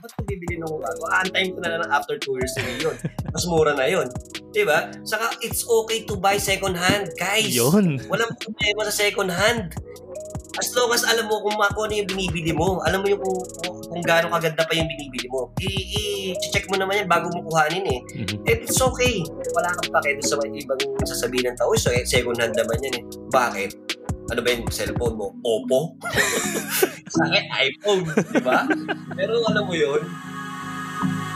ba't 0.00 0.12
ko 0.16 0.20
bibili 0.24 0.56
ng 0.56 0.66
bago? 0.66 1.02
Aantayin 1.12 1.52
ko 1.52 1.60
na 1.60 1.76
lang 1.76 1.92
after 1.92 2.16
2 2.16 2.40
years 2.40 2.54
na 2.56 2.72
yun. 2.80 2.96
Mas 3.30 3.44
mura 3.46 3.76
na 3.76 3.86
yun. 3.86 4.08
Diba? 4.50 4.90
Saka, 5.04 5.36
it's 5.44 5.62
okay 5.68 6.02
to 6.08 6.16
buy 6.16 6.40
second 6.40 6.74
hand, 6.74 7.12
guys. 7.20 7.52
Yun. 7.52 8.00
Walang 8.08 8.32
problema 8.40 8.88
sa 8.88 8.94
second 9.06 9.30
hand. 9.30 9.76
As 10.58 10.68
long 10.74 10.90
as 10.90 11.06
alam 11.06 11.30
mo 11.30 11.40
kung 11.46 11.56
ako 11.56 11.86
ano 11.86 11.94
yung 11.94 12.10
binibili 12.10 12.50
mo, 12.50 12.82
alam 12.82 13.00
mo 13.00 13.06
yung 13.06 13.22
kung, 13.22 13.38
kung, 13.62 13.76
kung 13.86 14.02
gaano 14.02 14.28
kaganda 14.34 14.66
pa 14.66 14.74
yung 14.74 14.90
binibili 14.90 15.30
mo, 15.30 15.46
i-check 15.62 16.66
mo 16.68 16.76
naman 16.76 17.00
yan 17.00 17.08
bago 17.08 17.30
mo 17.30 17.46
kuhanin 17.46 17.86
eh. 17.86 18.00
Mhm. 18.18 18.44
It's 18.44 18.76
okay. 18.82 19.22
Wala 19.54 19.70
kang 19.78 19.88
doon 19.94 20.26
sa 20.26 20.36
mga 20.42 20.66
ibang 20.66 20.80
sasabihin 21.06 21.54
ng 21.54 21.56
tao, 21.56 21.70
so 21.78 21.94
eh, 21.94 22.02
second 22.02 22.36
hand 22.36 22.58
naman 22.58 22.82
yan 22.82 22.94
eh. 22.98 23.04
Bakit? 23.30 23.70
Ano 24.30 24.46
ba 24.46 24.54
yung 24.54 24.70
cellphone 24.70 25.18
mo? 25.18 25.34
Oppo? 25.42 25.98
sa 27.18 27.26
akin, 27.26 27.44
iPhone. 27.50 28.06
Di 28.30 28.38
ba? 28.38 28.62
Pero 29.18 29.42
alam 29.42 29.66
mo 29.66 29.74
yun, 29.74 30.06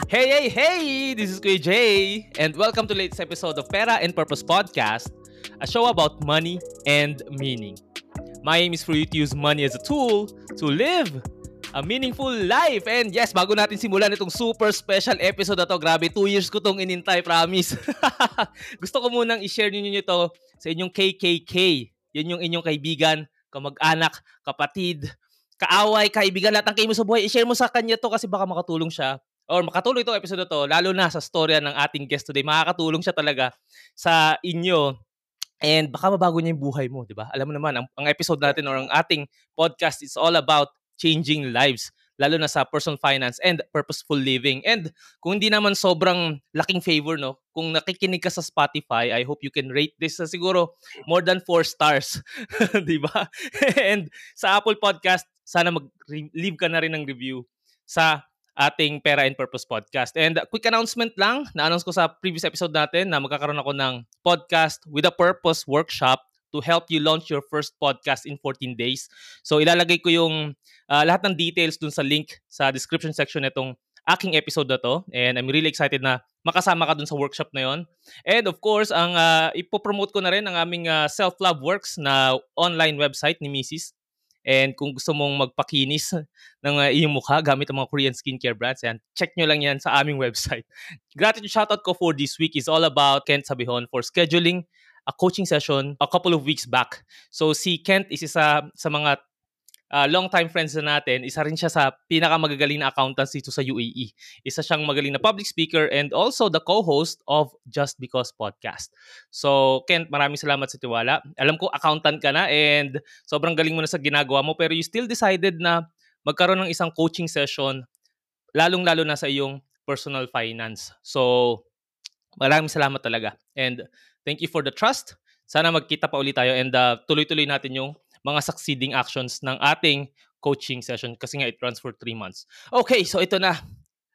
Hey, 0.07 0.31
hey, 0.31 0.47
hey! 0.47 0.83
This 1.19 1.35
is 1.35 1.43
Kuya 1.43 1.59
Jay, 1.59 2.31
and 2.39 2.55
welcome 2.55 2.87
to 2.87 2.95
latest 2.95 3.19
episode 3.19 3.59
of 3.59 3.67
Pera 3.67 3.99
and 3.99 4.15
Purpose 4.15 4.47
Podcast, 4.47 5.11
a 5.59 5.67
show 5.67 5.91
about 5.91 6.23
money 6.23 6.63
and 6.87 7.19
meaning. 7.35 7.75
My 8.47 8.63
aim 8.63 8.71
is 8.79 8.87
for 8.87 8.95
you 8.95 9.11
to 9.11 9.17
use 9.19 9.35
money 9.35 9.67
as 9.67 9.75
a 9.75 9.83
tool 9.83 10.31
to 10.55 10.67
live 10.71 11.11
a 11.75 11.83
meaningful 11.83 12.31
life. 12.31 12.87
And 12.87 13.11
yes, 13.11 13.35
bago 13.35 13.59
natin 13.59 13.75
simulan 13.75 14.15
itong 14.15 14.31
super 14.31 14.71
special 14.71 15.19
episode 15.19 15.59
na 15.59 15.67
to, 15.67 15.83
grabe, 15.83 16.15
two 16.15 16.31
years 16.31 16.47
ko 16.47 16.63
tong 16.63 16.79
inintay, 16.79 17.27
promise. 17.27 17.75
Gusto 18.83 19.03
ko 19.03 19.11
munang 19.11 19.43
i-share 19.43 19.75
ninyo 19.75 19.99
ito 19.99 20.31
sa 20.63 20.71
inyong 20.71 20.95
KKK. 20.95 21.91
Yun 22.15 22.39
yung 22.39 22.43
inyong 22.43 22.65
kaibigan, 22.65 23.27
kamag-anak, 23.51 24.23
kapatid, 24.47 25.11
kaaway, 25.59 26.09
kaibigan, 26.09 26.55
lahat 26.55 26.71
ng 26.71 26.77
kayo 26.79 26.89
mo 26.91 26.97
sa 26.97 27.07
buhay. 27.07 27.27
I-share 27.27 27.47
mo 27.47 27.59
sa 27.59 27.67
kanya 27.67 27.99
to 27.99 28.11
kasi 28.11 28.31
baka 28.31 28.47
makatulong 28.47 28.91
siya 28.91 29.19
or 29.45 29.61
makatulong 29.61 30.01
itong 30.01 30.17
episode 30.17 30.49
to, 30.49 30.65
lalo 30.65 30.91
na 30.97 31.13
sa 31.13 31.21
storya 31.21 31.61
ng 31.61 31.75
ating 31.77 32.09
guest 32.09 32.25
today, 32.25 32.41
makakatulong 32.41 33.05
siya 33.05 33.13
talaga 33.13 33.53
sa 33.93 34.41
inyo 34.41 34.97
and 35.61 35.93
baka 35.93 36.13
mabago 36.13 36.41
niya 36.41 36.57
yung 36.57 36.65
buhay 36.65 36.87
mo, 36.89 37.05
di 37.05 37.13
ba? 37.13 37.29
Alam 37.33 37.53
mo 37.53 37.55
naman, 37.57 37.73
ang, 37.77 37.87
ang 37.97 38.07
episode 38.09 38.41
natin 38.41 38.65
or 38.69 38.77
ang 38.81 38.91
ating 38.91 39.29
podcast 39.53 40.01
is 40.01 40.17
all 40.17 40.33
about 40.35 40.73
changing 40.97 41.53
lives, 41.53 41.93
lalo 42.21 42.39
na 42.39 42.51
sa 42.51 42.63
personal 42.63 42.99
finance 42.99 43.43
and 43.43 43.63
purposeful 43.75 44.19
living. 44.19 44.63
And 44.63 44.91
kung 45.19 45.39
hindi 45.39 45.51
naman 45.51 45.75
sobrang 45.75 46.39
laking 46.55 46.83
favor, 46.83 47.19
no? 47.19 47.43
Kung 47.51 47.75
nakikinig 47.75 48.23
ka 48.23 48.31
sa 48.31 48.43
Spotify, 48.43 49.11
I 49.15 49.27
hope 49.27 49.43
you 49.43 49.51
can 49.51 49.71
rate 49.71 49.95
this 49.99 50.19
sa 50.19 50.27
siguro 50.27 50.75
more 51.07 51.23
than 51.23 51.43
4 51.43 51.67
stars, 51.67 52.23
di 52.89 52.99
ba? 52.99 53.27
and 53.91 54.11
sa 54.35 54.59
Apple 54.59 54.79
Podcast, 54.79 55.27
sana 55.45 55.75
mag-leave 55.75 56.59
ka 56.59 56.71
na 56.71 56.81
rin 56.81 56.95
ng 56.95 57.05
review 57.05 57.45
sa 57.85 58.25
ating 58.55 59.03
Pera 59.03 59.27
and 59.27 59.35
Purpose 59.35 59.67
podcast. 59.67 60.15
And 60.15 60.39
quick 60.49 60.65
announcement 60.67 61.13
lang, 61.19 61.51
na-announce 61.59 61.83
ko 61.83 61.91
sa 61.91 62.07
previous 62.07 62.47
episode 62.47 62.71
natin 62.71 63.11
na 63.11 63.19
magkakaroon 63.19 63.59
ako 63.59 63.75
ng 63.75 64.07
podcast 64.23 64.79
with 64.87 65.05
a 65.05 65.15
purpose 65.15 65.67
workshop 65.67 66.23
to 66.55 66.63
help 66.63 66.87
you 66.87 67.03
launch 67.03 67.27
your 67.27 67.43
first 67.51 67.75
podcast 67.83 68.31
in 68.31 68.39
14 68.39 68.79
days. 68.79 69.11
So 69.43 69.59
ilalagay 69.59 69.99
ko 70.07 70.15
yung 70.15 70.55
uh, 70.87 71.03
lahat 71.03 71.27
ng 71.27 71.35
details 71.35 71.75
dun 71.75 71.91
sa 71.91 72.07
link 72.07 72.39
sa 72.47 72.71
description 72.71 73.11
section 73.11 73.43
nitong 73.43 73.75
aking 74.07 74.37
episode 74.37 74.71
na 74.71 74.79
to. 74.79 75.03
And 75.11 75.35
I'm 75.35 75.51
really 75.51 75.69
excited 75.69 76.05
na 76.05 76.23
makasama 76.45 76.87
ka 76.87 76.95
dun 76.95 77.09
sa 77.09 77.17
workshop 77.19 77.51
na 77.57 77.67
yon. 77.67 77.79
And 78.29 78.45
of 78.47 78.61
course, 78.61 78.93
ang 78.93 79.17
uh, 79.17 79.51
ipopromote 79.57 80.13
ko 80.13 80.21
na 80.21 80.31
rin 80.31 80.45
ang 80.45 80.55
aming 80.55 80.87
uh, 80.87 81.09
Self-Love 81.09 81.65
Works 81.65 81.97
na 81.97 82.37
online 82.55 83.01
website 83.01 83.41
ni 83.41 83.49
Mrs. 83.51 83.97
And 84.45 84.77
kung 84.77 84.93
gusto 84.93 85.17
mong 85.17 85.41
magpakinis 85.41 86.13
ng 86.65 86.77
uh, 86.77 86.93
iyong 86.93 87.17
mukha 87.17 87.41
gamit 87.41 87.73
ang 87.73 87.81
mga 87.81 87.89
Korean 87.89 88.15
skincare 88.15 88.53
brands, 88.53 88.85
yan, 88.85 89.01
check 89.17 89.33
nyo 89.41 89.49
lang 89.49 89.65
yan 89.65 89.81
sa 89.81 89.97
aming 89.97 90.21
website. 90.25 90.69
Gratitude 91.17 91.49
shoutout 91.49 91.81
ko 91.81 91.97
for 91.97 92.13
this 92.13 92.37
week 92.37 92.53
is 92.55 92.69
all 92.69 92.85
about 92.85 93.25
Kent 93.25 93.49
Sabihon 93.49 93.89
for 93.89 94.05
scheduling 94.05 94.69
a 95.05 95.13
coaching 95.13 95.45
session 95.45 95.97
a 96.01 96.09
couple 96.09 96.33
of 96.33 96.45
weeks 96.45 96.65
back. 96.65 97.05
So 97.29 97.53
si 97.53 97.79
Kent 97.79 98.09
is 98.09 98.25
isa 98.25 98.65
sa 98.69 98.89
mga 98.89 99.21
uh, 99.95 100.09
long-time 100.11 100.51
friends 100.51 100.75
na 100.75 100.99
natin, 100.99 101.23
isa 101.23 101.45
rin 101.47 101.55
siya 101.55 101.71
sa 101.71 101.95
pinakamagagaling 102.11 102.83
na 102.83 102.91
accountants 102.91 103.31
dito 103.37 103.55
sa 103.55 103.63
UAE. 103.63 104.11
Isa 104.43 104.65
siyang 104.65 104.83
magaling 104.83 105.15
na 105.15 105.23
public 105.23 105.47
speaker 105.47 105.87
and 105.95 106.11
also 106.11 106.51
the 106.51 106.59
co-host 106.59 107.23
of 107.31 107.55
Just 107.71 108.03
Because 108.03 108.35
Podcast. 108.35 108.91
So, 109.31 109.83
Kent, 109.87 110.11
maraming 110.11 110.41
salamat 110.41 110.67
sa 110.67 110.81
tiwala. 110.83 111.23
Alam 111.39 111.61
ko, 111.61 111.71
accountant 111.71 112.19
ka 112.19 112.35
na 112.35 112.51
and 112.51 112.99
sobrang 113.29 113.55
galing 113.55 113.79
mo 113.79 113.85
na 113.85 113.91
sa 113.91 114.03
ginagawa 114.03 114.43
mo 114.43 114.59
pero 114.59 114.75
you 114.75 114.83
still 114.83 115.07
decided 115.07 115.63
na 115.63 115.87
magkaroon 116.25 116.65
ng 116.65 116.73
isang 116.73 116.91
coaching 116.91 117.29
session 117.29 117.85
lalong-lalo 118.55 119.03
na 119.03 119.19
sa 119.19 119.27
iyong 119.27 119.61
personal 119.85 120.31
finance. 120.31 120.95
So, 121.03 121.63
maraming 122.41 122.73
salamat 122.73 123.03
talaga. 123.03 123.37
And 123.55 123.85
thank 124.25 124.41
you 124.41 124.51
for 124.51 124.65
the 124.65 124.73
trust. 124.73 125.15
Sana 125.45 125.69
magkita 125.71 126.09
pa 126.09 126.17
ulit 126.17 126.35
tayo 126.37 126.53
and 126.57 126.73
uh, 126.73 126.97
tuloy-tuloy 127.05 127.45
natin 127.45 127.77
yung 127.77 127.91
mga 128.25 128.41
succeeding 128.41 128.97
actions 128.97 129.45
ng 129.45 129.61
ating 129.61 130.09
coaching 130.41 130.81
session 130.81 131.13
kasi 131.17 131.41
nga 131.41 131.49
it 131.49 131.61
runs 131.61 131.81
for 131.81 131.93
3 131.93 132.17
months. 132.17 132.49
Okay, 132.73 133.05
so 133.05 133.21
ito 133.21 133.37
na. 133.37 133.61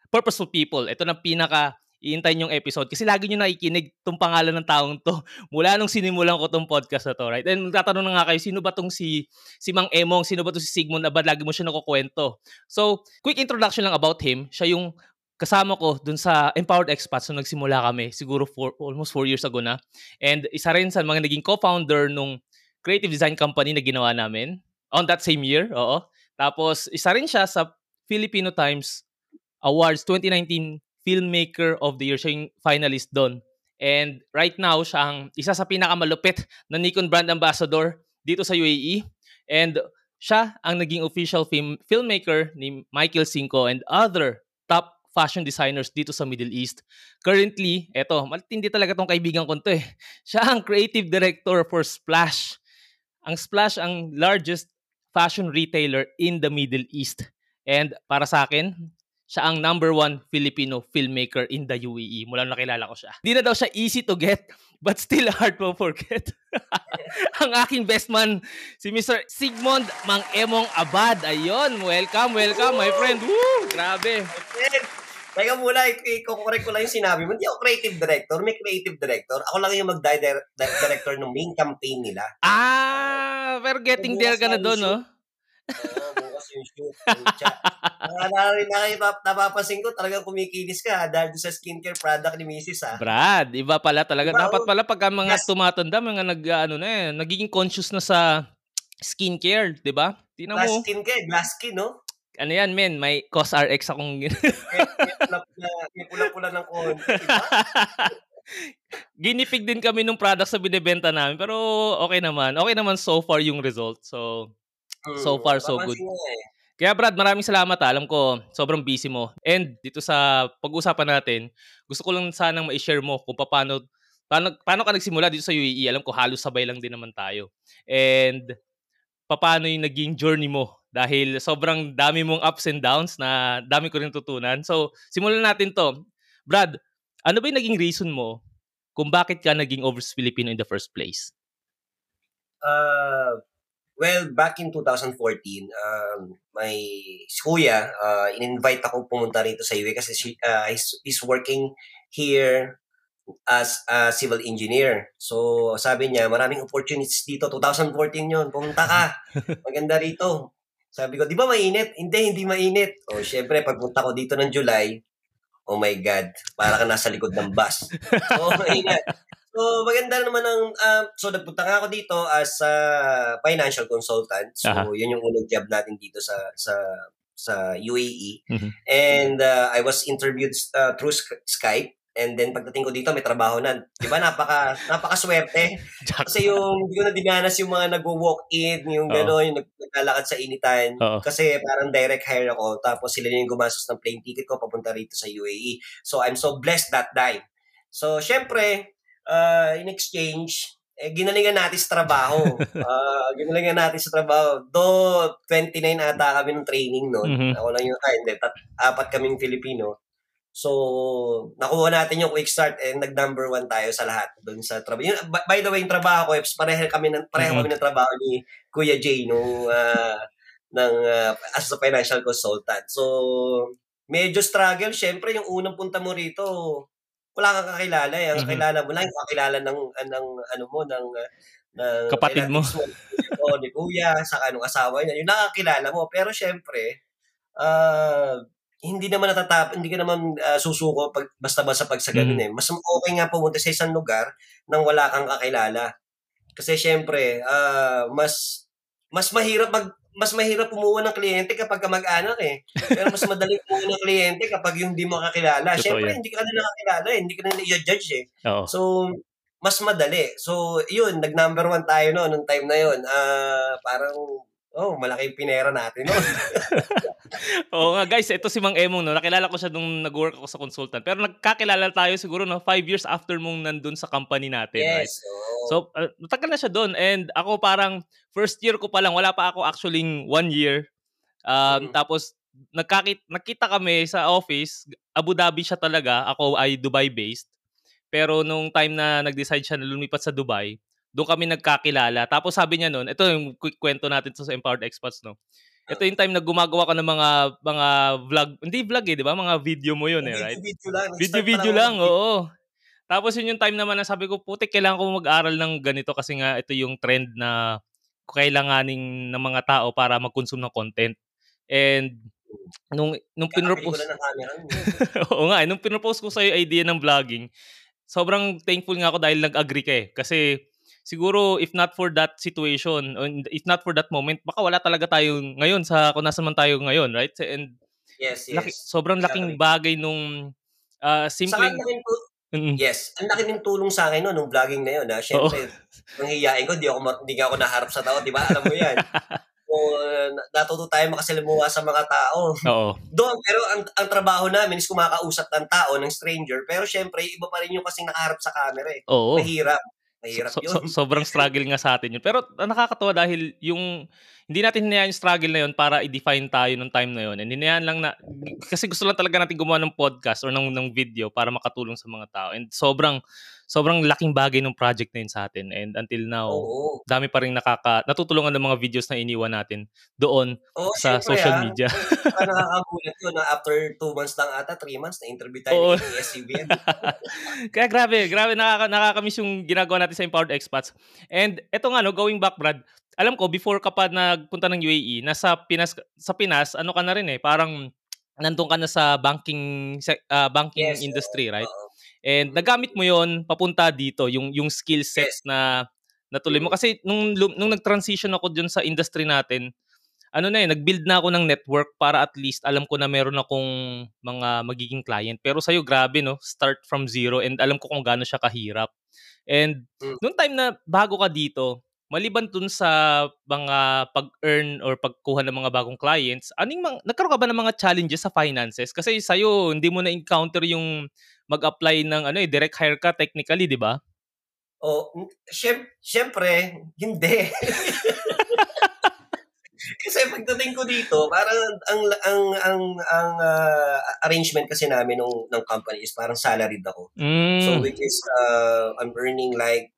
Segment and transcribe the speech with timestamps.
[0.10, 0.90] Purposeful people.
[0.90, 5.20] Ito na pinaka iintayin yung episode kasi lagi nyo nakikinig tong pangalan ng taong to
[5.54, 7.44] mula nung sinimulan ko tong podcast na to, right?
[7.44, 9.28] And magtatanong na nga kayo, sino ba tong si,
[9.60, 12.40] si Mang Emong, sino ba to si Sigmund Abad, lagi mo siya nakukwento.
[12.72, 14.48] So, quick introduction lang about him.
[14.48, 14.96] Siya yung
[15.40, 19.64] kasama ko dun sa Empowered Expats nung nagsimula kami, siguro for, almost 4 years ago
[19.64, 19.80] na.
[20.20, 22.44] And isa rin sa mga naging co-founder nung
[22.84, 24.60] creative design company na ginawa namin
[24.92, 26.04] on that same year, oo.
[26.36, 27.72] Tapos, isa rin siya sa
[28.12, 29.08] Filipino Times
[29.64, 32.20] Awards 2019 Filmmaker of the Year.
[32.20, 33.40] Siya yung finalist doon.
[33.80, 39.08] And right now, siya ang isa sa pinakamalupit na Nikon brand ambassador dito sa UAE.
[39.48, 39.80] And
[40.20, 46.16] siya ang naging official film, filmmaker ni Michael Cinco and other top fashion designers dito
[46.16, 46.80] sa Middle East.
[47.28, 49.84] Currently, eto, matindi talaga tong kaibigan ko to eh.
[50.30, 52.56] Siya ang creative director for Splash.
[53.28, 54.72] Ang Splash ang largest
[55.12, 57.28] fashion retailer in the Middle East.
[57.68, 58.72] And para sa akin,
[59.30, 62.26] siya ang number one Filipino filmmaker in the UAE.
[62.26, 63.14] Mula nakilala ko siya.
[63.22, 64.50] Hindi na daw siya easy to get,
[64.86, 66.34] but still hard to forget.
[67.46, 68.42] ang aking best man,
[68.82, 69.22] si Mr.
[69.30, 71.22] Sigmund Mang Emong Abad.
[71.22, 73.22] Ayun, welcome, welcome, my friend.
[73.22, 73.70] Woo!
[73.70, 74.26] Grabe.
[75.40, 77.32] Teka muna, i-correct ko lang yung sinabi mo.
[77.32, 79.40] Hindi ako creative director, may creative director.
[79.40, 82.28] Ako lang yung mag-director ng main campaign nila.
[82.44, 84.96] Ah, pero getting there ka na doon, no?
[85.00, 86.92] Oo, bukas yung shoot.
[87.08, 87.48] Nakita,
[89.24, 92.84] napapansin ko talagang kumikilis ka dahil sa skincare product ni Mrs.
[92.84, 92.98] Ah.
[93.00, 94.36] Brad, iba pala talaga.
[94.36, 95.48] Diba, Dapat pala pag mga yes.
[95.48, 98.44] tumatanda, mga nag, ano na eh, nagiging conscious na sa
[99.00, 100.20] skincare, di ba?
[100.36, 100.68] Tingnan mo.
[100.68, 102.04] Glass skincare, glass skin, no?
[102.40, 102.96] Ano yan, men?
[102.96, 104.24] May COSRX akong...
[104.24, 107.04] may, pula-pula ng konti?
[109.20, 111.36] Ginipig din kami ng product sa binibenta namin.
[111.36, 111.60] Pero
[112.00, 112.56] okay naman.
[112.56, 114.00] Okay naman so far yung result.
[114.08, 114.48] So,
[115.20, 116.00] so far so good.
[116.00, 116.44] Eh.
[116.80, 117.92] Kaya Brad, maraming salamat ha.
[117.92, 119.36] Alam ko, sobrang busy mo.
[119.44, 121.52] And dito sa pag-usapan natin,
[121.92, 123.84] gusto ko lang sanang ma-share mo kung paano,
[124.32, 125.92] paano, paano ka nagsimula dito sa UAE.
[125.92, 127.52] Alam ko, halos sabay lang din naman tayo.
[127.84, 128.56] And
[129.28, 134.02] paano yung naging journey mo dahil sobrang dami mong ups and downs na dami ko
[134.02, 134.66] rin tutunan.
[134.66, 136.06] So, simulan natin to.
[136.50, 136.82] Brad,
[137.22, 138.42] ano ba yung naging reason mo
[138.98, 141.32] kung bakit ka naging overseas Filipino in the first place?
[142.60, 143.40] Uh,
[143.96, 146.76] well, back in 2014, um, my
[147.46, 151.72] kuya, uh, in-invite ako pumunta rito sa UAE kasi she, uh, he's, he's working
[152.10, 152.82] here
[153.46, 155.14] as a civil engineer.
[155.22, 157.46] So, sabi niya, maraming opportunities dito.
[157.48, 157.94] 2014
[158.26, 159.04] yon pumunta ka.
[159.66, 160.59] Maganda rito.
[160.90, 161.94] Sabi ko, di ba mainit?
[161.96, 163.06] Hindi, hindi mainit.
[163.14, 164.98] O, syempre, pagpunta ko dito ng July,
[165.70, 167.86] oh my God, para ka nasa likod ng bus.
[168.34, 169.06] So, mainit.
[169.54, 172.74] So, maganda naman ang, uh, so nagpunta nga ako dito as a
[173.46, 174.50] financial consultant.
[174.58, 174.94] So, uh-huh.
[174.98, 176.74] yun yung unang job natin dito sa, sa,
[177.38, 178.48] sa UAE.
[178.50, 178.72] Mm-hmm.
[178.90, 181.14] And uh, I was interviewed uh, through
[181.46, 181.99] Skype.
[182.18, 183.78] And then pagdating ko dito, may trabaho na.
[183.96, 184.18] Di ba?
[184.18, 185.78] Napaka, napaka-swerte.
[186.04, 190.98] Kasi yung, hindi ko na dinanas yung mga nag-walk-in, yung gano'n, yung naglalakad sa initan.
[190.98, 191.22] Uh-oh.
[191.22, 192.82] Kasi parang direct hire ako.
[192.82, 195.80] Tapos sila yung gumastos ng plane ticket ko papunta rito sa UAE.
[196.02, 197.46] So I'm so blessed that time.
[197.90, 198.94] So, syempre,
[199.26, 202.44] uh, in exchange, eh, ginalingan natin sa trabaho.
[202.60, 204.62] uh, ginalingan natin sa trabaho.
[204.68, 204.86] Do
[205.48, 207.30] 29 ata kami ng training noon.
[207.34, 207.54] Mm-hmm.
[207.56, 210.04] Ako lang yung, ah, hindi, tat, apat kaming Filipino.
[210.60, 215.08] So, nakuha natin yung quick start and nag-number one tayo sa lahat doon sa trabaho.
[215.08, 217.64] Yung, by the way, yung trabaho ko, pareho kami ng, pareho mm-hmm.
[217.64, 220.20] kami ng trabaho ni Kuya Jay nung uh,
[220.76, 222.84] ng, uh, as a financial consultant.
[222.92, 223.72] So,
[224.12, 224.92] medyo struggle.
[224.92, 226.44] Siyempre, yung unang punta mo rito,
[227.40, 228.16] wala kang kakilala.
[228.20, 228.28] Eh.
[228.28, 228.52] Ang mm-hmm.
[228.52, 231.08] kakilala mo lang, yung kakilala ng, ng ano mo, ng,
[231.80, 232.60] ng kapatid mo.
[232.60, 235.16] mo ni Kuya, sa anong asawa niya.
[235.24, 236.12] Yung nakakilala mo.
[236.12, 237.08] Pero syempre,
[237.56, 238.44] uh,
[238.80, 242.46] hindi naman natatap, hindi ka naman uh, susuko pag, basta-basta pag sa ganun mm.
[242.48, 242.50] eh.
[242.56, 244.32] Mas okay nga pumunta sa isang lugar
[244.72, 245.92] nang wala kang kakilala.
[246.56, 248.66] Kasi syempre, uh, mas
[249.12, 252.64] mas mahirap mag mas mahirap pumuha ng kliyente kapag mag-anak eh.
[252.92, 255.76] Pero mas madaling pumuha ng kliyente kapag yung hindi mo kakilala.
[255.80, 257.20] Syempre, hindi ka na nakakilala eh.
[257.24, 258.24] Hindi ka na i-judge eh.
[258.52, 258.64] Oo.
[258.68, 258.80] So,
[259.64, 260.28] mas madali.
[260.40, 263.00] So, yun, nag-number one tayo no, nung time na yun.
[263.04, 264.16] Uh, parang
[264.78, 266.14] Oh, malaki yung pinera natin no?
[267.76, 269.14] Oo nga, guys, ito si Mang Emong, no?
[269.18, 271.04] Nakilala ko siya nung nag-work ako sa consultant.
[271.06, 272.62] Pero nagkakilala tayo siguro, no?
[272.62, 275.14] Five years after mong nandun sa company natin, yes, right?
[275.70, 276.94] So, uh, matagal na siya doon.
[276.98, 278.02] And ako parang,
[278.34, 280.90] first year ko pa lang, wala pa ako actually one year.
[281.46, 281.94] Um, mm.
[281.94, 282.34] Tapos,
[282.74, 287.50] nagkakit, nakita kami sa office, Abu Dhabi siya talaga, ako ay Dubai-based.
[288.10, 290.82] Pero nung time na nag-decide siya na lumipat sa Dubai,
[291.14, 292.30] doon kami nagkakilala.
[292.30, 295.38] Tapos sabi niya noon, ito yung quick kwento natin sa Empowered Expats, no?
[295.90, 297.30] Ito yung time na gumagawa ka ng mga
[297.66, 297.88] mga
[298.30, 299.34] vlog, hindi vlog eh, di ba?
[299.34, 300.62] Mga video mo yun eh, right?
[300.62, 301.10] Video lang.
[301.18, 302.46] Video video lang, oo.
[303.10, 306.38] Tapos yun yung time naman na sabi ko, putik, kailangan ko mag-aral ng ganito kasi
[306.38, 307.82] nga ito yung trend na
[308.30, 311.18] kailanganin ng mga tao para mag-consume ng content.
[311.66, 312.22] And
[312.94, 314.06] nung nung pinropose
[315.34, 317.50] Oo nga, eh, nung pinropose ko sa idea ng vlogging,
[318.06, 320.06] sobrang thankful nga ako dahil nag-agree ka eh.
[320.14, 320.69] Kasi
[321.10, 323.18] siguro if not for that situation,
[323.50, 326.78] if not for that moment, baka wala talaga tayo ngayon sa kung nasan man tayo
[326.78, 327.34] ngayon, right?
[327.42, 327.82] And
[328.22, 328.62] yes, yes.
[328.62, 330.54] Laki, sobrang laking bagay nung
[331.02, 331.74] uh, simpleng...
[332.54, 332.78] mm-hmm.
[332.78, 335.10] Yes, ang laki ng tulong sa akin no, nung vlogging na yun.
[335.10, 335.18] Ha?
[335.18, 335.66] Siyempre,
[336.22, 338.46] nang hiyain ko, di ako, di ako naharap sa tao, di ba?
[338.46, 338.94] Alam mo yan.
[339.70, 339.78] o
[340.50, 342.54] natuto tayo makasalamuha sa mga tao.
[342.58, 342.92] Oo.
[343.14, 347.46] Doon, pero ang, ang trabaho namin is kumakausap ng tao, ng stranger, pero syempre, iba
[347.50, 349.06] pa rin yung kasing nakaharap sa camera eh.
[349.10, 349.38] Oo.
[349.38, 349.82] Mahirap.
[350.20, 350.72] Mahirap so, yun.
[350.72, 352.24] So, sobrang struggle nga sa atin yun.
[352.24, 354.08] Pero nakakatawa dahil yung
[354.50, 357.38] hindi natin hinayaan yung struggle na yun para i-define tayo nung time na yun.
[357.38, 358.18] And hinayaan lang na,
[358.66, 362.10] kasi gusto lang talaga natin gumawa ng podcast or ng, ng video para makatulong sa
[362.10, 362.50] mga tao.
[362.58, 363.22] And sobrang,
[363.70, 365.70] sobrang laking bagay ng project na yun sa atin.
[365.70, 367.06] And until now, Oo.
[367.06, 369.86] dami pa rin nakaka, natutulungan ng mga videos na iniwan natin
[370.18, 371.62] doon Oo, sa syempre, social ah.
[371.62, 371.88] media.
[371.94, 375.94] Saka nakakagulat yun na after two months lang ata, three months, na-interview tayo Oo.
[375.94, 376.66] ni SCBN.
[377.78, 380.98] Kaya grabe, grabe, nakaka, nakakamiss yung ginagawa natin sa Empowered Expats.
[381.30, 382.82] And eto nga, no, going back, Brad,
[383.22, 387.14] alam ko, before ka pa nagpunta ng UAE, nasa Pinas, sa Pinas, ano ka na
[387.14, 387.94] rin eh, parang
[388.40, 390.00] nandun ka na sa banking
[390.32, 391.68] uh, banking yes, industry, right?
[391.68, 391.89] Uh,
[392.24, 395.88] And nagamit mo 'yon papunta dito, yung yung skill sets na
[396.30, 396.76] natuloy mo mm.
[396.76, 399.74] kasi nung nung nag-transition ako dun sa industry natin,
[400.30, 403.38] ano na eh, nag-build na ako ng network para at least alam ko na meron
[403.42, 403.70] akong
[404.22, 405.42] mga magiging client.
[405.42, 408.94] Pero sa'yo, grabe no, start from zero and alam ko kung gaano siya kahirap.
[409.50, 410.22] And mm.
[410.22, 411.82] nung time na bago ka dito,
[412.14, 417.42] maliban dun sa mga pag-earn or pagkuha ng mga bagong clients, aning mga, nagkaroon ka
[417.42, 418.90] ba ng mga challenges sa finances?
[418.90, 421.06] Kasi sa'yo, hindi mo na-encounter yung
[421.50, 423.98] mag-apply ng ano eh, direct hire ka technically, di ba?
[424.80, 425.12] Oh,
[425.50, 427.38] syem- syempre, hindi.
[430.06, 431.60] kasi pagdating ko dito, parang
[431.92, 433.98] ang ang ang ang uh,
[434.30, 437.12] arrangement kasi namin ng ng company is parang salaried ako.
[437.20, 437.60] Mm.
[437.66, 439.92] So which is uh, I'm earning like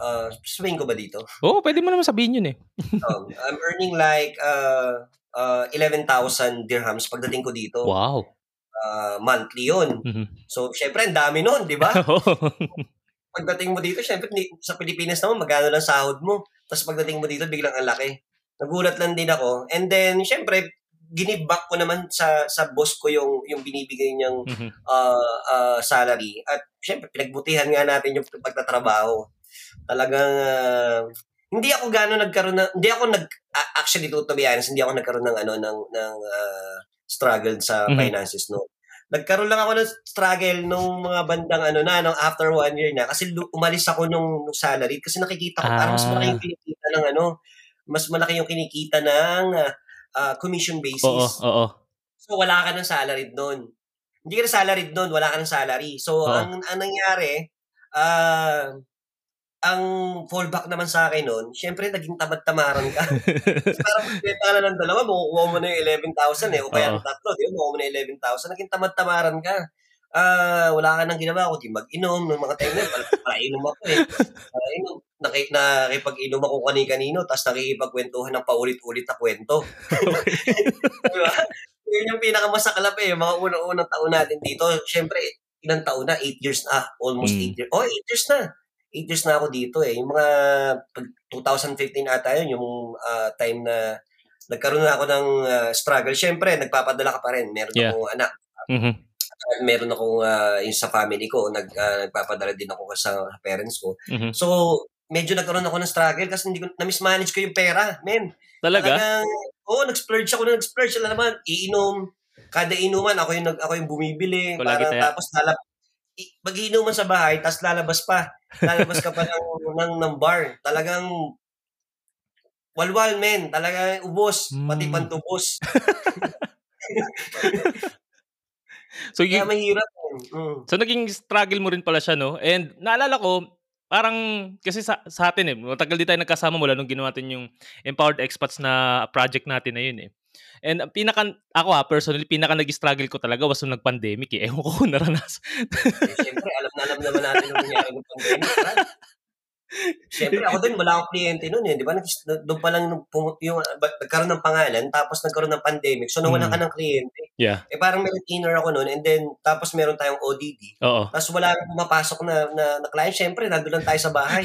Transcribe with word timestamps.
uh, 0.00 0.28
sabihin 0.44 0.76
ko 0.76 0.84
ba 0.84 0.92
dito? 0.92 1.24
Oo, 1.40 1.60
oh, 1.60 1.62
pwede 1.64 1.80
mo 1.80 1.88
naman 1.88 2.04
sabihin 2.04 2.36
yun 2.42 2.52
eh. 2.52 2.56
um, 3.08 3.30
I'm 3.32 3.56
earning 3.56 3.96
like 3.96 4.36
uh, 4.42 5.08
uh, 5.32 5.64
11,000 5.72 6.68
dirhams 6.68 7.08
pagdating 7.08 7.42
ko 7.44 7.50
dito. 7.52 7.80
Wow. 7.88 8.35
Uh, 8.76 9.16
monthly 9.24 9.72
yun. 9.72 10.04
Mhm. 10.04 10.24
So, 10.44 10.68
syempre, 10.76 11.08
ang 11.08 11.16
dami 11.16 11.40
nun, 11.40 11.64
di 11.64 11.80
ba? 11.80 11.88
pagdating 13.36 13.72
mo 13.72 13.80
dito, 13.80 14.00
syempre, 14.00 14.28
sa 14.60 14.76
Pilipinas 14.76 15.20
naman, 15.20 15.44
magkano 15.44 15.68
lang 15.72 15.84
sahod 15.84 16.20
mo. 16.20 16.44
Tapos 16.68 16.84
pagdating 16.84 17.20
mo 17.20 17.28
dito, 17.28 17.48
biglang 17.48 17.72
ang 17.72 17.88
laki. 17.88 18.16
Nagulat 18.60 18.96
lang 18.96 19.12
din 19.16 19.28
ako. 19.28 19.68
And 19.68 19.88
then, 19.88 20.20
syempre, 20.24 20.64
ginibak 21.12 21.70
ko 21.70 21.78
naman 21.78 22.10
sa 22.10 22.50
sa 22.50 22.66
boss 22.74 22.98
ko 22.98 23.06
yung 23.06 23.38
yung 23.46 23.62
binibigay 23.62 24.18
niyang 24.18 24.42
Mhm. 24.42 24.68
uh, 24.84 25.32
uh, 25.52 25.78
salary. 25.80 26.42
At 26.44 26.66
syempre, 26.82 27.08
pinagbutihan 27.12 27.70
nga 27.70 27.84
natin 27.86 28.18
yung 28.18 28.26
pagtatrabaho. 28.42 29.22
Talagang, 29.86 30.32
uh, 30.42 31.00
hindi 31.46 31.70
ako 31.70 31.88
gano'n 31.94 32.20
nagkaroon 32.26 32.58
ng, 32.58 32.70
hindi 32.74 32.88
ako 32.90 33.04
nag, 33.06 33.24
actually, 33.78 34.10
to, 34.10 34.26
to 34.26 34.34
be 34.34 34.42
honest, 34.42 34.74
hindi 34.74 34.82
ako 34.82 34.98
nagkaroon 34.98 35.24
ng, 35.30 35.38
ano, 35.46 35.52
ng, 35.62 35.78
ng 35.94 36.16
uh, 36.18 36.76
struggle 37.06 37.58
sa 37.62 37.86
Mhm. 37.88 37.98
finances, 37.98 38.50
no. 38.50 38.66
Nagkaroon 39.06 39.46
lang 39.46 39.62
ako 39.62 39.72
ng 39.78 39.90
struggle 40.02 40.60
nung 40.66 41.06
mga 41.06 41.20
bandang 41.30 41.62
ano 41.62 41.80
na, 41.86 42.02
nung 42.02 42.18
after 42.18 42.50
one 42.50 42.74
year 42.74 42.90
na. 42.90 43.06
Kasi 43.06 43.30
umalis 43.54 43.86
ako 43.86 44.10
nung, 44.10 44.42
nung 44.42 44.54
salary 44.56 44.98
kasi 44.98 45.22
nakikita 45.22 45.62
ko 45.62 45.70
parang 45.70 45.94
mas 45.94 46.04
Ah. 46.06 46.10
malaki 46.18 46.26
yung 46.34 46.42
kinikita 46.42 46.86
ng 46.90 47.04
ano, 47.14 47.24
mas 47.86 48.04
malaki 48.10 48.32
yung 48.36 48.50
kinikita 48.50 48.98
ng 49.02 49.44
uh, 49.54 49.70
uh, 50.18 50.34
commission 50.42 50.82
basis. 50.82 51.06
Oo, 51.06 51.46
oo. 51.46 51.66
So, 52.18 52.34
wala 52.34 52.66
ka 52.66 52.74
ng 52.74 52.82
salary 52.82 53.30
doon. 53.30 53.70
Hindi 54.26 54.34
ka 54.34 54.42
na 54.42 54.50
salaried 54.58 54.90
doon, 54.90 55.10
wala 55.14 55.30
ka 55.30 55.38
ng 55.38 55.46
salary. 55.46 56.02
So, 56.02 56.26
Oo. 56.26 56.34
ang, 56.34 56.58
ang 56.58 56.78
nangyari, 56.82 57.46
ah, 57.94 58.74
ang 59.64 59.82
fallback 60.28 60.68
naman 60.68 60.86
sa 60.86 61.08
akin 61.08 61.24
noon, 61.26 61.46
syempre, 61.56 61.88
naging 61.88 62.14
tamad-tamaran 62.20 62.86
ka. 62.92 63.02
Kasi 63.66 63.80
parang 63.80 64.04
magbenta 64.12 64.44
ka 64.44 64.52
na 64.52 64.68
ng 64.68 64.80
dalawa, 64.80 65.00
makukuha 65.02 65.44
mo 65.48 65.56
na 65.58 65.68
yung 65.72 65.80
11,000 66.12 66.56
eh. 66.56 66.62
O 66.62 66.70
kaya 66.70 66.92
ng 66.92 67.02
tatlo, 67.02 67.28
di 67.34 67.42
ba? 67.48 67.50
Makukuha 67.56 67.70
mo 67.72 67.76
na 67.80 67.84
yung 67.88 67.96
11,000. 68.20 68.52
Naging 68.52 68.70
tamad-tamaran 68.70 69.38
ka. 69.40 69.56
Ah, 70.16 70.70
wala 70.72 70.96
ka 70.96 71.02
nang 71.04 71.20
ginawa 71.20 71.50
kundi 71.52 71.68
mag-inom 71.68 72.24
ng 72.24 72.40
mga 72.40 72.56
time 72.56 72.72
na 72.72 72.84
palainom 73.20 73.64
ako 73.68 73.82
eh. 73.90 74.00
Palainom. 74.48 74.96
Naki, 75.16 75.40
nakipag-inom 75.52 76.40
ako 76.40 76.56
kani-kanino, 76.62 77.18
tapos 77.28 77.44
nakikipagkwentuhan 77.52 78.32
ng 78.36 78.46
paulit-ulit 78.46 79.04
na 79.04 79.16
kwento. 79.18 79.64
Di 81.12 81.18
ba? 81.20 81.32
Yun 81.86 82.10
yung 82.16 82.22
pinakamasaklap 82.22 82.96
eh. 83.02 83.12
Yung 83.12 83.20
mga 83.20 83.34
unang-unang 83.40 83.88
taon 83.88 84.12
natin 84.12 84.38
dito. 84.40 84.64
Siyempre, 84.84 85.18
ilang 85.64 85.82
taon 85.84 86.06
na? 86.06 86.16
8 86.16 86.38
years 86.40 86.64
na. 86.68 86.84
Almost 87.00 87.34
Mm. 87.34 87.42
8 87.52 87.58
years. 87.58 87.70
Oh, 87.72 87.82
8 87.84 88.08
years 88.08 88.24
na. 88.30 88.40
8 88.90 89.08
years 89.10 89.24
na 89.26 89.36
ako 89.38 89.46
dito 89.50 89.78
eh. 89.82 89.98
Yung 89.98 90.08
mga 90.08 90.26
pag 90.94 91.06
2015 91.32 92.06
ata 92.06 92.32
yun, 92.38 92.56
yung 92.56 92.66
ah, 92.98 93.30
time 93.36 93.66
na 93.66 93.98
nagkaroon 94.46 94.84
na 94.86 94.94
ako 94.94 95.04
ng 95.10 95.26
ah, 95.44 95.70
struggle. 95.74 96.14
Siyempre, 96.14 96.54
nagpapadala 96.56 97.14
ka 97.14 97.20
pa 97.20 97.34
rin. 97.34 97.50
Meron 97.50 97.74
Yeah. 97.76 97.92
akong 97.92 98.10
anak. 98.14 98.30
Mhm. 98.70 98.92
At 99.36 99.60
meron 99.62 99.92
akong 99.92 100.18
ah, 100.22 100.58
yung 100.62 100.74
sa 100.76 100.88
family 100.88 101.26
ko, 101.26 101.50
nag, 101.50 101.66
ah, 101.76 102.06
nagpapadala 102.06 102.54
din 102.54 102.70
ako 102.70 102.94
sa 102.94 103.26
parents 103.42 103.82
ko. 103.82 103.94
Mhm. 104.10 104.30
So, 104.32 104.46
medyo 105.06 105.34
nagkaroon 105.38 105.66
ako 105.66 105.78
ng 105.78 105.90
struggle 105.90 106.26
kasi 106.30 106.50
hindi 106.50 106.62
ko, 106.62 106.66
na-mismanage 106.78 107.30
ko 107.30 107.38
yung 107.42 107.54
pera, 107.54 107.98
men. 108.02 108.34
Talaga? 108.58 108.94
Talagang, 108.96 109.26
oo, 109.70 109.82
nag-splurge 109.86 110.30
ako 110.34 110.42
na 110.46 110.56
nag-splurge. 110.58 110.94
Alam 110.98 111.14
naman, 111.14 111.32
iinom. 111.46 112.10
Kada 112.50 112.74
inuman, 112.74 113.14
ako 113.18 113.30
yung, 113.34 113.46
ako 113.54 113.72
yung 113.76 113.90
bumibili. 113.90 114.54
Parang, 114.58 114.94
tapos 114.98 115.30
lalab, 115.34 115.58
i- 116.18 116.34
mag-iinuman 116.42 116.94
sa 116.94 117.06
bahay, 117.06 117.38
tapos 117.38 117.60
lalabas 117.62 118.02
pa. 118.02 118.34
Lalabas 118.62 119.02
ka 119.02 119.10
pa 119.10 119.26
ng, 119.26 119.44
ng, 119.74 119.92
ng 120.00 120.14
bar. 120.22 120.62
Talagang, 120.62 121.34
walwal, 122.76 123.18
men. 123.18 123.50
Talagang 123.50 124.06
ubos. 124.06 124.54
Pati 124.54 124.86
Mm. 124.86 124.94
pantubos. 124.94 125.58
So, 129.12 129.28
Kaya 129.28 129.44
mahirap. 129.44 129.84
Mm. 130.32 130.64
so 130.64 130.80
naging 130.80 131.04
struggle 131.12 131.60
mo 131.60 131.68
rin 131.68 131.84
pala 131.84 132.00
siya, 132.00 132.16
no? 132.16 132.40
And 132.40 132.72
naalala 132.80 133.20
ko, 133.20 133.44
parang, 133.92 134.16
kasi 134.64 134.80
sa, 134.80 135.04
sa 135.04 135.28
atin 135.28 135.52
eh, 135.52 135.56
matagal 135.56 136.00
di 136.00 136.08
tayo 136.08 136.16
nagkasama 136.16 136.56
mula 136.56 136.72
nung 136.72 136.88
ginawa 136.88 137.12
natin 137.12 137.28
yung 137.28 137.44
Empowered 137.84 138.24
Expats 138.24 138.56
na 138.56 139.04
project 139.12 139.44
natin 139.44 139.76
na 139.76 139.82
yun 139.84 139.98
eh. 140.00 140.08
And 140.64 140.82
pinaka, 140.90 141.36
ako 141.52 141.70
ha, 141.72 141.82
personally, 141.86 142.26
pinaka 142.28 142.56
nag-struggle 142.56 143.08
ko 143.08 143.18
talaga 143.20 143.46
was 143.46 143.60
nung 143.62 143.76
nag-pandemic 143.76 144.30
eh. 144.36 144.48
Ewan 144.48 144.62
ko 144.64 144.70
kung 144.72 144.92
naranas. 144.92 145.40
Eh, 145.60 146.16
Siyempre, 146.22 146.50
alam 146.50 146.72
na 146.72 146.82
alam 146.86 146.98
naman 147.00 147.22
natin 147.22 147.46
ang 147.50 147.58
nangyari 147.62 147.90
ng 147.92 148.06
pandemic. 148.06 148.50
Siyempre, 150.08 150.42
ako 150.42 150.56
din, 150.62 150.74
wala 150.74 150.96
akong 150.96 151.10
kliyente 151.12 151.46
noon 151.48 151.66
eh. 151.68 151.74
Di 151.76 151.84
ba? 151.84 151.92
Doon 152.44 152.60
pa 152.60 152.70
lang 152.72 152.88
yung, 153.42 153.58
ba- 153.60 153.96
nagkaroon 154.00 154.30
ng 154.32 154.44
pangalan, 154.44 154.84
tapos 154.88 155.20
nagkaroon 155.22 155.52
ng 155.52 155.64
pandemic. 155.64 156.08
So, 156.08 156.24
nawala 156.24 156.48
Mm. 156.48 156.52
ka 156.52 156.58
ng 156.62 156.72
kliyente. 156.72 157.20
Yeah. 157.36 157.60
Eh, 157.68 157.76
parang 157.76 158.00
may 158.00 158.08
retainer 158.08 158.56
ako 158.56 158.72
noon. 158.72 158.88
And 158.88 159.02
then, 159.04 159.28
tapos 159.44 159.76
meron 159.76 160.00
tayong 160.00 160.16
ODD. 160.18 160.80
Oo. 160.80 161.12
Tapos 161.12 161.28
wala 161.30 161.52
nang 161.52 161.70
pumapasok 161.76 162.18
na, 162.24 162.36
na, 162.56 162.66
na 162.80 162.88
client. 162.88 163.12
Siyempre, 163.12 163.44
nandun 163.46 163.76
lang 163.76 163.84
tayo 163.84 164.00
sa 164.00 164.08
bahay. 164.08 164.40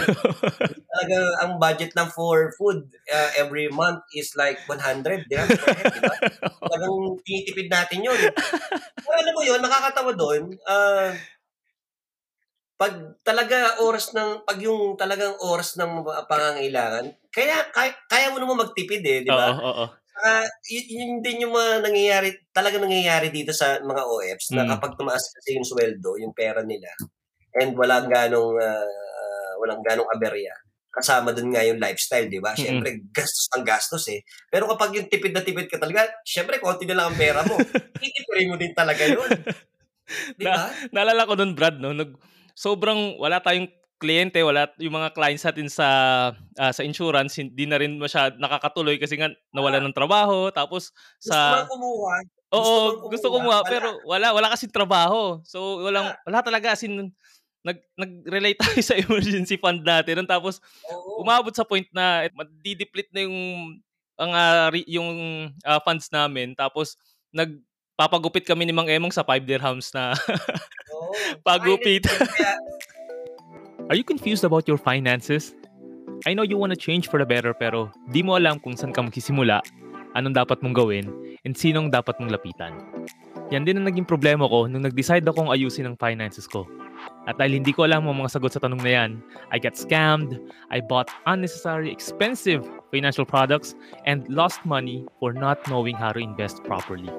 Talaga, 0.91 1.17
ang 1.47 1.55
budget 1.55 1.95
lang 1.95 2.11
for 2.11 2.51
food 2.59 2.83
uh, 3.07 3.29
every 3.39 3.71
month 3.71 4.03
is 4.11 4.35
like 4.35 4.59
100 4.67 5.31
dirhams 5.31 5.55
per 5.55 5.71
head, 5.71 5.87
di 5.87 6.01
ba? 6.03 6.15
Talagang 6.59 6.95
tinitipid 7.23 7.71
natin 7.71 8.03
yun. 8.03 8.19
Pero 8.99 9.15
alam 9.15 9.33
mo 9.33 9.41
yun, 9.41 9.59
nakakatawa 9.63 10.11
doon, 10.11 10.51
ah, 10.67 11.15
pag 12.81 12.97
talaga 13.21 13.77
oras 13.85 14.09
ng, 14.17 14.41
pag 14.41 14.57
yung 14.57 14.97
talagang 14.97 15.37
oras 15.45 15.77
ng 15.77 16.01
pangangailangan, 16.25 17.13
kaya, 17.29 17.69
kaya, 17.69 17.93
kaya 18.09 18.33
mo 18.33 18.41
naman 18.41 18.65
magtipid 18.65 19.05
eh, 19.05 19.21
di 19.21 19.29
Oo, 19.29 19.37
ba? 19.37 19.53
oo. 19.53 19.85
Saka, 20.09 20.49
y- 20.73 20.89
yun 20.97 21.21
din 21.21 21.45
yung 21.45 21.53
mga 21.53 21.85
nangyayari, 21.85 22.33
talaga 22.49 22.81
nangyayari 22.81 23.29
dito 23.29 23.53
sa 23.53 23.77
mga 23.85 24.01
OFs 24.01 24.57
na 24.57 24.65
Mm. 24.65 24.69
kapag 24.73 24.97
tumaas 24.97 25.21
kasi 25.29 25.61
yung 25.61 25.67
sweldo, 25.69 26.17
yung 26.25 26.33
pera 26.33 26.65
nila, 26.65 26.89
and 27.61 27.77
walang 27.77 28.09
ganong, 28.09 28.57
ah, 28.57 28.89
walang 29.61 29.85
ganong 29.85 30.09
aberya, 30.09 30.49
kasama 30.89 31.37
dun 31.37 31.53
nga 31.53 31.61
yung 31.61 31.77
lifestyle, 31.77 32.33
di 32.33 32.41
ba? 32.41 32.57
Siyempre, 32.57 32.97
gastos 33.13 33.45
ang 33.53 33.61
gastos 33.61 34.09
eh. 34.09 34.25
Pero 34.49 34.65
kapag 34.65 34.97
yung 34.97 35.05
tipid 35.05 35.37
na 35.37 35.45
tipid 35.45 35.69
ka 35.69 35.77
talaga, 35.77 36.09
siyempre, 36.25 36.57
konti 36.57 36.89
na 36.89 36.97
lang 36.97 37.13
ang 37.13 37.19
pera 37.21 37.45
mo. 37.45 37.55
Titipirin 38.01 38.49
mo 38.51 38.57
din 38.57 38.73
talaga 38.73 39.05
yun. 39.05 39.29
Di 40.35 40.43
ba? 40.43 40.73
Naalala 40.91 41.29
ko 41.29 41.37
nun, 41.37 41.53
Brad, 41.55 41.79
no? 41.79 41.93
Nag, 41.95 42.11
sobrang 42.55 43.17
wala 43.17 43.39
tayong 43.39 43.69
kliyente, 44.01 44.41
wala 44.41 44.65
yung 44.81 44.97
mga 44.97 45.13
clients 45.13 45.45
natin 45.45 45.69
sa 45.69 45.87
ah, 46.57 46.73
sa 46.73 46.81
insurance, 46.81 47.37
hindi 47.37 47.69
na 47.69 47.77
rin 47.77 48.01
masyad 48.01 48.41
nakakatuloy 48.41 48.97
kasi 48.97 49.13
nga 49.21 49.29
nawala 49.53 49.77
ng 49.77 49.93
trabaho. 49.93 50.49
Tapos 50.49 50.89
Gusto 51.21 51.29
sa 51.29 51.69
mo 51.69 51.77
kumuha. 51.77 52.15
Oo, 52.51 53.07
gusto 53.13 53.27
kumuha, 53.29 53.37
kumuha, 53.37 53.59
wala. 53.61 53.69
pero 53.69 53.87
wala 54.09 54.27
wala 54.33 54.47
kasi 54.49 54.65
trabaho. 54.65 55.39
So 55.45 55.85
walang 55.85 56.17
Wala. 56.17 56.25
wala 56.25 56.39
talaga 56.41 56.73
as 56.73 56.81
in 56.81 57.13
nag 57.61 57.77
nag-relate 57.93 58.57
tayo 58.57 58.81
sa 58.89 58.97
emergency 58.97 59.55
fund 59.61 59.85
natin. 59.85 60.25
Tapos 60.25 60.57
Oo. 60.89 61.21
umabot 61.21 61.53
sa 61.53 61.61
point 61.61 61.85
na 61.93 62.25
madideplete 62.33 63.13
na 63.13 63.21
yung 63.29 63.37
ang 64.17 64.31
ah, 64.33 64.67
re- 64.73 64.89
yung 64.89 65.09
ah, 65.61 65.77
funds 65.77 66.09
namin. 66.09 66.57
Tapos 66.57 66.97
nagpapagupit 67.29 68.43
kami 68.49 68.65
ni 68.65 68.73
Mang 68.73 68.89
Emong 68.89 69.13
sa 69.13 69.21
5 69.21 69.45
dirhams 69.45 69.93
na 69.93 70.11
Oo. 71.01 71.13
pagupit. 71.41 72.05
Are 73.89 73.97
you 73.97 74.05
confused 74.05 74.45
about 74.45 74.69
your 74.69 74.77
finances? 74.77 75.57
I 76.29 76.37
know 76.37 76.45
you 76.45 76.55
wanna 76.55 76.77
change 76.77 77.09
for 77.09 77.17
the 77.17 77.25
better 77.25 77.51
pero 77.57 77.89
di 78.13 78.21
mo 78.21 78.37
alam 78.37 78.61
kung 78.61 78.77
saan 78.77 78.93
ka 78.93 79.01
magsisimula, 79.01 79.59
anong 80.13 80.37
dapat 80.37 80.61
mong 80.61 80.77
gawin, 80.77 81.09
and 81.43 81.57
sinong 81.57 81.89
dapat 81.89 82.13
mong 82.21 82.29
lapitan. 82.29 82.77
Yan 83.51 83.67
din 83.67 83.81
ang 83.81 83.89
naging 83.89 84.07
problema 84.07 84.47
ko 84.47 84.69
nung 84.69 84.85
nag-decide 84.85 85.27
akong 85.27 85.51
ayusin 85.51 85.89
ang 85.89 85.99
finances 85.99 86.47
ko. 86.47 86.63
At 87.25 87.41
dahil 87.41 87.59
hindi 87.59 87.73
ko 87.73 87.83
alam 87.83 88.05
ang 88.07 88.21
mga 88.21 88.37
sagot 88.37 88.53
sa 88.53 88.61
tanong 88.61 88.79
na 88.79 88.91
yan, 88.93 89.11
I 89.49 89.57
got 89.59 89.75
scammed, 89.75 90.39
I 90.69 90.79
bought 90.79 91.11
unnecessary 91.25 91.91
expensive 91.91 92.63
financial 92.93 93.25
products, 93.25 93.73
and 94.05 94.23
lost 94.29 94.63
money 94.63 95.03
for 95.19 95.33
not 95.33 95.59
knowing 95.67 95.97
how 95.97 96.13
to 96.13 96.21
invest 96.21 96.63
properly. 96.63 97.09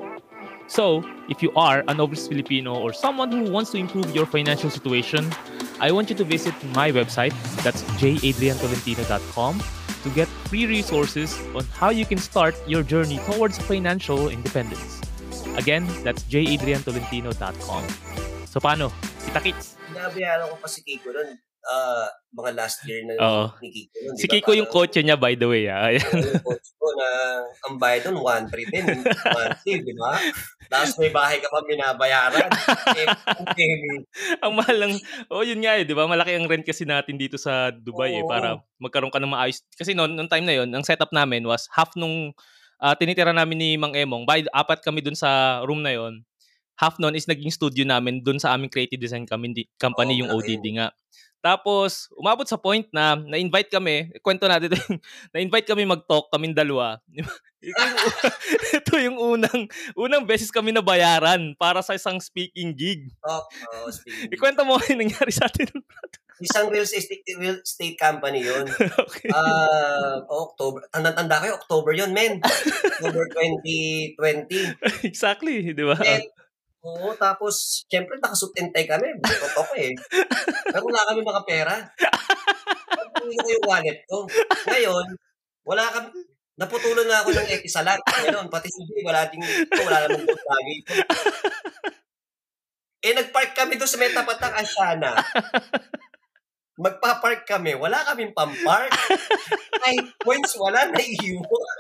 So, 0.73 1.05
if 1.29 1.43
you 1.45 1.52
are 1.52 1.85
an 1.87 2.00
overseas 2.00 2.33
Filipino 2.33 2.73
or 2.73 2.95
someone 2.95 3.31
who 3.31 3.45
wants 3.52 3.73
to 3.73 3.76
improve 3.76 4.17
your 4.17 4.25
financial 4.25 4.71
situation, 4.71 5.29
I 5.85 5.93
want 5.93 6.09
you 6.09 6.17
to 6.17 6.25
visit 6.25 6.57
my 6.73 6.91
website, 6.91 7.37
that's 7.61 7.85
jadriantolentino.com, 8.00 9.62
to 10.02 10.09
get 10.17 10.29
free 10.49 10.64
resources 10.64 11.37
on 11.55 11.69
how 11.76 11.91
you 11.91 12.07
can 12.07 12.17
start 12.17 12.57
your 12.67 12.83
journey 12.83 13.21
towards 13.29 13.59
financial 13.59 14.31
independence. 14.31 15.02
Again, 15.61 15.85
that's 16.05 16.25
jadriantolentino.com. 16.25 17.85
So 18.49 18.57
paano? 18.57 18.88
Kita 19.29 19.45
kits! 19.45 19.76
Sinabihan 19.93 20.49
ko 20.49 20.57
pa 20.57 20.73
si 20.73 20.81
Kiko. 20.81 21.12
Uh, 21.66 22.07
mga 22.33 22.50
last 22.57 22.83
year 22.88 23.04
na 23.04 23.14
Oo. 23.21 23.45
ni 23.61 23.69
Kiko. 23.71 23.97
Yun, 24.00 24.14
Si 24.16 24.26
Kiko 24.26 24.50
yung 24.57 24.71
kotse 24.71 25.00
niya, 25.04 25.21
by 25.21 25.37
the 25.37 25.47
way. 25.47 25.69
Ah. 25.69 25.92
Ayan. 25.92 26.02
yung 26.02 26.42
coach 26.42 26.69
ko 26.75 26.87
na 26.97 27.09
ang 27.69 27.75
bayad 27.76 28.09
doon, 28.09 28.19
1-3 28.19 28.73
din. 28.73 28.85
Monthly, 29.04 29.75
di 29.85 29.95
ba? 29.95 30.12
Tapos 30.73 30.97
may 30.97 31.12
bahay 31.12 31.37
ka 31.45 31.52
pa 31.52 31.61
binabayaran. 31.69 32.49
eh, 32.97 33.07
okay. 33.45 33.73
ang 34.40 34.52
mahal 34.57 34.76
lang. 34.81 34.92
Oh, 35.28 35.45
yun 35.45 35.61
nga 35.61 35.76
eh, 35.76 35.85
'di 35.85 35.92
ba? 35.92 36.09
Malaki 36.09 36.33
ang 36.33 36.49
rent 36.49 36.64
kasi 36.64 36.88
natin 36.88 37.21
dito 37.21 37.37
sa 37.37 37.69
Dubai 37.69 38.16
eh 38.16 38.25
Oo. 38.25 38.31
para 38.31 38.57
magkaroon 38.81 39.12
ka 39.12 39.21
ng 39.21 39.37
maayos. 39.37 39.61
Kasi 39.76 39.92
noon, 39.92 40.16
nung 40.16 40.33
time 40.33 40.49
na 40.49 40.57
'yon, 40.57 40.73
ang 40.73 40.81
setup 40.81 41.12
namin 41.12 41.45
was 41.45 41.69
half 41.76 41.92
nung 41.92 42.33
ah, 42.81 42.97
tinitira 42.97 43.37
namin 43.37 43.61
ni 43.61 43.71
Mang 43.76 43.92
Emong. 43.92 44.25
By 44.25 44.49
apat 44.49 44.81
kami 44.81 45.04
dun 45.04 45.12
sa 45.12 45.61
room 45.69 45.85
na 45.85 45.92
'yon. 45.92 46.25
Half 46.81 46.97
noon 46.97 47.21
is 47.21 47.28
naging 47.28 47.52
studio 47.52 47.85
namin 47.85 48.25
dun 48.25 48.40
sa 48.40 48.57
aming 48.57 48.73
creative 48.73 48.97
design 48.97 49.28
company, 49.28 49.69
company 49.76 50.19
Oo, 50.19 50.21
yung 50.25 50.31
ODD 50.40 50.81
nga. 50.81 50.88
Tapos, 51.42 52.06
umabot 52.14 52.46
sa 52.46 52.54
point 52.54 52.87
na 52.94 53.18
na-invite 53.18 53.66
kami, 53.66 54.14
kwento 54.22 54.46
natin 54.46 54.70
ito, 54.70 54.78
na-invite 55.34 55.66
kami 55.66 55.82
mag-talk, 55.82 56.30
kaming 56.30 56.54
dalawa. 56.54 57.02
ito, 58.78 58.94
yung, 59.02 59.18
unang 59.18 59.66
unang 59.99 60.22
beses 60.22 60.54
kami 60.54 60.70
nabayaran 60.70 61.58
para 61.58 61.82
sa 61.82 61.99
isang 61.99 62.22
speaking 62.22 62.70
gig. 62.78 63.11
Oh, 63.26 63.42
oh, 63.75 63.90
speaking. 63.90 64.30
Ikwento 64.30 64.62
mo 64.62 64.78
yung 64.90 65.02
nangyari 65.02 65.34
sa 65.34 65.50
atin. 65.50 65.66
Isang 66.38 66.70
real 66.70 66.87
estate, 66.87 67.26
real 67.34 67.58
estate 67.58 67.99
company 67.99 68.46
yun. 68.46 68.66
okay. 69.02 69.30
Ah, 69.34 70.22
October. 70.30 70.87
Tanda-tanda 70.94 71.42
kayo, 71.42 71.58
October 71.58 71.90
yun, 71.90 72.14
men. 72.14 72.38
October 73.02 73.26
2020. 73.34 75.06
exactly, 75.11 75.75
di 75.75 75.82
ba? 75.87 75.99
Oo, 76.83 77.09
tapos, 77.15 77.87
syempre, 77.87 78.19
tie 78.19 78.87
kami. 78.87 79.07
Totoo 79.23 79.65
ko 79.71 79.75
eh. 79.79 79.95
Pero 80.69 80.83
wala 80.83 81.07
kami 81.11 81.21
mga 81.23 81.43
pera. 81.47 81.75
Pagpili 82.91 83.37
ko 83.39 83.49
yung 83.49 83.67
wallet 83.71 83.99
ko. 84.11 84.27
Ngayon, 84.67 85.07
wala 85.62 85.85
kami, 85.95 86.09
naputulan 86.59 87.07
na 87.07 87.23
ako 87.23 87.31
ng 87.33 87.51
ekisalat. 87.55 88.03
Ngayon, 88.03 88.51
pati 88.51 88.69
si 88.69 88.83
Jay, 88.91 89.03
wala 89.07 89.31
ting, 89.31 89.43
wala 89.71 90.11
naman 90.11 90.27
po 90.27 90.35
lagi. 90.35 90.77
Eh, 93.03 93.15
nagpark 93.19 93.51
kami 93.59 93.75
doon 93.75 93.91
sa 93.91 93.99
may 93.99 94.15
tapat 94.15 94.39
ng 94.39 94.55
Asiana. 94.62 95.12
Magpa-park 96.79 97.43
kami, 97.47 97.75
wala 97.75 97.99
kaming 98.07 98.31
pampark. 98.31 98.95
Ay, 99.83 99.99
points 100.23 100.55
wala, 100.55 100.87
naiiwan. 100.87 101.79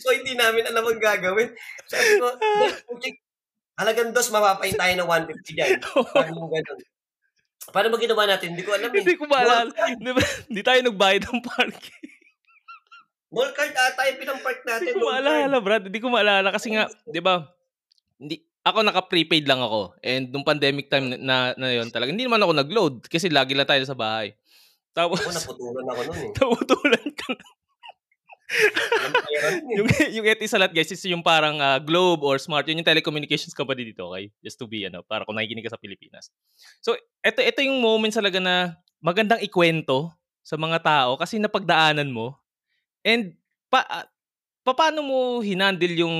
so, 0.00 0.12
hindi 0.16 0.32
namin 0.32 0.64
alam 0.68 0.84
ang 0.84 1.00
gagawin. 1.00 1.52
Sabi 1.84 2.20
ko, 2.20 2.26
halagang 3.78 4.10
dos, 4.12 4.28
mapapain 4.28 4.76
tayo 4.76 4.92
ng 4.96 5.08
150 5.08 5.56
dyan. 5.56 5.70
Sabi 6.16 6.32
mo 6.34 6.48
ganun. 6.48 6.80
Paano 7.70 7.88
ba 7.94 7.96
ginawa 7.96 8.26
natin? 8.26 8.58
Hindi 8.58 8.66
ko 8.66 8.74
alam 8.74 8.90
eh. 8.90 9.00
Hindi 9.00 9.16
ko 9.16 9.24
maalala. 9.30 9.70
Hindi 10.50 10.60
tayo 10.66 10.80
nagbayad 10.82 11.22
ng 11.30 11.40
parking. 11.46 12.10
Mall 13.32 13.48
card 13.56 13.72
ata 13.72 14.12
yung 14.12 14.20
pinampark 14.20 14.60
natin. 14.68 14.92
Hindi 14.92 14.98
ko 15.00 15.08
maalala, 15.08 15.56
Brad. 15.64 15.84
Hindi 15.88 16.00
ko 16.04 16.08
maalala 16.12 16.48
kasi 16.52 16.76
nga, 16.76 16.84
di 17.08 17.22
ba? 17.24 17.48
Hindi, 18.20 18.44
ako 18.60 18.78
naka-prepaid 18.84 19.48
lang 19.48 19.64
ako. 19.64 19.96
And 20.04 20.28
nung 20.28 20.44
pandemic 20.44 20.92
time 20.92 21.16
na, 21.16 21.16
na, 21.16 21.36
na 21.56 21.68
yun 21.72 21.88
talaga, 21.88 22.12
hindi 22.12 22.28
naman 22.28 22.44
ako 22.44 22.52
nag-load 22.60 22.94
kasi 23.08 23.32
lagi 23.32 23.56
lang 23.56 23.64
tayo 23.64 23.80
sa 23.88 23.96
bahay. 23.96 24.36
Tapos, 24.92 25.24
Ako, 25.24 25.32
naputulan 25.32 25.86
ako 25.88 26.00
nun 26.04 26.20
eh. 26.20 26.30
naputulan 26.36 27.06
ka. 27.16 27.30
Yung, 29.72 29.88
yung 30.20 30.26
Etisalat, 30.26 30.72
guys, 30.72 30.90
is 30.92 31.04
yung 31.08 31.24
parang 31.24 31.58
ah, 31.58 31.80
Globe 31.80 32.22
or 32.22 32.36
Smart. 32.38 32.66
Yun 32.68 32.80
yung 32.82 32.88
telecommunications 32.88 33.56
company 33.56 33.92
dito, 33.92 34.08
okay? 34.12 34.30
Just 34.44 34.60
to 34.60 34.68
be, 34.68 34.86
ano, 34.86 35.02
para 35.04 35.24
kung 35.24 35.36
nakikinig 35.36 35.64
ka 35.64 35.74
sa 35.74 35.80
Pilipinas. 35.80 36.28
So, 36.84 36.96
ito, 37.24 37.40
ito 37.40 37.60
yung 37.64 37.80
moment 37.80 38.12
talaga 38.12 38.38
na 38.38 38.76
magandang 39.02 39.42
ikwento 39.42 40.12
sa 40.42 40.58
mga 40.58 40.78
tao 40.82 41.10
kasi 41.18 41.38
napagdaanan 41.38 42.10
mo. 42.10 42.36
And, 43.02 43.34
pa, 43.72 43.82
ah, 43.88 44.06
pa- 44.62 44.76
paano 44.76 45.02
mo 45.02 45.18
hinandle 45.42 45.94
yung 46.06 46.16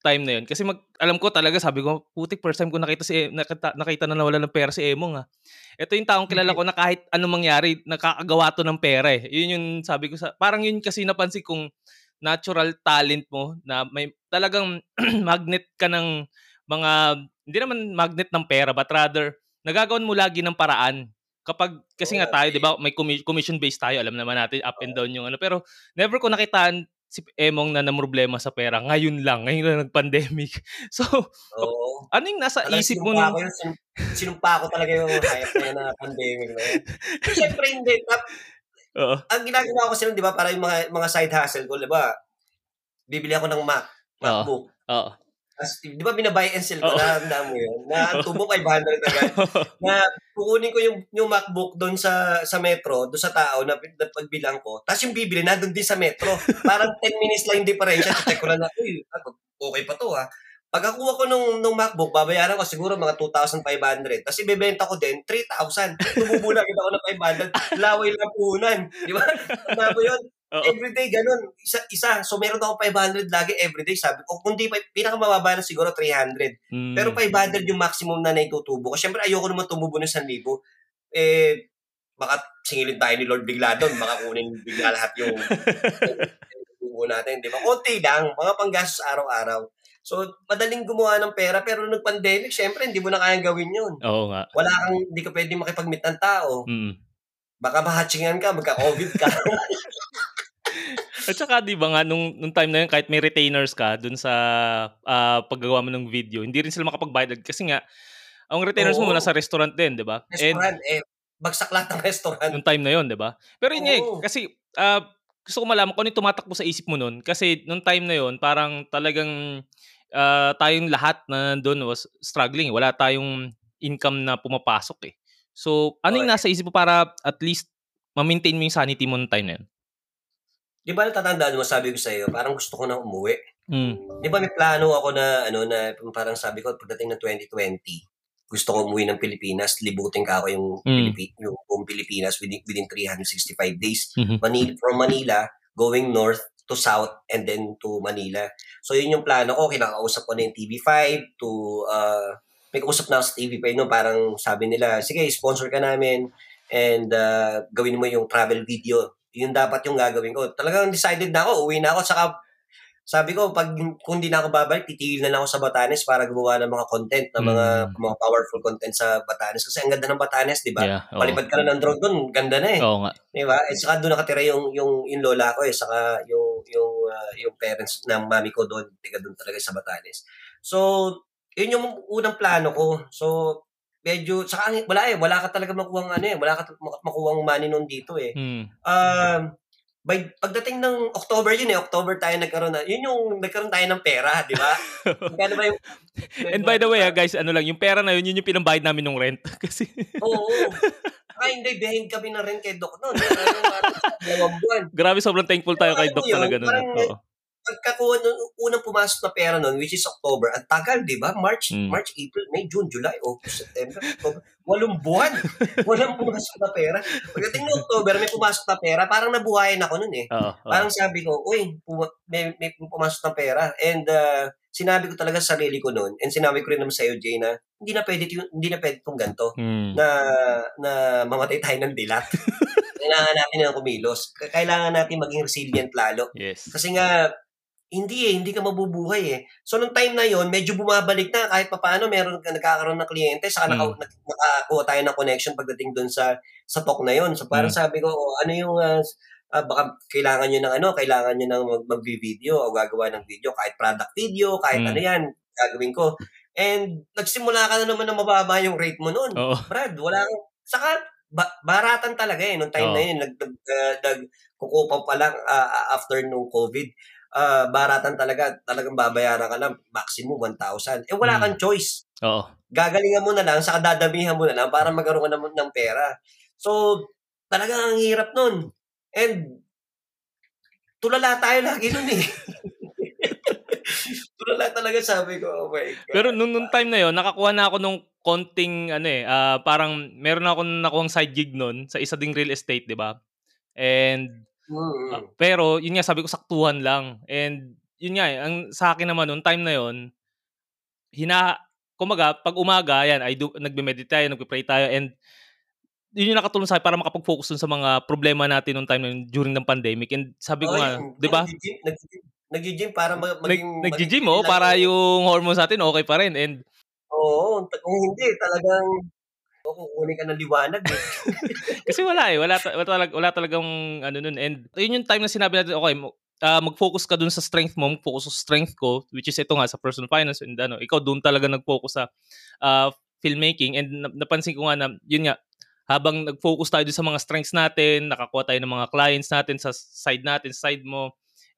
time 0.00 0.24
na 0.24 0.32
yun? 0.40 0.44
Kasi 0.48 0.64
mag, 0.64 0.80
alam 0.96 1.20
ko 1.20 1.28
talaga, 1.28 1.60
sabi 1.60 1.84
ko, 1.84 2.08
putik, 2.16 2.40
first 2.40 2.56
time 2.60 2.72
ko 2.72 2.80
nakita, 2.80 3.04
si, 3.04 3.28
E- 3.28 3.32
nakita, 3.32 3.76
nakita 3.76 4.04
na 4.08 4.16
nawala 4.16 4.40
ng 4.40 4.52
pera 4.52 4.72
si 4.72 4.80
Emong, 4.82 5.20
ha? 5.20 5.24
Ito 5.76 5.96
yung 5.96 6.08
taong 6.08 6.28
kilala 6.28 6.56
ko 6.56 6.64
na 6.64 6.74
kahit 6.74 7.04
anong 7.12 7.40
mangyari, 7.40 7.80
nakakagawa 7.84 8.52
to 8.56 8.64
ng 8.64 8.80
pera 8.80 9.12
eh. 9.12 9.28
Yun 9.28 9.54
yung 9.56 9.66
sabi 9.84 10.08
ko 10.08 10.16
sa, 10.16 10.32
parang 10.36 10.64
yun 10.64 10.80
kasi 10.80 11.04
napansin 11.04 11.44
kong 11.44 11.68
natural 12.20 12.76
talent 12.84 13.24
mo 13.32 13.56
na 13.64 13.88
may 13.88 14.12
talagang 14.28 14.80
magnet 15.28 15.68
ka 15.76 15.88
ng 15.88 16.24
mga, 16.68 16.90
hindi 17.48 17.58
naman 17.60 17.78
magnet 17.96 18.30
ng 18.30 18.44
pera, 18.48 18.70
but 18.72 18.88
rather, 18.92 19.36
nagagawan 19.64 20.04
mo 20.04 20.16
lagi 20.16 20.40
ng 20.40 20.56
paraan. 20.56 21.08
Kapag, 21.40 21.80
kasi 21.96 22.20
nga 22.20 22.28
tayo, 22.28 22.52
eh. 22.52 22.54
di 22.54 22.62
ba, 22.62 22.76
may 22.76 22.92
commi- 22.92 23.24
commission-based 23.24 23.80
tayo, 23.80 23.96
alam 23.98 24.14
naman 24.14 24.36
natin, 24.36 24.60
up 24.62 24.78
and 24.84 24.92
down 24.92 25.10
yung 25.10 25.26
ano. 25.26 25.40
Pero, 25.40 25.64
never 25.96 26.20
ko 26.20 26.28
nakitaan 26.28 26.84
si 27.10 27.26
Emong 27.34 27.74
na 27.74 27.82
namroblema 27.82 28.38
sa 28.38 28.54
pera. 28.54 28.78
Ngayon 28.78 29.26
lang, 29.26 29.42
ngayon 29.42 29.64
lang 29.66 29.80
nag-pandemic. 29.86 30.62
So, 30.96 31.04
Oo. 31.58 32.06
ano 32.08 32.24
yung 32.24 32.38
nasa 32.40 32.62
Talagang 32.62 32.80
isip 32.80 33.02
mo 33.02 33.10
sinumpa 33.10 33.34
nung... 33.34 33.42
yun, 33.42 33.52
sinum- 33.52 33.82
sinumpa 34.14 34.52
ko 34.62 34.66
talaga 34.70 34.92
yung 34.94 35.10
hype 35.10 35.54
na 35.58 35.70
na 35.74 35.84
pandemic 35.98 36.50
na 36.54 36.62
yun. 36.62 36.82
Siyempre 37.34 37.66
hindi. 37.74 37.94
Oo. 38.98 39.16
ang 39.18 39.42
ginagawa 39.46 39.90
ko 39.90 39.94
nun, 39.94 40.16
di 40.18 40.24
ba, 40.24 40.32
para 40.34 40.54
yung 40.54 40.62
mga, 40.62 40.90
mga 40.90 41.08
side 41.10 41.34
hustle 41.34 41.66
ko, 41.66 41.78
di 41.78 41.90
ba, 41.90 42.14
bibili 43.06 43.34
ako 43.34 43.50
ng 43.50 43.62
Mac, 43.66 43.90
MacBook. 44.22 44.70
Oo. 44.70 45.10
Tapos, 45.60 45.76
di 45.84 46.00
ba, 46.00 46.16
binabuy 46.16 46.56
and 46.56 46.64
sell 46.64 46.80
ko, 46.80 46.88
Oo. 46.88 47.16
na 47.28 47.44
mo 47.44 47.52
yun, 47.52 47.84
na 47.84 48.08
tubo 48.24 48.48
500 48.48 48.64
agad. 48.80 49.28
na 49.84 50.00
kukunin 50.32 50.72
ko 50.72 50.80
yung 50.80 50.98
yung 51.12 51.28
MacBook 51.28 51.76
doon 51.76 52.00
sa 52.00 52.40
sa 52.48 52.56
metro, 52.64 53.12
doon 53.12 53.20
sa 53.20 53.28
tao 53.28 53.60
na, 53.68 53.76
na 53.76 54.06
pagbilang 54.08 54.64
ko. 54.64 54.80
Tapos 54.88 55.04
yung 55.04 55.12
bibili 55.12 55.44
na 55.44 55.60
doon 55.60 55.76
din 55.76 55.84
sa 55.84 56.00
metro. 56.00 56.32
Parang 56.64 56.96
10 56.96 57.12
minutes 57.20 57.44
lang 57.44 57.60
yung 57.60 57.68
differential. 57.68 58.16
Check 58.24 58.40
ko 58.40 58.48
lang 58.48 58.64
na, 58.64 58.72
uy, 58.80 59.04
okay 59.60 59.82
pa 59.84 59.92
to 60.00 60.08
ha. 60.16 60.24
Pag 60.70 60.96
akuha 60.96 61.18
ko 61.18 61.24
nung, 61.28 61.60
nung 61.60 61.76
MacBook, 61.76 62.14
babayaran 62.14 62.56
ko 62.56 62.64
siguro 62.64 62.96
mga 62.96 63.20
2,500. 63.20 64.24
Tapos 64.24 64.40
ibebenta 64.40 64.88
ko 64.88 64.96
din, 64.96 65.20
3,000. 65.26 65.98
Tumubulan 65.98 66.62
kita 66.62 66.86
ko 66.86 66.90
ng 66.94 67.06
500. 67.76 67.82
Laway 67.82 68.08
lang 68.14 68.32
puhunan. 68.38 68.78
Di 68.88 69.12
ba? 69.12 69.24
Tama 69.76 69.92
mo 69.92 70.00
yun? 70.00 70.22
Oo. 70.50 70.66
Everyday, 70.66 71.14
ganun. 71.14 71.54
Isa, 71.62 71.78
isa. 71.94 72.26
So, 72.26 72.34
meron 72.42 72.58
ako 72.58 72.74
500 72.82 73.30
lagi 73.30 73.54
everyday. 73.62 73.94
Sabi 73.94 74.26
ko, 74.26 74.42
kung 74.42 74.58
di 74.58 74.66
pa, 74.66 74.82
pinakamababa 74.90 75.54
na 75.54 75.62
siguro 75.62 75.94
300. 75.94 76.74
Mm. 76.74 76.94
Pero 76.98 77.14
500 77.14 77.62
yung 77.70 77.78
maximum 77.78 78.18
na 78.18 78.34
naitutubo 78.34 78.90
ko. 78.90 78.96
Siyempre, 78.98 79.22
ayoko 79.22 79.46
naman 79.46 79.70
tumubo 79.70 80.02
ng 80.02 80.10
1,000. 80.10 80.26
Eh, 81.14 81.70
baka 82.18 82.42
singilin 82.66 82.98
tayo 82.98 83.14
ni 83.14 83.30
Lord 83.30 83.46
bigla 83.46 83.78
doon. 83.78 83.94
Baka 83.94 84.26
kunin 84.26 84.50
bigla 84.66 84.90
lahat 84.90 85.14
yung 85.22 85.38
tubo 86.82 87.06
natin. 87.06 87.38
Di 87.38 87.46
ba? 87.46 87.62
Konti 87.62 88.02
lang. 88.02 88.34
Mga 88.34 88.52
panggastos 88.58 89.06
araw-araw. 89.06 89.70
So, 90.02 90.26
madaling 90.50 90.82
gumawa 90.82 91.22
ng 91.22 91.38
pera. 91.38 91.62
Pero 91.62 91.86
nung 91.86 92.02
pandemic, 92.02 92.50
siyempre, 92.50 92.90
hindi 92.90 92.98
mo 92.98 93.14
na 93.14 93.22
kayang 93.22 93.46
gawin 93.46 93.70
yun. 93.70 93.94
Oo 94.02 94.26
nga. 94.34 94.50
Wala 94.50 94.66
kang, 94.66 94.98
hindi 94.98 95.22
ka 95.22 95.30
pwede 95.30 95.54
makipag-meet 95.54 96.02
ng 96.02 96.18
tao. 96.18 96.66
Mm. 96.66 96.98
Baka 97.62 97.86
mahatchingan 97.86 98.42
ka, 98.42 98.50
magka-COVID 98.50 99.10
ka. 99.14 99.30
At 101.30 101.38
saka, 101.38 101.62
di 101.62 101.78
ba 101.78 101.94
nga, 101.94 102.02
nung, 102.02 102.34
nung 102.34 102.50
time 102.50 102.70
na 102.74 102.78
yun, 102.84 102.90
kahit 102.90 103.06
may 103.06 103.22
retainers 103.22 103.72
ka 103.72 103.94
dun 103.94 104.18
sa 104.18 104.32
ah, 105.06 105.46
paggagawa 105.46 105.86
mo 105.86 105.90
ng 105.94 106.10
video, 106.10 106.42
hindi 106.42 106.58
rin 106.58 106.74
sila 106.74 106.90
makapagbayad. 106.90 107.38
Kasi 107.46 107.70
nga, 107.70 107.86
ang 108.50 108.66
retainers 108.66 108.98
mo 108.98 109.06
Oo. 109.06 109.14
nasa 109.14 109.30
restaurant 109.30 109.70
din, 109.78 109.94
di 109.94 110.02
ba? 110.02 110.26
And 110.34 110.58
restaurant, 110.58 110.78
eh, 110.82 111.00
bagsak 111.38 111.70
lahat 111.70 111.86
ng 111.94 112.00
restaurant. 112.02 112.50
nung 112.50 112.66
time 112.66 112.82
na 112.82 112.92
yun, 112.98 113.06
di 113.06 113.14
ba? 113.14 113.38
Pero 113.62 113.78
yun 113.78 113.86
eh, 113.86 114.02
Oo. 114.02 114.18
kasi 114.18 114.50
ah, 114.74 115.06
gusto 115.46 115.62
ko 115.62 115.66
malaman 115.70 115.94
kung 115.94 116.04
ano 116.04 116.12
tumatakbo 116.12 116.54
sa 116.58 116.66
isip 116.66 116.90
mo 116.90 116.98
nun. 116.98 117.22
Kasi 117.22 117.62
nung 117.64 117.80
time 117.80 118.04
na 118.10 118.18
yun, 118.18 118.36
parang 118.42 118.82
talagang 118.90 119.62
ah, 120.10 120.52
tayong 120.58 120.90
lahat 120.90 121.22
na 121.30 121.54
nandun 121.54 121.86
was 121.86 122.10
struggling. 122.18 122.74
Wala 122.74 122.90
tayong 122.90 123.54
income 123.80 124.26
na 124.26 124.34
pumapasok 124.36 125.10
eh. 125.10 125.14
So, 125.56 125.98
ano 126.04 126.20
yung 126.20 126.30
nasa 126.30 126.46
isip 126.46 126.68
mo 126.68 126.74
para 126.74 127.10
at 127.22 127.38
least 127.42 127.70
ma-maintain 128.14 128.54
mo 128.54 128.62
yung 128.66 128.74
sanity 128.74 129.06
mo 129.06 129.16
nung 129.16 129.30
time 129.30 129.46
na 129.46 129.54
yun? 129.58 129.64
Di 130.90 130.98
ba 130.98 131.06
natatandaan 131.06 131.54
mo, 131.54 131.62
sabi 131.62 131.94
ko 131.94 131.98
sa 132.02 132.10
iyo, 132.10 132.26
parang 132.26 132.58
gusto 132.58 132.74
ko 132.74 132.82
na 132.82 132.98
umuwi. 132.98 133.38
Mm. 133.70 134.18
Di 134.18 134.26
ba 134.26 134.42
may 134.42 134.50
plano 134.50 134.90
ako 134.90 135.14
na, 135.14 135.46
ano, 135.46 135.62
na 135.62 135.94
parang 136.10 136.34
sabi 136.34 136.66
ko, 136.66 136.74
pagdating 136.74 137.14
ng 137.14 137.22
2020, 137.46 137.78
gusto 138.50 138.74
ko 138.74 138.90
umuwi 138.90 139.06
ng 139.06 139.22
Pilipinas, 139.22 139.78
libutin 139.86 140.26
ka 140.26 140.42
ako 140.42 140.50
yung, 140.50 140.66
Mm. 140.82 140.90
Pilipi- 141.14 141.38
yung 141.38 141.54
buong 141.70 141.86
Pilipinas 141.86 142.42
within, 142.42 142.58
within 142.66 142.90
365 142.90 143.78
days. 143.78 144.10
Mhm. 144.18 144.42
Manila, 144.42 144.70
from 144.82 144.98
Manila, 144.98 145.38
going 145.78 146.10
north 146.10 146.42
to 146.66 146.74
south, 146.74 147.22
and 147.30 147.46
then 147.46 147.78
to 147.78 148.02
Manila. 148.02 148.50
So, 148.82 148.98
yun 148.98 149.14
yung 149.14 149.22
plano 149.22 149.54
ko. 149.54 149.70
Kinakausap 149.70 150.26
ko 150.26 150.34
na 150.34 150.50
yung 150.50 150.54
TV5 150.58 151.22
to, 151.38 151.86
uh, 151.86 152.34
may 152.74 152.82
kausap 152.82 153.06
na 153.06 153.22
ako 153.22 153.30
sa 153.30 153.34
TV5 153.38 153.78
no, 153.78 153.86
parang 153.86 154.34
sabi 154.34 154.66
nila, 154.66 154.98
sige, 155.06 155.22
sponsor 155.30 155.70
ka 155.70 155.78
namin 155.78 156.26
and 156.70 157.10
uh, 157.14 157.62
gawin 157.70 157.98
mo 157.98 158.06
yung 158.10 158.26
travel 158.26 158.66
video. 158.66 159.14
Yun 159.34 159.54
dapat 159.54 159.80
yung 159.86 159.98
gagawin 159.98 160.34
ko. 160.34 160.50
Talagang 160.54 160.90
decided 160.90 161.30
na 161.30 161.46
ako, 161.46 161.66
uwi 161.70 161.78
na 161.78 161.94
ako. 161.94 162.02
Saka, 162.02 162.34
sabi 163.10 163.34
ko, 163.34 163.50
pag 163.50 163.74
kung 164.06 164.22
di 164.22 164.30
na 164.30 164.38
ako 164.38 164.54
babalik, 164.54 164.86
titigil 164.86 165.18
na 165.18 165.34
lang 165.34 165.42
ako 165.42 165.50
sa 165.50 165.62
Batanes 165.62 166.06
para 166.06 166.30
gumawa 166.30 166.62
ng 166.62 166.70
mga 166.70 166.86
content, 166.86 167.26
ng 167.34 167.42
mga 167.42 167.66
Mm. 167.90 167.98
mga 167.98 168.16
powerful 168.22 168.60
content 168.62 168.94
sa 168.94 169.18
Batanes. 169.26 169.66
Kasi 169.66 169.82
ang 169.82 169.90
ganda 169.90 170.06
ng 170.06 170.20
Batanes, 170.20 170.62
di 170.62 170.70
ba? 170.70 170.86
Yeah, 170.86 171.02
oo. 171.10 171.18
Palipad 171.18 171.50
ka 171.50 171.58
na 171.58 171.74
ng 171.74 171.80
drone 171.82 171.98
doon, 171.98 172.16
ganda 172.30 172.62
na 172.62 172.70
eh. 172.70 172.78
Oo 172.78 173.02
nga. 173.02 173.10
Di 173.34 173.42
ba? 173.42 173.58
At 173.58 173.74
saka 173.74 173.98
doon 173.98 174.14
nakatira 174.14 174.42
yung, 174.46 174.70
yung, 174.70 174.92
yung 175.10 175.22
lola 175.26 175.50
ko 175.58 175.66
eh, 175.66 175.74
saka 175.74 176.22
yung, 176.30 176.62
yung, 176.70 176.92
ah, 177.10 177.32
yung 177.34 177.54
parents 177.58 178.06
ng 178.06 178.30
mami 178.30 178.54
ko 178.54 178.62
doon, 178.70 178.86
tiga 179.02 179.18
doon 179.18 179.34
talaga 179.34 179.58
sa 179.58 179.74
Batanes. 179.74 180.22
So, 180.62 180.78
yun 181.58 181.74
yung 181.74 181.86
unang 182.06 182.38
plano 182.38 182.70
ko. 182.70 183.10
So, 183.10 183.26
medyo, 184.00 184.42
saka 184.44 184.72
wala 184.84 185.02
eh, 185.06 185.16
wala 185.16 185.36
ka 185.38 185.48
talaga 185.50 185.72
makuha 185.72 186.16
ano 186.16 186.26
eh, 186.26 186.36
wala 186.36 186.56
ka 186.56 186.72
mak- 186.76 187.02
makuha 187.02 187.30
money 187.38 187.68
noon 187.68 187.84
dito 187.84 188.16
eh. 188.16 188.32
Mm. 188.32 188.64
Um, 188.80 189.40
by, 190.00 190.32
pagdating 190.40 190.80
ng 190.80 191.12
October 191.12 191.52
yun 191.52 191.68
eh, 191.68 191.76
October 191.76 192.16
tayo 192.16 192.40
nagkaroon 192.40 192.72
na, 192.72 192.80
yun 192.82 193.04
yung 193.04 193.36
nagkaroon 193.36 193.68
tayo 193.68 193.84
ng 193.84 194.00
pera, 194.00 194.44
di 194.44 194.56
ba? 194.56 194.72
Magkano 195.30 195.54
ba 195.54 195.64
yung... 195.68 195.78
And 196.48 196.64
by 196.64 196.80
the 196.80 196.88
way, 196.88 197.00
ah, 197.00 197.12
guys, 197.12 197.36
ano 197.36 197.52
lang, 197.52 197.68
yung 197.68 197.76
pera 197.76 198.00
na 198.00 198.16
yun, 198.16 198.24
yun 198.24 198.40
yung 198.40 198.48
pinambayad 198.48 198.80
namin 198.80 199.04
ng 199.08 199.20
rent. 199.20 199.40
Kasi, 199.60 199.84
Oo. 200.18 200.48
Ay, 201.40 201.56
hindi, 201.56 201.76
behind 201.76 202.08
kami 202.08 202.28
na 202.28 202.40
rin 202.40 202.60
kay 202.60 202.76
Doc 202.76 203.00
noon. 203.00 203.16
Parang 203.16 203.56
dalawang 204.20 204.56
buwan. 204.60 204.82
grabe, 204.92 205.18
sobrang 205.20 205.48
thankful 205.48 205.76
tayo 205.76 205.96
kay 205.96 206.12
Doc 206.12 206.28
talaga 206.28 206.56
nun. 206.56 206.68
parang- 206.68 206.96
Oo. 206.96 207.16
Pagkakuha 207.70 208.18
nung 208.18 208.34
unang 208.58 208.82
pumasok 208.82 209.20
na 209.22 209.30
pera 209.30 209.56
nun, 209.56 209.78
which 209.78 209.94
is 209.94 210.02
October, 210.02 210.50
ang 210.50 210.66
tagal, 210.66 211.00
di 211.00 211.14
ba? 211.16 211.30
March, 211.32 211.70
Mm. 211.70 211.86
March, 211.86 212.10
April, 212.12 212.50
May, 212.50 212.66
June, 212.66 212.90
July, 212.90 213.14
August, 213.22 213.62
September, 213.62 214.02
October. 214.02 214.42
Walong 214.66 214.98
buwan. 214.98 215.30
Walang 215.88 216.14
pumasok 216.14 216.56
na 216.58 216.70
pera. 216.70 216.98
Pagdating 217.30 217.62
ng 217.62 217.78
October, 217.80 218.14
may 218.16 218.28
pumasok 218.28 218.64
na 218.66 218.76
pera. 218.76 219.02
Parang 219.06 219.30
nabuhayan 219.30 219.80
ako 219.80 219.94
nun 219.98 220.14
eh. 220.14 220.26
Oo. 220.28 220.50
oo. 220.50 220.66
Parang 220.66 220.90
sabi 220.90 221.22
ko, 221.22 221.42
uy, 221.42 221.78
puma- 221.80 222.10
may, 222.26 222.50
may 222.56 222.70
pumasok 222.76 223.20
na 223.24 223.32
pera. 223.32 223.62
And 223.78 224.06
uh, 224.06 224.46
sinabi 224.70 225.06
ko 225.06 225.14
talaga 225.14 225.38
sa 225.38 225.54
sarili 225.54 225.78
ko 225.78 225.90
nun, 225.90 226.14
and 226.18 226.30
sinabi 226.30 226.62
ko 226.62 226.70
rin 226.70 226.78
naman 226.78 226.94
sa 226.94 227.02
iyo, 227.02 227.18
Jay, 227.18 227.38
na 227.38 227.50
hindi 227.76 227.90
na 227.90 228.02
pwede, 228.02 228.24
hindi 228.28 228.68
na 228.68 228.78
pwede 228.78 228.96
itong 229.00 229.18
ganito 229.18 229.46
Mm. 229.58 229.94
na 229.94 230.06
na 230.78 230.90
mamatay 231.24 231.58
tayo 231.58 231.78
ng 231.80 231.94
dilat. 231.94 232.26
Kailangan 233.00 233.34
natin 233.34 233.58
ng 233.64 233.74
kumilos. 233.74 234.20
Kailangan 234.36 234.92
natin 234.92 235.18
maging 235.18 235.42
resilient 235.42 235.90
lalo. 235.96 236.28
Yes. 236.36 236.68
Kasi 236.68 236.92
nga, 236.92 237.32
hindi 237.90 238.30
eh, 238.30 238.38
hindi 238.38 238.54
ka 238.54 238.62
mabubuhay 238.62 239.22
eh. 239.34 239.40
So, 239.66 239.82
nung 239.82 239.90
time 239.90 240.14
na 240.14 240.22
yon 240.22 240.46
medyo 240.46 240.78
bumabalik 240.78 241.34
na 241.34 241.50
kahit 241.50 241.66
papaano 241.66 242.06
meron 242.06 242.38
ka 242.38 242.54
nagkakaroon 242.54 242.94
ng 243.02 243.10
kliyente, 243.10 243.50
saka 243.50 243.66
Mm. 243.66 243.74
naka, 243.74 243.84
nak- 244.06 244.22
nakakuha 244.30 244.82
tayo 244.86 245.00
ng 245.02 245.16
connection 245.18 245.54
pagdating 245.58 245.90
doon 245.90 246.06
sa 246.06 246.38
sa 246.70 246.86
talk 246.86 247.02
na 247.02 247.10
yon 247.18 247.34
So, 247.34 247.50
parang 247.50 247.74
Mm. 247.74 247.78
sabi 247.82 247.98
ko, 247.98 248.06
oh, 248.08 248.38
ano 248.46 248.52
yung, 248.54 248.76
ah, 248.78 249.02
ah, 249.50 249.64
baka 249.66 249.98
kailangan 250.06 250.46
nyo 250.46 250.60
ng 250.62 250.74
ano, 250.78 250.88
kailangan 250.94 251.34
nyo 251.34 251.46
ng 251.50 251.62
mag, 251.66 251.84
mag-video 251.98 252.54
o 252.54 252.70
gagawa 252.70 253.10
ng 253.10 253.26
video, 253.26 253.50
kahit 253.58 253.74
product 253.74 254.14
video, 254.14 254.54
kahit 254.62 254.86
Mm. 254.86 254.90
ano 254.94 255.00
yan, 255.02 255.22
gagawin 255.58 255.90
ko. 255.90 256.14
And 256.54 257.02
nagsimula 257.18 257.66
ka 257.66 257.82
na 257.82 257.90
naman 257.90 258.06
na 258.06 258.14
mababa 258.14 258.62
yung 258.62 258.78
rate 258.78 259.02
mo 259.02 259.10
noon. 259.10 259.34
Oo. 259.34 259.58
Brad, 259.66 259.98
wala 259.98 260.22
kang, 260.22 260.42
saka, 260.62 260.88
ba- 261.26 261.58
baratan 261.62 262.14
talaga 262.14 262.42
eh, 262.42 262.54
nung 262.54 262.70
time 262.70 262.90
Oo. 262.90 262.94
na 262.94 263.02
yun, 263.02 263.18
nag, 263.18 263.32
nag, 263.34 263.54
uh, 263.54 263.94
nagkukupaw 264.02 265.02
pa 265.02 265.14
lang 265.18 265.34
ah, 265.46 265.94
after 265.94 266.22
nung 266.22 266.46
COVID, 266.46 266.86
ah, 267.34 267.66
baratan 267.70 268.14
talaga, 268.18 268.58
talagang 268.66 268.94
babayaran 268.98 269.46
ka 269.50 269.58
lang, 269.58 269.74
maximum 269.94 270.38
1,000. 270.38 271.06
Eh, 271.06 271.14
wala 271.16 271.38
Mm. 271.38 271.42
kang 271.42 271.56
choice. 271.70 272.06
Oo. 272.22 272.46
Gagalingan 272.70 273.24
mo 273.26 273.32
na 273.34 273.42
lang, 273.46 273.58
saka 273.62 273.82
dadamihan 273.82 274.38
mo 274.38 274.46
na 274.46 274.54
lang 274.54 274.68
para 274.70 274.90
magkaroon 274.94 275.26
ka 275.26 275.30
ng, 275.34 275.54
ng 275.54 275.70
pera. 275.74 276.14
So, 276.58 277.02
talagang 277.50 277.94
ang 277.94 277.98
hirap 277.98 278.30
nun. 278.34 278.70
And, 279.10 279.58
tulala 281.02 281.40
tayo 281.42 281.58
lagi 281.64 281.88
nun 281.90 282.06
eh. 282.10 282.20
tulala 284.40 284.70
talaga 284.70 284.98
sabi 285.02 285.42
ko, 285.42 285.48
oh 285.48 285.68
my 285.72 285.86
God. 285.94 286.14
Pero 286.14 286.28
nung, 286.30 286.52
nung 286.54 286.68
time 286.70 286.90
na 286.92 287.00
yon 287.02 287.14
nakakuha 287.16 287.50
na 287.54 287.66
ako 287.66 287.76
nung 287.82 287.98
konting, 288.20 288.92
ano 288.92 289.08
eh, 289.08 289.24
ah, 289.24 289.58
parang 289.64 289.96
meron 290.20 290.46
ako 290.46 290.60
nakuhang 290.62 291.12
side 291.12 291.32
gig 291.32 291.56
nun 291.56 291.88
sa 291.88 291.98
isa 291.98 292.20
ding 292.20 292.36
real 292.36 292.52
estate, 292.52 292.84
di 292.84 292.94
ba? 292.94 293.16
And, 293.74 294.44
Mm. 294.70 295.10
ah, 295.10 295.22
pero, 295.34 295.82
yun 295.82 295.98
nga, 295.98 296.06
sabi 296.06 296.22
ko, 296.22 296.30
saktuhan 296.30 296.78
lang. 296.78 297.18
And, 297.26 297.74
yun 297.98 298.14
nga, 298.16 298.26
eh, 298.30 298.38
ang 298.38 298.54
sa 298.70 298.94
akin 298.94 299.10
naman, 299.10 299.26
nung 299.26 299.42
time 299.42 299.66
na 299.66 299.74
yon 299.74 300.14
hina, 301.10 301.58
kumaga, 301.98 302.38
pag 302.38 302.54
umaga, 302.54 303.02
yan, 303.02 303.20
I 303.26 303.34
do, 303.34 303.50
nagbe-meditate 303.58 304.08
tayo, 304.08 304.26
nagpe-pray 304.30 304.62
tayo, 304.62 304.86
and, 304.86 305.10
yun 306.14 306.34
yung 306.34 306.38
nakatulong 306.38 306.70
sa 306.70 306.78
akin 306.78 306.86
para 306.86 306.98
makapag-focus 307.02 307.54
dun 307.54 307.62
sa 307.62 307.70
mga 307.70 308.06
problema 308.06 308.46
natin 308.46 308.78
nung 308.78 308.86
time 308.86 309.02
na 309.02 309.10
yun, 309.10 309.26
during 309.26 309.54
ng 309.54 309.66
pandemic. 309.66 310.10
And 310.14 310.34
sabi 310.38 310.66
ko 310.70 310.74
Oh, 310.74 310.78
nga, 310.78 310.98
yun. 310.98 311.18
di 311.18 311.28
ba? 311.30 311.42
Nag-gym, 312.50 312.90
para 312.90 313.14
mag- 313.14 313.38
maging... 313.42 313.82
nag-gym, 313.82 314.26
oh, 314.26 314.42
para 314.42 314.74
yung- 314.78 315.26
hormones 315.26 315.58
natin 315.58 315.82
okay 315.82 316.02
pa 316.06 316.18
rin. 316.18 316.34
And, 316.34 316.62
Oo, 317.10 317.66
kung 317.66 317.98
hindi, 318.06 318.26
talagang 318.38 318.86
o, 319.70 319.86
kukunin 319.94 320.18
ka 320.18 320.26
ng 320.26 320.40
liwanag. 320.42 320.82
Eh. 320.82 321.02
Kasi 321.88 322.02
wala 322.02 322.34
eh. 322.34 322.38
Wala, 322.42 322.58
wala, 322.58 322.84
talag, 322.86 323.12
wala 323.14 323.30
talagang 323.30 323.66
ano 324.02 324.18
nun. 324.18 324.36
And 324.36 324.66
yun 324.74 324.98
yung 324.98 325.06
time 325.06 325.22
na 325.22 325.30
sinabi 325.30 325.62
natin, 325.62 325.78
okay, 325.78 325.94
ah, 326.42 326.60
mag-focus 326.60 327.06
ka 327.06 327.14
dun 327.14 327.30
sa 327.30 327.44
strength 327.44 327.78
mo, 327.78 327.88
mag-focus 327.92 328.28
sa 328.28 328.34
strength 328.42 328.74
ko, 328.74 329.06
which 329.14 329.30
is 329.30 329.38
ito 329.38 329.54
nga 329.54 329.70
sa 329.70 329.78
personal 329.78 330.10
finance. 330.10 330.42
And 330.42 330.58
ano, 330.58 330.82
ikaw 330.82 330.98
dun 330.98 331.22
talaga 331.22 331.46
nag-focus 331.46 332.00
sa 332.00 332.04
ah, 332.58 332.90
filmmaking. 333.22 333.78
And 333.78 333.88
na- 334.04 334.14
napansin 334.26 334.56
ko 334.58 334.66
nga 334.66 334.76
na, 334.76 334.86
yun 335.06 335.30
nga, 335.30 335.38
habang 335.90 336.22
nag-focus 336.22 336.70
tayo 336.70 336.86
sa 336.90 337.02
mga 337.02 337.18
strengths 337.18 337.54
natin, 337.54 338.10
nakakuha 338.10 338.46
tayo 338.46 338.58
ng 338.62 338.72
mga 338.78 338.86
clients 338.94 339.28
natin 339.30 339.58
sa 339.58 339.74
side 339.74 340.22
natin, 340.22 340.54
side 340.54 340.86
mo. 340.86 341.10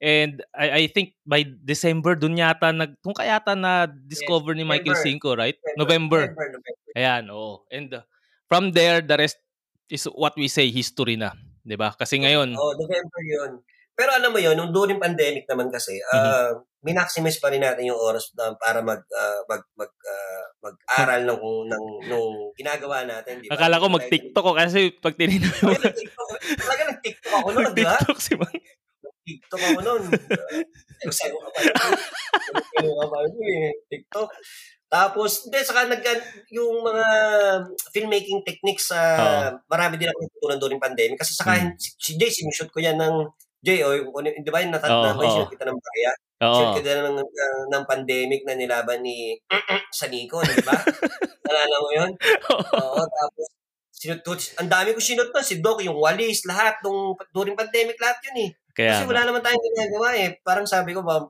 And 0.03 0.43
I, 0.51 0.67
I 0.75 0.83
think 0.91 1.15
by 1.23 1.47
December, 1.47 2.19
dun 2.19 2.35
yata, 2.35 2.75
nag, 2.75 2.99
kung 3.07 3.15
kaya 3.15 3.39
yata 3.39 3.55
na-discover 3.55 4.59
ni 4.59 4.67
Michael 4.67 4.99
November. 4.99 5.07
Cinco, 5.07 5.29
right? 5.39 5.55
November. 5.79 6.27
November, 6.27 6.47
November. 6.59 6.91
Ayan, 6.99 7.25
oo. 7.31 7.63
And 7.71 7.95
uh, 7.95 8.03
from 8.51 8.75
there, 8.75 8.99
the 8.99 9.15
rest 9.15 9.39
is 9.87 10.11
what 10.11 10.35
we 10.35 10.51
say 10.51 10.75
history 10.75 11.15
na. 11.15 11.31
'di 11.63 11.79
ba? 11.79 11.95
Kasi 11.95 12.19
ngayon, 12.19 12.59
Oo, 12.59 12.75
November 12.75 13.23
yun. 13.23 13.63
Pero 13.95 14.11
alam 14.11 14.35
mo 14.35 14.41
yun, 14.43 14.59
nung 14.59 14.75
during 14.75 14.99
pandemic 14.99 15.47
naman 15.47 15.71
kasi, 15.71 15.95
Mhm. 16.03 16.19
ah 16.19 16.53
minaximize 16.83 17.39
pa 17.39 17.47
rin 17.55 17.63
natin 17.63 17.87
yung 17.87 18.01
oras 18.01 18.35
na 18.35 18.59
para 18.59 18.83
mag 18.83 18.99
ah, 19.15 19.41
mag 19.47 19.63
mag 19.79 19.93
ah, 20.03 20.45
mag-aral 20.67 21.23
ng 21.23 21.39
ng 21.71 21.85
nung 22.11 22.51
ginagawa 22.59 23.07
natin, 23.07 23.39
di 23.39 23.47
ba? 23.47 23.55
akala 23.55 23.79
ko 23.79 23.87
mag-TikTok 23.87 24.43
ko 24.43 24.53
kasi 24.59 24.91
pag 24.99 25.15
tinignan 25.15 25.55
mo. 25.63 25.79
Talaga 26.59 26.83
nag-TikTok 26.91 27.33
ako 27.39 27.49
noon, 27.55 27.71
di 27.71 27.87
ba? 27.87 27.95
mag-TikTok 27.95 28.19
si 28.19 28.35
Mang. 28.35 28.59
TikTok 29.23 29.63
ako 29.63 29.81
noon. 29.87 30.03
Sayo 31.11 31.37
ka 31.39 31.49
pa. 31.55 31.61
Sayo 32.75 32.93
ka 32.99 33.05
pa. 33.07 33.19
TikTok. 33.91 34.29
Tapos, 34.93 35.49
hindi, 35.49 35.59
saka 35.65 35.89
nag, 35.89 36.05
yung 36.53 36.85
mga 36.85 37.07
filmmaking 37.97 38.45
techniques, 38.45 38.93
sa 38.93 39.01
marami 39.65 39.97
din 39.97 40.13
ako 40.13 40.19
natutunan 40.21 40.59
doon 40.61 40.75
yung 40.77 40.85
pandemic. 40.85 41.17
Kasi 41.17 41.33
saka, 41.33 41.57
Hmm. 41.57 41.73
si, 41.81 41.89
si 41.97 42.11
Jay, 42.21 42.29
sinushoot 42.29 42.69
ko 42.69 42.77
yan 42.77 43.01
ng, 43.01 43.25
Jay, 43.65 43.81
o, 43.87 43.95
yung, 43.97 44.13
di 44.21 44.51
ba 44.53 44.61
yung 44.61 44.75
natan, 44.75 44.93
Oo, 44.93 45.01
na, 45.07 45.17
may 45.17 45.31
oo. 45.31 45.33
shoot 45.33 45.49
kita 45.49 45.65
ng 45.65 45.81
Baya? 45.81 46.13
Oo. 46.45 46.55
Shoot 46.61 46.73
kita 46.83 46.91
ng, 47.09 47.17
ng, 47.17 47.31
ng 47.73 47.85
pandemic 47.89 48.45
na 48.45 48.53
nilaban 48.53 49.01
ni 49.01 49.33
sa 49.97 50.13
Nico, 50.13 50.45
di 50.45 50.61
ba? 50.61 50.77
Nalala 51.49 51.77
mo 51.81 51.91
yun? 51.97 52.11
Oo, 52.77 53.01
tapos, 53.01 53.47
sinut, 53.97 54.21
ang 54.61 54.69
dami 54.69 54.93
ko 54.93 55.01
sinut 55.01 55.33
na, 55.33 55.41
si 55.41 55.65
Doc, 55.65 55.81
yung 55.81 55.97
walis, 55.97 56.45
lahat, 56.45 56.85
nung 56.85 57.17
during 57.33 57.57
pandemic, 57.57 57.97
lahat 57.97 58.21
yun 58.29 58.37
eh. 58.45 58.51
Kaya, 58.73 58.93
Kasi 58.97 59.05
wala 59.09 59.23
naman 59.29 59.43
tayong 59.45 59.67
ginagawa 59.73 60.09
eh. 60.17 60.29
Parang 60.41 60.65
sabi 60.65 60.97
ko 60.97 61.05
ba, 61.05 61.21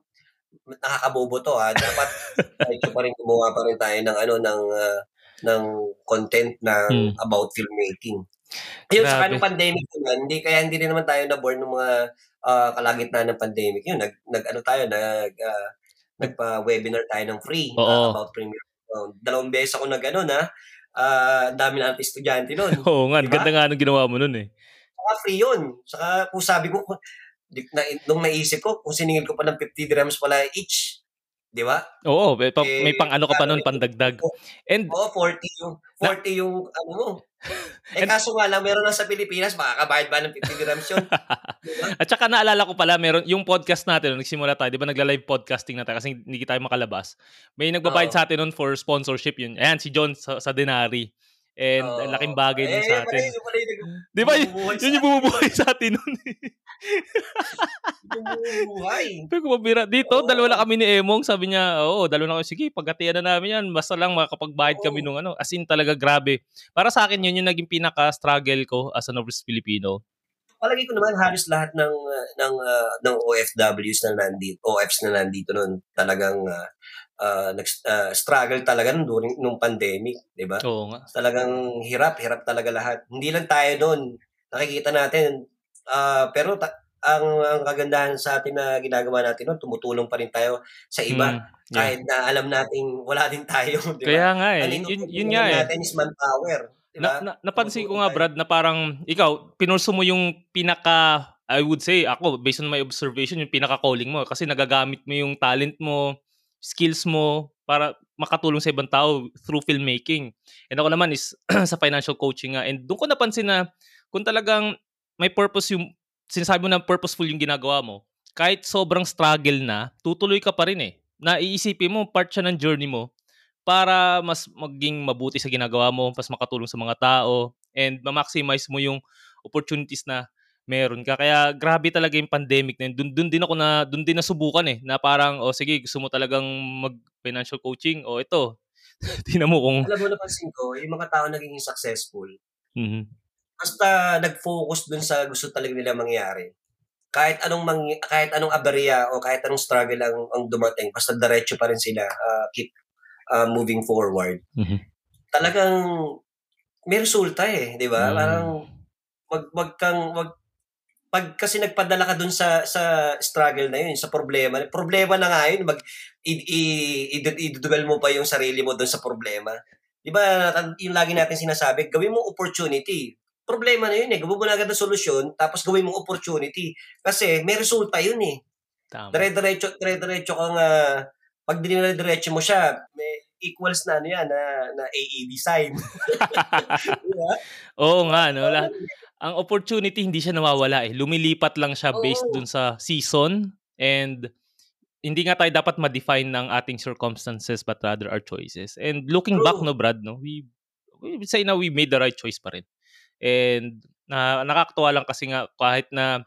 nakakabobo 0.66 1.42
to 1.42 1.54
ha. 1.58 1.74
Dapat 1.74 2.08
ito 2.78 2.88
pa 2.94 3.00
rin 3.02 3.14
gumawa 3.18 3.50
pa 3.50 3.66
rin 3.66 3.78
tayo 3.78 3.98
ng 3.98 4.16
ano 4.16 4.34
ng 4.38 4.60
ah, 4.70 5.00
ng 5.42 5.62
content 6.06 6.54
na 6.62 6.86
Hmm. 6.86 7.10
about 7.18 7.50
filmmaking. 7.50 8.22
Yun, 8.92 9.04
saka 9.08 9.26
Grabe. 9.26 9.30
nung 9.34 9.46
pandemic 9.48 9.86
naman, 9.96 10.16
hindi 10.28 10.36
kaya 10.44 10.58
hindi 10.62 10.76
rin 10.78 10.92
naman 10.92 11.08
tayo 11.08 11.24
na 11.26 11.40
born 11.40 11.58
ng 11.58 11.72
mga 11.72 11.88
ah, 12.46 12.70
kalagitnaan 12.76 13.28
ng 13.34 13.40
pandemic. 13.40 13.82
Yun, 13.88 13.98
nag, 13.98 14.12
nag 14.28 14.44
ano 14.46 14.60
tayo, 14.62 14.82
nag 14.86 15.34
ah, 15.40 15.68
nagpa-webinar 16.22 17.02
tayo 17.10 17.24
ng 17.26 17.40
free 17.42 17.74
Oo. 17.74 17.82
ah, 17.82 18.06
about 18.14 18.30
Premiere 18.30 18.62
Pro. 18.86 19.16
Dalawang 19.18 19.50
beses 19.50 19.74
ako 19.74 19.90
na, 19.90 19.98
ah, 20.94 21.50
ang 21.50 21.58
dami 21.58 21.82
natin 21.82 21.98
estudyante 21.98 22.52
noon. 22.54 22.70
Oo 22.86 23.10
nga, 23.10 23.24
Diba? 23.24 23.32
ganda 23.40 23.50
nga 23.50 23.66
nung 23.66 23.80
ginawa 23.80 24.06
mo 24.06 24.20
nun 24.20 24.36
eh. 24.38 24.46
Saka 24.94 25.12
free 25.26 25.40
yun. 25.42 25.60
Saka 25.82 26.30
kung 26.30 26.44
sabi 26.44 26.70
ko, 26.70 26.78
na, 27.72 27.82
nung 28.06 28.20
naisip 28.20 28.60
ko, 28.60 28.80
kung 28.80 28.96
siningil 28.96 29.28
ko 29.28 29.36
pa 29.36 29.44
ng 29.44 29.60
50 29.60 29.86
dirhams 29.86 30.16
pala 30.16 30.40
each, 30.52 31.04
di 31.48 31.60
ba? 31.60 31.84
Oo, 32.08 32.32
may, 32.32 32.48
pa, 32.48 32.64
Eh, 32.64 32.80
may 32.80 32.96
pang 32.96 33.12
ano 33.12 33.28
ka 33.28 33.36
pa 33.36 33.44
nun, 33.44 33.60
pandagdag. 33.60 34.16
And, 34.64 34.88
Oo, 34.88 35.08
40 35.12 35.60
yung, 35.60 35.74
40 36.00 36.40
yung 36.40 36.54
ano 36.66 36.90
mo. 36.90 37.08
Eh 37.92 38.06
And- 38.06 38.10
kaso 38.14 38.30
nga 38.32 38.46
lang, 38.46 38.62
meron 38.62 38.86
na 38.86 38.94
sa 38.94 39.04
Pilipinas, 39.04 39.58
makakabayad 39.58 40.06
ba 40.06 40.22
ng 40.22 40.30
50 40.32 40.60
dirhams 40.62 40.86
yun? 40.86 41.02
Diba? 41.66 41.86
at 41.98 42.06
saka 42.06 42.30
naalala 42.30 42.62
ko 42.62 42.78
pala, 42.78 42.94
meron, 42.96 43.26
yung 43.26 43.42
podcast 43.42 43.84
natin, 43.84 44.14
nung 44.14 44.22
nagsimula 44.22 44.54
tayo, 44.54 44.70
di 44.70 44.78
ba 44.78 44.86
nagla-live 44.86 45.26
podcasting 45.26 45.74
na 45.74 45.82
tayo 45.82 45.98
kasi 45.98 46.14
hindi 46.14 46.46
tayo 46.46 46.62
makalabas. 46.62 47.18
May 47.58 47.74
nagbabayad 47.74 48.08
Oo. 48.08 48.16
sa 48.16 48.22
atin 48.24 48.38
nun 48.40 48.54
for 48.54 48.70
sponsorship 48.78 49.36
yun. 49.36 49.58
Ayan, 49.58 49.82
si 49.82 49.90
John 49.90 50.14
sa, 50.14 50.38
sa 50.38 50.54
Denari. 50.54 51.10
And 51.52 51.84
ang 51.84 52.16
laking 52.16 52.32
bagay 52.32 52.64
din 52.64 52.80
eh, 52.80 52.86
sa 52.86 53.04
pala 53.04 53.10
atin. 53.12 53.20
yun, 53.28 53.42
pala 53.44 53.56
yun, 53.58 53.68
Di 54.08 54.22
ba? 54.24 54.32
bumubuhay 54.40 54.74
Yun 54.80 54.92
yung 54.96 55.04
bumubuhay 55.04 55.48
sa 55.52 55.64
atin 55.68 55.90
nun. 56.00 56.12
Buhay. 58.66 59.26
Pero 59.28 59.40
kung 59.42 59.54
mabira, 59.56 59.82
dito, 59.88 60.22
Oo. 60.22 60.26
dalawa 60.26 60.56
lang 60.56 60.60
kami 60.66 60.74
ni 60.80 60.86
Emong. 61.00 61.22
Sabi 61.24 61.52
niya, 61.52 61.84
oo, 61.86 62.06
dalawa 62.10 62.26
na 62.26 62.34
kami. 62.40 62.46
Sige, 62.48 62.64
pagkatiyan 62.74 63.22
na 63.22 63.36
namin 63.36 63.54
yan. 63.60 63.64
Basta 63.70 63.94
lang 63.96 64.12
makakapagbayad 64.12 64.78
Oo. 64.82 64.84
kami 64.84 65.00
nung 65.00 65.18
ano. 65.18 65.32
As 65.38 65.50
in, 65.54 65.64
talaga 65.64 65.96
grabe. 65.96 66.44
Para 66.74 66.92
sa 66.92 67.06
akin, 67.06 67.22
yun 67.22 67.42
yung 67.42 67.48
naging 67.48 67.70
pinaka-struggle 67.70 68.62
ko 68.68 68.90
as 68.92 69.08
an 69.08 69.18
overseas 69.20 69.46
Filipino. 69.46 70.02
Palagi 70.62 70.86
ko 70.86 70.94
naman 70.94 71.18
halos 71.18 71.50
lahat 71.50 71.74
ng 71.74 71.90
uh, 71.90 72.26
ng 72.38 72.54
uh, 72.54 72.92
ng 73.02 73.16
OFWs 73.18 74.06
na 74.06 74.12
nandito, 74.14 74.62
OFs 74.62 75.02
na 75.02 75.18
nandito 75.18 75.50
noon 75.50 75.82
talagang 75.90 76.38
uh, 76.46 76.68
uh, 77.18 77.50
nag 77.50 77.66
uh, 77.66 78.14
struggle 78.14 78.62
talaga 78.62 78.94
nung 78.94 79.02
during 79.02 79.34
nung 79.42 79.58
pandemic, 79.58 80.22
'di 80.38 80.46
ba? 80.46 80.62
Oo 80.62 80.94
nga. 80.94 81.02
Talagang 81.10 81.82
hirap, 81.82 82.14
hirap 82.22 82.46
talaga 82.46 82.70
lahat. 82.70 83.02
Hindi 83.10 83.34
lang 83.34 83.50
tayo 83.50 83.72
doon. 83.74 84.00
Nakikita 84.54 84.94
natin 84.94 85.50
uh, 85.88 86.30
pero 86.34 86.58
ta- 86.58 86.82
ang, 87.02 87.26
ang 87.42 87.62
kagandahan 87.66 88.14
sa 88.14 88.38
atin 88.38 88.54
na 88.54 88.78
ginagawa 88.78 89.26
natin 89.26 89.50
noon, 89.50 89.58
tumutulong 89.58 90.06
pa 90.06 90.22
rin 90.22 90.30
tayo 90.30 90.62
sa 90.86 91.02
iba. 91.02 91.34
Mm, 91.34 91.38
yeah. 91.42 91.74
Kahit 91.74 92.00
na 92.06 92.16
alam 92.30 92.46
nating 92.46 93.02
wala 93.02 93.26
din 93.26 93.42
tayo, 93.42 93.82
'di 93.98 94.06
ba? 94.06 94.08
Kaya 94.08 94.28
nga 94.38 94.48
eh. 94.54 94.62
Ang 94.62 94.86
Yun, 94.86 95.02
yun, 95.10 95.28
nga 95.34 95.44
eh. 95.50 95.54
natin 95.66 95.78
is 95.82 95.92
manpower, 95.98 96.60
'di 96.94 96.98
Na, 97.02 97.10
na, 97.18 97.32
napansin 97.42 97.90
ko 97.90 97.98
nga, 97.98 98.06
tayo. 98.06 98.16
Brad, 98.16 98.34
na 98.38 98.46
parang 98.46 99.02
ikaw, 99.10 99.50
pinurso 99.58 99.90
mo 99.90 100.06
yung 100.06 100.46
pinaka, 100.54 101.26
I 101.50 101.60
would 101.60 101.82
say, 101.82 102.06
ako, 102.06 102.38
based 102.38 102.62
on 102.62 102.70
my 102.70 102.78
observation, 102.78 103.42
yung 103.42 103.50
pinaka-calling 103.50 104.08
mo. 104.08 104.22
Kasi 104.22 104.46
nagagamit 104.46 105.02
mo 105.02 105.14
yung 105.18 105.34
talent 105.34 105.74
mo, 105.82 106.14
skills 106.62 107.02
mo, 107.02 107.50
para 107.66 107.98
makatulong 108.20 108.62
sa 108.62 108.70
ibang 108.70 108.86
tao 108.86 109.26
through 109.42 109.64
filmmaking. 109.66 110.30
And 110.70 110.78
ako 110.78 110.88
naman 110.92 111.10
is 111.10 111.34
sa 111.70 111.80
financial 111.80 112.14
coaching 112.14 112.54
nga. 112.54 112.62
And 112.62 112.86
doon 112.86 112.98
ko 113.00 113.06
napansin 113.10 113.50
na 113.50 113.66
kung 114.12 114.22
talagang 114.22 114.78
may 115.22 115.30
purpose 115.30 115.70
yung, 115.70 115.94
sinasabi 116.26 116.66
mo 116.66 116.70
na 116.74 116.82
purposeful 116.82 117.30
yung 117.30 117.38
ginagawa 117.38 117.78
mo, 117.78 118.02
kahit 118.34 118.66
sobrang 118.66 119.06
struggle 119.06 119.62
na, 119.62 119.94
tutuloy 120.02 120.42
ka 120.42 120.50
pa 120.50 120.66
rin 120.66 120.82
eh. 120.82 120.92
Na 121.22 121.38
iisipin 121.38 121.94
mo, 121.94 122.02
part 122.02 122.26
siya 122.26 122.42
ng 122.42 122.58
journey 122.58 122.90
mo 122.90 123.14
para 123.62 124.18
mas 124.26 124.50
maging 124.50 124.98
mabuti 125.06 125.38
sa 125.38 125.46
ginagawa 125.46 125.94
mo, 125.94 126.10
mas 126.10 126.26
makatulong 126.26 126.66
sa 126.66 126.74
mga 126.74 126.98
tao, 126.98 127.54
and 127.70 128.02
ma-maximize 128.02 128.66
mo 128.66 128.82
yung 128.82 128.98
opportunities 129.46 130.02
na 130.02 130.26
meron 130.66 131.06
ka. 131.06 131.14
Kaya 131.14 131.54
grabe 131.54 131.94
talaga 131.94 132.18
yung 132.18 132.26
pandemic 132.26 132.74
na 132.78 132.90
yun. 132.90 132.94
Dun, 132.98 133.08
dun 133.14 133.28
din 133.30 133.42
ako 133.46 133.54
na, 133.54 133.86
dun 133.86 134.02
din 134.02 134.18
nasubukan 134.18 134.66
eh, 134.66 134.82
na 134.82 134.98
parang, 134.98 135.38
oh 135.38 135.54
sige, 135.54 135.78
gusto 135.78 136.02
mo 136.02 136.10
talagang 136.10 136.42
mag-financial 136.82 137.62
coaching, 137.62 138.02
o 138.02 138.18
oh, 138.18 138.22
ito, 138.22 138.58
tingnan 139.30 139.46
mo 139.46 139.62
kung... 139.62 139.86
Alam 139.86 139.98
mo, 139.98 140.06
napansin 140.10 140.50
ko, 140.50 140.74
yung 140.74 140.98
mga 140.98 141.06
tao 141.06 141.26
naging 141.30 141.54
successful, 141.62 142.26
Mhm. 142.72 143.04
Basta 143.62 144.18
nag-focus 144.18 144.90
dun 144.90 145.04
sa 145.04 145.22
gusto 145.30 145.54
talaga 145.54 145.70
nila 145.70 145.94
mangyari. 145.94 146.50
Kahit 147.14 147.38
anong 147.46 147.62
mangy- 147.62 148.02
kahit 148.02 148.34
anong 148.34 148.50
aberya 148.50 149.06
o 149.14 149.22
kahit 149.22 149.46
anong 149.46 149.62
struggle 149.62 150.02
ang, 150.02 150.26
ang 150.34 150.50
dumating, 150.50 150.90
basta 150.90 151.14
diretso 151.14 151.54
pa 151.54 151.70
rin 151.70 151.78
sila 151.78 152.02
uh, 152.02 152.46
keep 152.50 152.74
uh, 153.30 153.46
moving 153.46 153.86
forward. 153.86 154.42
Mhm. 154.58 154.82
Talagang 155.30 155.78
may 156.90 156.98
resulta 156.98 157.46
eh, 157.46 157.78
'di 157.78 157.86
ba? 157.86 158.10
Mm. 158.10 158.16
Parang 158.18 158.46
wag 159.30 159.44
wag 159.54 159.70
kang 159.78 160.00
wag 160.12 160.30
pag 161.12 161.36
kasi 161.36 161.60
nagpadala 161.60 162.08
ka 162.08 162.14
dun 162.16 162.32
sa 162.32 162.64
sa 162.64 163.14
struggle 163.20 163.68
na 163.68 163.84
yun, 163.84 163.92
sa 163.94 164.08
problema, 164.08 164.64
problema 164.72 165.20
na 165.20 165.28
nga 165.28 165.44
yun, 165.52 165.68
mag 165.68 165.76
i, 166.24 166.32
i- 166.40 167.08
idudugal 167.20 167.84
mo 167.84 168.00
pa 168.00 168.08
yung 168.08 168.24
sarili 168.24 168.64
mo 168.64 168.72
dun 168.72 168.88
sa 168.88 168.98
problema. 168.98 169.52
'Di 170.02 170.10
ba? 170.10 170.50
Yung 170.80 170.96
lagi 170.96 171.12
natin 171.12 171.36
sinasabi, 171.36 171.92
gawin 171.92 172.16
mo 172.16 172.24
opportunity. 172.32 173.12
Problema 173.42 173.90
na 173.90 173.98
yun 173.98 174.14
eh. 174.14 174.18
Gawin 174.22 174.38
mo 174.38 174.44
na 174.46 174.54
agad 174.54 174.70
ang 174.70 174.78
solusyon, 174.78 175.34
tapos 175.34 175.66
gawin 175.66 175.86
mo 175.86 175.98
opportunity. 175.98 176.72
Kasi 177.02 177.42
may 177.42 177.58
resulta 177.58 177.98
yun 177.98 178.20
eh. 178.22 178.36
Tama. 178.86 179.10
Dire-diretso, 179.10 179.78
dire-diretso 179.80 180.36
kang, 180.36 180.56
uh, 180.56 181.02
pag 181.42 181.58
dinire-diretso 181.58 182.30
mo 182.30 182.38
siya, 182.38 182.76
may 182.94 183.22
equals 183.42 183.82
na 183.90 183.98
ano 183.98 184.06
yan, 184.06 184.26
na, 184.30 184.42
na 184.78 184.84
AED 184.86 185.32
sign. 185.34 185.74
diba? 187.10 187.32
Oo 187.82 188.06
nga, 188.08 188.30
no? 188.30 188.46
La- 188.46 188.70
ang 189.22 189.34
opportunity 189.38 190.02
hindi 190.02 190.22
siya 190.22 190.34
nawawala 190.34 190.86
eh. 190.86 190.94
Lumilipat 190.94 191.58
lang 191.58 191.74
siya 191.74 191.94
based 191.98 192.26
dun 192.34 192.46
sa 192.46 192.78
season 192.78 193.54
and 193.78 194.30
hindi 195.02 195.26
nga 195.26 195.38
tayo 195.38 195.50
dapat 195.50 195.78
ma-define 195.78 196.30
ng 196.30 196.46
ating 196.50 196.78
circumstances 196.78 197.66
but 197.66 197.82
rather 197.82 198.10
our 198.10 198.22
choices. 198.22 198.78
And 198.78 199.06
looking 199.10 199.38
True. 199.38 199.46
back, 199.46 199.58
no, 199.62 199.74
Brad, 199.74 200.02
no, 200.02 200.18
we, 200.18 200.46
we 201.02 201.26
say 201.26 201.42
na 201.42 201.58
we 201.58 201.70
made 201.70 201.90
the 201.90 201.98
right 202.02 202.14
choice 202.14 202.38
pa 202.38 202.54
rin. 202.54 202.66
And 203.22 203.78
na 204.10 204.42
nakakatuwa 204.42 204.90
lang 204.90 205.06
kasi 205.06 205.30
nga 205.30 205.46
kahit 205.56 205.86
na 205.94 206.26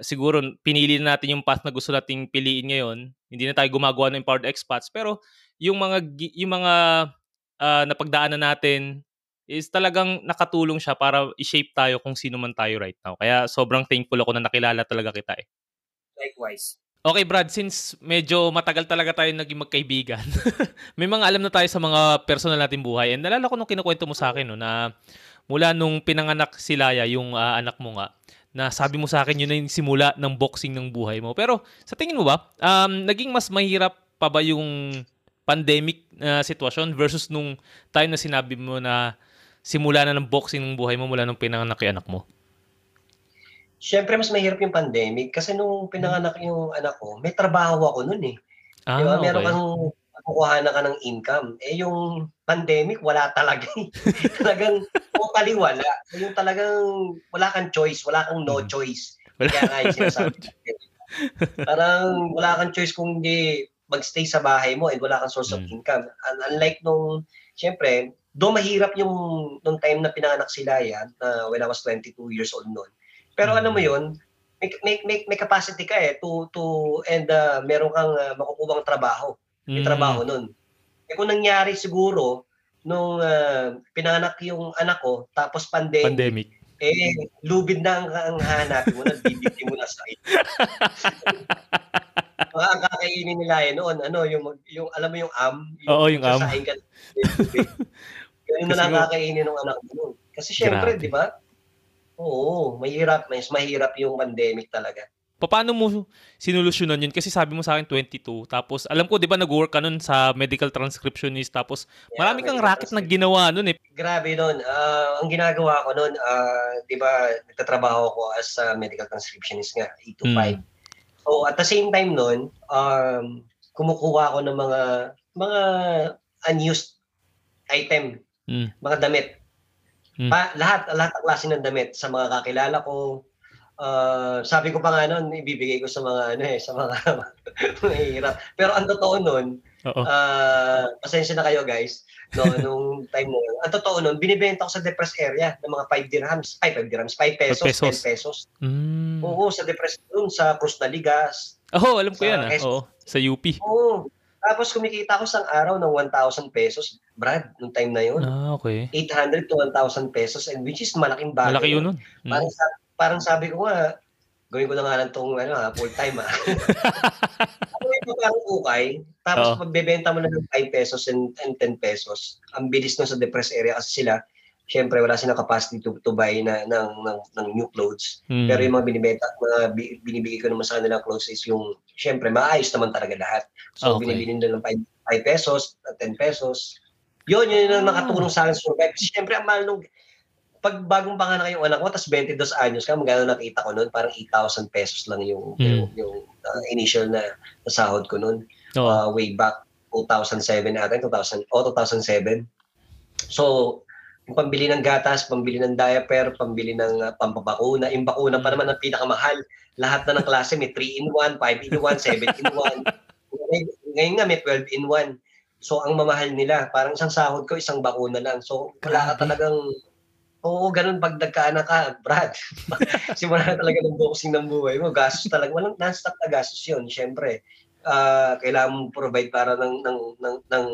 siguro 0.00 0.40
pinili 0.64 0.96
na 0.96 1.14
natin 1.14 1.36
yung 1.38 1.44
path 1.44 1.62
na 1.62 1.70
gusto 1.70 1.92
nating 1.92 2.32
piliin 2.32 2.72
ngayon, 2.72 2.98
hindi 3.28 3.44
na 3.44 3.54
tayo 3.54 3.68
gumagawa 3.68 4.08
ng 4.10 4.24
empowered 4.24 4.48
expats, 4.48 4.88
pero 4.88 5.20
yung 5.60 5.76
mga 5.76 6.02
yung 6.34 6.52
mga 6.56 6.74
ah, 7.60 7.84
napagdaanan 7.84 8.40
natin 8.40 9.04
is 9.50 9.68
talagang 9.68 10.22
nakatulong 10.24 10.78
siya 10.80 10.94
para 10.96 11.28
i-shape 11.36 11.74
tayo 11.74 11.98
kung 12.00 12.14
sino 12.14 12.38
man 12.38 12.54
tayo 12.54 12.80
right 12.80 12.96
now. 13.02 13.18
Kaya 13.18 13.50
sobrang 13.50 13.82
thankful 13.84 14.18
ako 14.22 14.30
na 14.38 14.46
nakilala 14.46 14.86
talaga 14.86 15.10
kita 15.10 15.34
eh. 15.36 15.46
Likewise. 16.16 16.78
Okay 17.00 17.24
Brad, 17.24 17.48
since 17.48 17.96
medyo 18.04 18.52
matagal 18.52 18.84
talaga 18.84 19.24
tayo 19.24 19.32
naging 19.32 19.64
magkaibigan, 19.64 20.20
may 21.00 21.08
mga 21.08 21.24
alam 21.24 21.40
na 21.40 21.48
tayo 21.48 21.64
sa 21.64 21.80
mga 21.80 22.28
personal 22.28 22.60
natin 22.60 22.84
buhay. 22.84 23.16
And 23.16 23.24
nalala 23.24 23.48
ko 23.48 23.56
nung 23.56 23.68
kinukwento 23.68 24.04
mo 24.04 24.12
sa 24.12 24.30
akin 24.30 24.52
no, 24.52 24.56
na 24.60 24.92
mula 25.50 25.74
nung 25.74 25.98
pinanganak 25.98 26.54
si 26.62 26.78
Laya, 26.78 27.02
yung 27.10 27.34
ah, 27.34 27.58
anak 27.58 27.74
mo 27.82 27.98
nga, 27.98 28.14
na 28.54 28.70
sabi 28.70 29.02
mo 29.02 29.10
sa 29.10 29.26
akin 29.26 29.42
yun 29.42 29.50
na 29.50 29.58
yung 29.58 29.70
simula 29.70 30.14
ng 30.14 30.38
boxing 30.38 30.70
ng 30.70 30.94
buhay 30.94 31.18
mo. 31.18 31.34
Pero 31.34 31.66
sa 31.82 31.98
tingin 31.98 32.14
mo 32.14 32.22
ba, 32.22 32.50
um, 32.62 33.02
naging 33.02 33.34
mas 33.34 33.50
mahirap 33.50 33.98
pa 34.22 34.30
ba 34.30 34.38
yung 34.42 34.94
pandemic 35.42 36.06
na 36.14 36.46
sitwasyon 36.46 36.94
versus 36.94 37.26
nung 37.26 37.58
time 37.90 38.14
na 38.14 38.18
sinabi 38.18 38.54
mo 38.54 38.78
na 38.78 39.18
simula 39.66 40.06
na 40.06 40.14
ng 40.14 40.30
boxing 40.30 40.62
ng 40.62 40.78
buhay 40.78 40.94
mo 40.94 41.10
mula 41.10 41.26
nung 41.26 41.38
pinanganak 41.38 41.78
yung 41.82 41.98
anak 41.98 42.06
mo? 42.06 42.22
Siyempre, 43.80 44.14
mas 44.20 44.28
mahirap 44.28 44.60
yung 44.60 44.74
pandemic 44.74 45.32
kasi 45.32 45.56
nung 45.56 45.88
pinanganak 45.88 46.36
yung 46.42 46.70
anak 46.76 47.00
ko, 47.00 47.16
may 47.18 47.32
trabaho 47.32 47.80
ako 47.90 48.06
nun 48.06 48.22
eh. 48.22 48.36
Ah, 48.84 49.00
Di 49.00 49.02
ba? 49.02 49.16
Meron 49.18 49.40
okay. 49.40 49.48
kang 49.48 49.64
kukuha 50.22 50.62
na 50.62 50.72
ka 50.72 50.80
ng 50.82 50.98
income. 51.02 51.56
Eh, 51.60 51.76
yung 51.76 52.28
pandemic, 52.44 53.00
wala 53.00 53.32
talaga. 53.32 53.66
eh. 53.76 53.88
talagang 54.40 54.84
totally 55.10 55.54
wala. 55.54 55.86
Yung 56.14 56.32
talagang 56.32 56.80
wala 57.30 57.48
kang 57.50 57.70
choice, 57.70 58.04
wala 58.04 58.24
kang 58.24 58.44
no 58.44 58.60
Mhm. 58.60 58.68
choice. 58.68 59.16
Wala. 59.36 59.50
Kaya 59.50 59.62
nga 59.66 59.78
yung 59.82 59.96
sinasabi 59.98 60.36
natin. 60.36 60.76
Parang 61.58 62.30
wala 62.32 62.58
kang 62.60 62.72
choice 62.72 62.92
kung 62.92 63.18
hindi 63.18 63.66
magstay 63.90 64.22
sa 64.22 64.38
bahay 64.38 64.78
mo 64.78 64.86
and 64.86 65.02
wala 65.02 65.18
kang 65.18 65.32
source 65.32 65.50
of 65.50 65.60
Mm. 65.66 65.82
income. 65.82 66.04
Un- 66.06 66.44
Unlike 66.54 66.78
nung, 66.82 67.26
syempre, 67.54 68.14
do 68.30 68.54
mahirap 68.54 68.94
yung 68.94 69.10
nung 69.60 69.78
time 69.82 69.98
na 69.98 70.14
pinanganak 70.14 70.46
si 70.46 70.62
Laya, 70.62 71.10
na 71.18 71.50
when 71.50 71.58
I 71.58 71.66
was 71.66 71.82
22 71.82 72.14
years 72.30 72.54
old 72.54 72.70
noon. 72.70 72.86
Pero 73.34 73.50
Mm. 73.50 73.58
alam 73.58 73.72
mo 73.74 73.82
yun, 73.82 74.14
may, 74.62 74.70
may, 74.84 74.94
may, 75.02 75.18
may 75.26 75.34
capacity 75.34 75.82
ka 75.82 75.96
eh 75.96 76.20
to, 76.20 76.46
to 76.52 76.62
and 77.08 77.26
uh, 77.26 77.58
meron 77.64 77.90
kang 77.90 78.12
uh, 78.12 78.36
makukuhang 78.36 78.84
trabaho. 78.84 79.34
Mm. 79.70 79.86
trabaho 79.86 80.26
nun. 80.26 80.50
Eh 81.06 81.14
kung 81.14 81.30
nangyari 81.30 81.78
siguro, 81.78 82.50
nung 82.82 83.22
uh, 83.22 83.78
pinanganak 83.94 84.34
yung 84.42 84.74
anak 84.74 84.98
ko, 84.98 85.30
tapos 85.30 85.70
pandemic, 85.70 86.10
Pandemic. 86.10 86.48
eh, 86.82 87.14
lubid 87.46 87.84
na 87.84 88.02
ang, 88.02 88.08
ang 88.10 88.38
hanapin 88.40 88.98
mo 88.98 89.02
na, 89.06 89.14
bibiti 89.20 89.62
mo 89.68 89.78
na 89.78 89.86
sa 89.86 90.02
Mga 92.50 92.68
ang 92.72 92.82
kakainin 92.82 93.38
nila 93.38 93.56
eh 93.68 93.72
noon, 93.76 94.00
ano, 94.02 94.26
yung, 94.26 94.44
yung 94.66 94.88
alam 94.96 95.10
mo 95.12 95.16
yung 95.22 95.34
am, 95.38 95.56
Oo, 95.86 96.08
yung 96.10 96.24
am. 96.24 96.40
ka. 96.40 96.74
Ganun 98.50 98.66
na 98.66 98.78
lang 98.80 98.90
kakainin 98.96 99.46
ng 99.46 99.60
anak 99.60 99.78
mo 99.86 99.92
noon. 99.94 100.14
Kasi 100.34 100.50
syempre, 100.56 100.96
di 100.98 101.12
ba? 101.12 101.36
Oo, 102.16 102.80
mahirap, 102.80 103.28
mas 103.28 103.52
mahirap 103.52 103.92
yung 104.00 104.16
pandemic 104.16 104.72
talaga. 104.72 105.04
Paano 105.46 105.72
mo 105.72 106.04
sinolusyonan 106.36 107.00
yun? 107.00 107.14
Kasi 107.14 107.32
sabi 107.32 107.56
mo 107.56 107.64
sa 107.64 107.78
akin 107.78 107.88
22. 107.88 108.44
Tapos 108.44 108.84
alam 108.90 109.08
ko 109.08 109.16
'di 109.16 109.30
ba 109.30 109.40
nag-work 109.40 109.72
ka 109.72 109.80
nun 109.80 109.96
sa 110.02 110.36
medical 110.36 110.68
transcriptionist 110.68 111.54
tapos 111.54 111.88
Yeah, 112.12 112.26
marami 112.26 112.44
kang 112.44 112.60
racket 112.60 112.90
na 112.92 113.00
ginawa 113.00 113.48
nun 113.54 113.72
eh. 113.72 113.76
Grabe 113.96 114.36
nun. 114.36 114.60
Ah, 114.64 115.20
ang 115.22 115.28
ginagawa 115.28 115.84
ko 115.84 115.96
nun, 115.96 116.12
ah, 116.20 116.72
di 116.88 116.96
ba, 116.96 117.08
nagtatrabaho 117.52 118.12
ko 118.12 118.22
as 118.36 118.48
a 118.60 118.74
medical 118.76 119.04
transcriptionist 119.08 119.76
nga, 119.76 119.88
8 120.04 120.16
to 120.20 120.26
Mm. 120.28 120.36
5. 120.36 120.58
So 121.24 121.30
at 121.46 121.56
the 121.60 121.64
same 121.68 121.92
time 121.92 122.16
nun, 122.16 122.48
um, 122.72 123.44
kumukuha 123.76 124.34
ako 124.34 124.38
ng 124.44 124.56
mga 124.56 124.80
mga 125.36 125.60
unused 126.48 126.96
item, 127.70 128.18
Mm. 128.50 128.72
mga 128.82 128.96
damit. 128.98 129.38
Mm. 130.18 130.28
Pa, 130.28 130.52
lahat, 130.58 130.90
lahat 130.92 131.12
ng 131.16 131.24
klase 131.24 131.44
ng 131.48 131.64
damit 131.64 131.96
sa 131.96 132.10
mga 132.12 132.28
kakilala 132.28 132.84
ko. 132.84 133.24
Ah, 133.80 134.44
sabi 134.44 134.68
ko 134.70 134.78
pa 134.84 134.92
nga 134.92 135.08
nun, 135.08 135.32
ibibigay 135.32 135.80
ko 135.80 135.88
sa 135.88 136.04
mga 136.04 136.36
ano 136.36 136.44
eh, 136.44 136.60
sa 136.60 136.76
mga 136.76 136.94
mahirap. 137.82 138.36
Pero 138.54 138.76
ang 138.76 138.84
totoo 138.84 139.16
nun, 139.24 139.46
Oo. 139.88 140.02
Ah, 140.04 140.92
pasensya 141.00 141.32
na 141.32 141.44
kayo 141.46 141.64
guys. 141.64 142.04
No, 142.36 142.44
nung 142.64 143.08
time 143.08 143.32
yun. 143.32 143.54
Ang 143.64 143.72
totoo 143.72 144.04
nun, 144.04 144.20
binibenta 144.20 144.68
ko 144.68 144.70
sa 144.70 144.84
depressed 144.84 145.16
area 145.16 145.56
ng 145.64 145.72
mga 145.72 145.84
5 145.88 146.12
dirhams. 146.12 146.48
Ay, 146.60 146.76
5 146.76 146.92
dirhams. 146.92 147.16
5 147.16 147.40
pesos, 147.40 147.64
pesos. 147.64 147.96
10 148.04 148.08
pesos. 148.12 148.36
Mm. 148.60 149.24
Oo, 149.24 149.48
sa 149.48 149.64
depressed 149.64 150.04
dun, 150.12 150.28
sa 150.28 150.60
Cruz 150.60 150.76
Naligas. 150.76 151.56
Oh, 151.72 151.96
alam 151.96 152.12
ko 152.12 152.22
yan 152.28 152.44
ah. 152.44 152.50
Quezon. 152.52 152.68
Oo, 152.68 152.80
sa 153.08 153.16
UP. 153.16 153.44
Oo. 153.64 154.12
Tapos 154.40 154.72
kumikita 154.72 155.20
ko 155.20 155.28
sa 155.28 155.44
araw 155.52 155.76
ng 155.76 155.92
1,000 156.12 156.48
pesos. 156.52 157.00
Brad, 157.12 157.52
nung 157.60 157.72
time 157.72 157.92
na 157.92 158.04
yun. 158.04 158.20
Ah, 158.24 158.56
okay. 158.56 158.88
800 158.92 159.48
to 159.48 159.56
1,000 159.56 160.12
pesos 160.12 160.48
and 160.48 160.64
which 160.64 160.80
is 160.80 160.92
malaking 160.96 161.36
bagay. 161.36 161.56
Malaki 161.56 161.72
yun 161.72 161.84
nun. 161.92 161.96
Mm. 162.24 162.32
Parang, 162.32 162.48
sa- 162.52 162.79
parang 163.00 163.24
sabi 163.24 163.48
ko 163.48 163.64
nga, 163.64 163.96
gawin 164.52 164.68
ko 164.68 164.76
na 164.76 164.84
nga 164.84 164.98
lang 165.00 165.10
tong 165.16 165.32
ano, 165.40 165.56
ha, 165.56 165.72
full 165.72 165.88
time 165.96 166.20
ha. 166.20 166.28
Ako 167.80 167.84
yung 167.88 168.20
parang 168.20 168.44
ukay, 168.44 168.84
tapos 169.24 169.46
Oo. 169.56 169.64
magbebenta 169.64 170.12
mo 170.12 170.20
na 170.20 170.28
ng 170.28 170.44
5 170.52 170.68
pesos 170.68 171.08
and, 171.08 171.32
and 171.40 171.56
10 171.56 171.80
pesos. 171.80 172.44
Ang 172.60 172.68
bilis 172.68 173.00
nun 173.00 173.08
sa 173.08 173.16
depressed 173.16 173.56
area 173.56 173.72
kasi 173.80 174.04
sila, 174.04 174.20
syempre 174.68 175.00
wala 175.00 175.16
silang 175.16 175.40
capacity 175.40 175.80
to, 175.80 175.96
to 176.04 176.12
buy 176.12 176.30
na, 176.44 176.68
ng, 176.68 176.90
ng, 177.02 177.18
ng 177.40 177.46
new 177.56 177.66
clothes. 177.72 178.20
Mm. 178.28 178.46
Pero 178.52 178.60
yung 178.60 178.74
mga 178.76 178.86
binibenta, 178.86 179.26
mga 179.40 179.60
bi- 179.72 179.98
binibigay 180.04 180.38
ko 180.44 180.52
naman 180.52 180.68
sa 180.68 180.76
kanila 180.78 181.00
clothes 181.00 181.32
is 181.32 181.42
yung, 181.48 181.74
syempre 181.96 182.28
maayos 182.28 182.68
naman 182.76 182.92
talaga 182.92 183.16
lahat. 183.16 183.48
So 183.80 183.96
Okay. 183.96 184.12
binibili 184.12 184.36
nila 184.36 184.60
ng 184.60 184.64
5, 185.08 185.24
5 185.24 185.30
pesos, 185.30 185.80
10 185.98 186.20
pesos. 186.20 186.76
Yun, 187.30 187.48
yun 187.48 187.70
yung 187.70 187.86
nakatulong 187.86 188.30
sa 188.30 188.46
akin 188.46 188.58
survive. 188.58 188.92
Kasi 188.94 189.14
syempre, 189.14 189.38
ang 189.38 189.46
mahal 189.46 189.62
nung, 189.62 189.82
pag 190.60 190.84
bagong 190.84 191.16
panganak 191.16 191.48
yung 191.56 191.64
anak 191.64 191.80
ko, 191.80 191.88
tapos 191.88 192.08
22 192.12 192.36
anyos 192.60 192.84
ka, 192.84 192.92
magkano 192.92 193.24
nakita 193.24 193.64
ko 193.64 193.72
noon, 193.72 193.88
parang 193.88 194.12
8,000 194.12 194.68
pesos 194.68 195.08
lang 195.08 195.24
yung, 195.24 195.56
Hmm. 195.56 195.64
yung, 195.64 195.82
yung 195.96 196.14
uh, 196.28 196.62
initial 196.68 197.08
na, 197.08 197.24
sahod 197.64 198.04
ko 198.12 198.20
noon, 198.20 198.44
Oo. 198.76 198.84
uh, 198.84 199.08
way 199.08 199.32
back 199.32 199.64
2007 199.92 200.76
ata, 200.76 201.00
2000, 201.00 201.48
o 201.50 201.56
2007. 201.72 202.44
So, 203.26 203.44
yung 204.28 204.36
pambili 204.36 204.70
ng 204.70 204.84
gatas, 204.84 205.26
pambili 205.26 205.58
ng 205.58 205.74
diaper, 205.74 206.36
pambili 206.38 206.76
ng 206.76 207.02
uh, 207.02 207.12
pampabakuna, 207.18 207.90
yung 207.90 208.06
bakuna 208.06 208.38
pa 208.38 208.54
naman 208.54 208.70
ang 208.70 208.78
pinakamahal. 208.78 209.40
Lahat 209.80 210.04
na 210.06 210.20
ng 210.20 210.26
klase 210.28 210.54
may 210.54 210.70
3 210.76 211.00
in 211.00 211.08
1, 211.10 211.40
5 211.40 211.66
in 211.66 211.76
1, 211.80 211.98
7 211.98 212.20
in 212.22 212.52
1. 212.52 212.84
Ngayon, 213.50 213.66
ngayon 213.96 214.14
nga 214.20 214.26
may 214.28 214.38
12 214.44 214.76
in 214.76 214.84
1. 214.86 215.18
So, 215.60 215.82
ang 215.82 215.98
mamahal 215.98 216.32
nila, 216.32 216.70
parang 216.70 216.94
isang 216.94 217.12
sahod 217.12 217.44
ko, 217.50 217.58
isang 217.58 217.82
bakuna 217.82 218.22
lang. 218.22 218.40
So, 218.40 218.72
wala 218.80 219.12
ka 219.12 219.26
talagang, 219.26 219.56
oo, 220.40 220.72
ganun 220.72 221.00
pag 221.00 221.20
nagkaanak 221.20 221.66
ka, 221.68 222.00
Brad. 222.00 222.32
Simula 223.18 223.44
na 223.44 223.60
talaga 223.60 223.78
ng 223.84 223.96
boxing 224.00 224.32
ng 224.32 224.48
buhay 224.48 224.80
mo. 224.80 224.88
Gastos 224.92 225.28
talaga. 225.28 225.52
Walang 225.52 225.76
non-stop 225.76 226.16
na 226.24 226.28
gastos 226.32 226.64
yun, 226.64 226.88
syempre. 226.88 227.44
Ah, 227.84 228.36
kailangan 228.40 228.72
mo 228.72 228.80
provide 228.92 229.32
para 229.32 229.56
ng, 229.56 229.84
ng, 229.84 229.98
ng, 230.20 230.36
ng, 230.48 230.66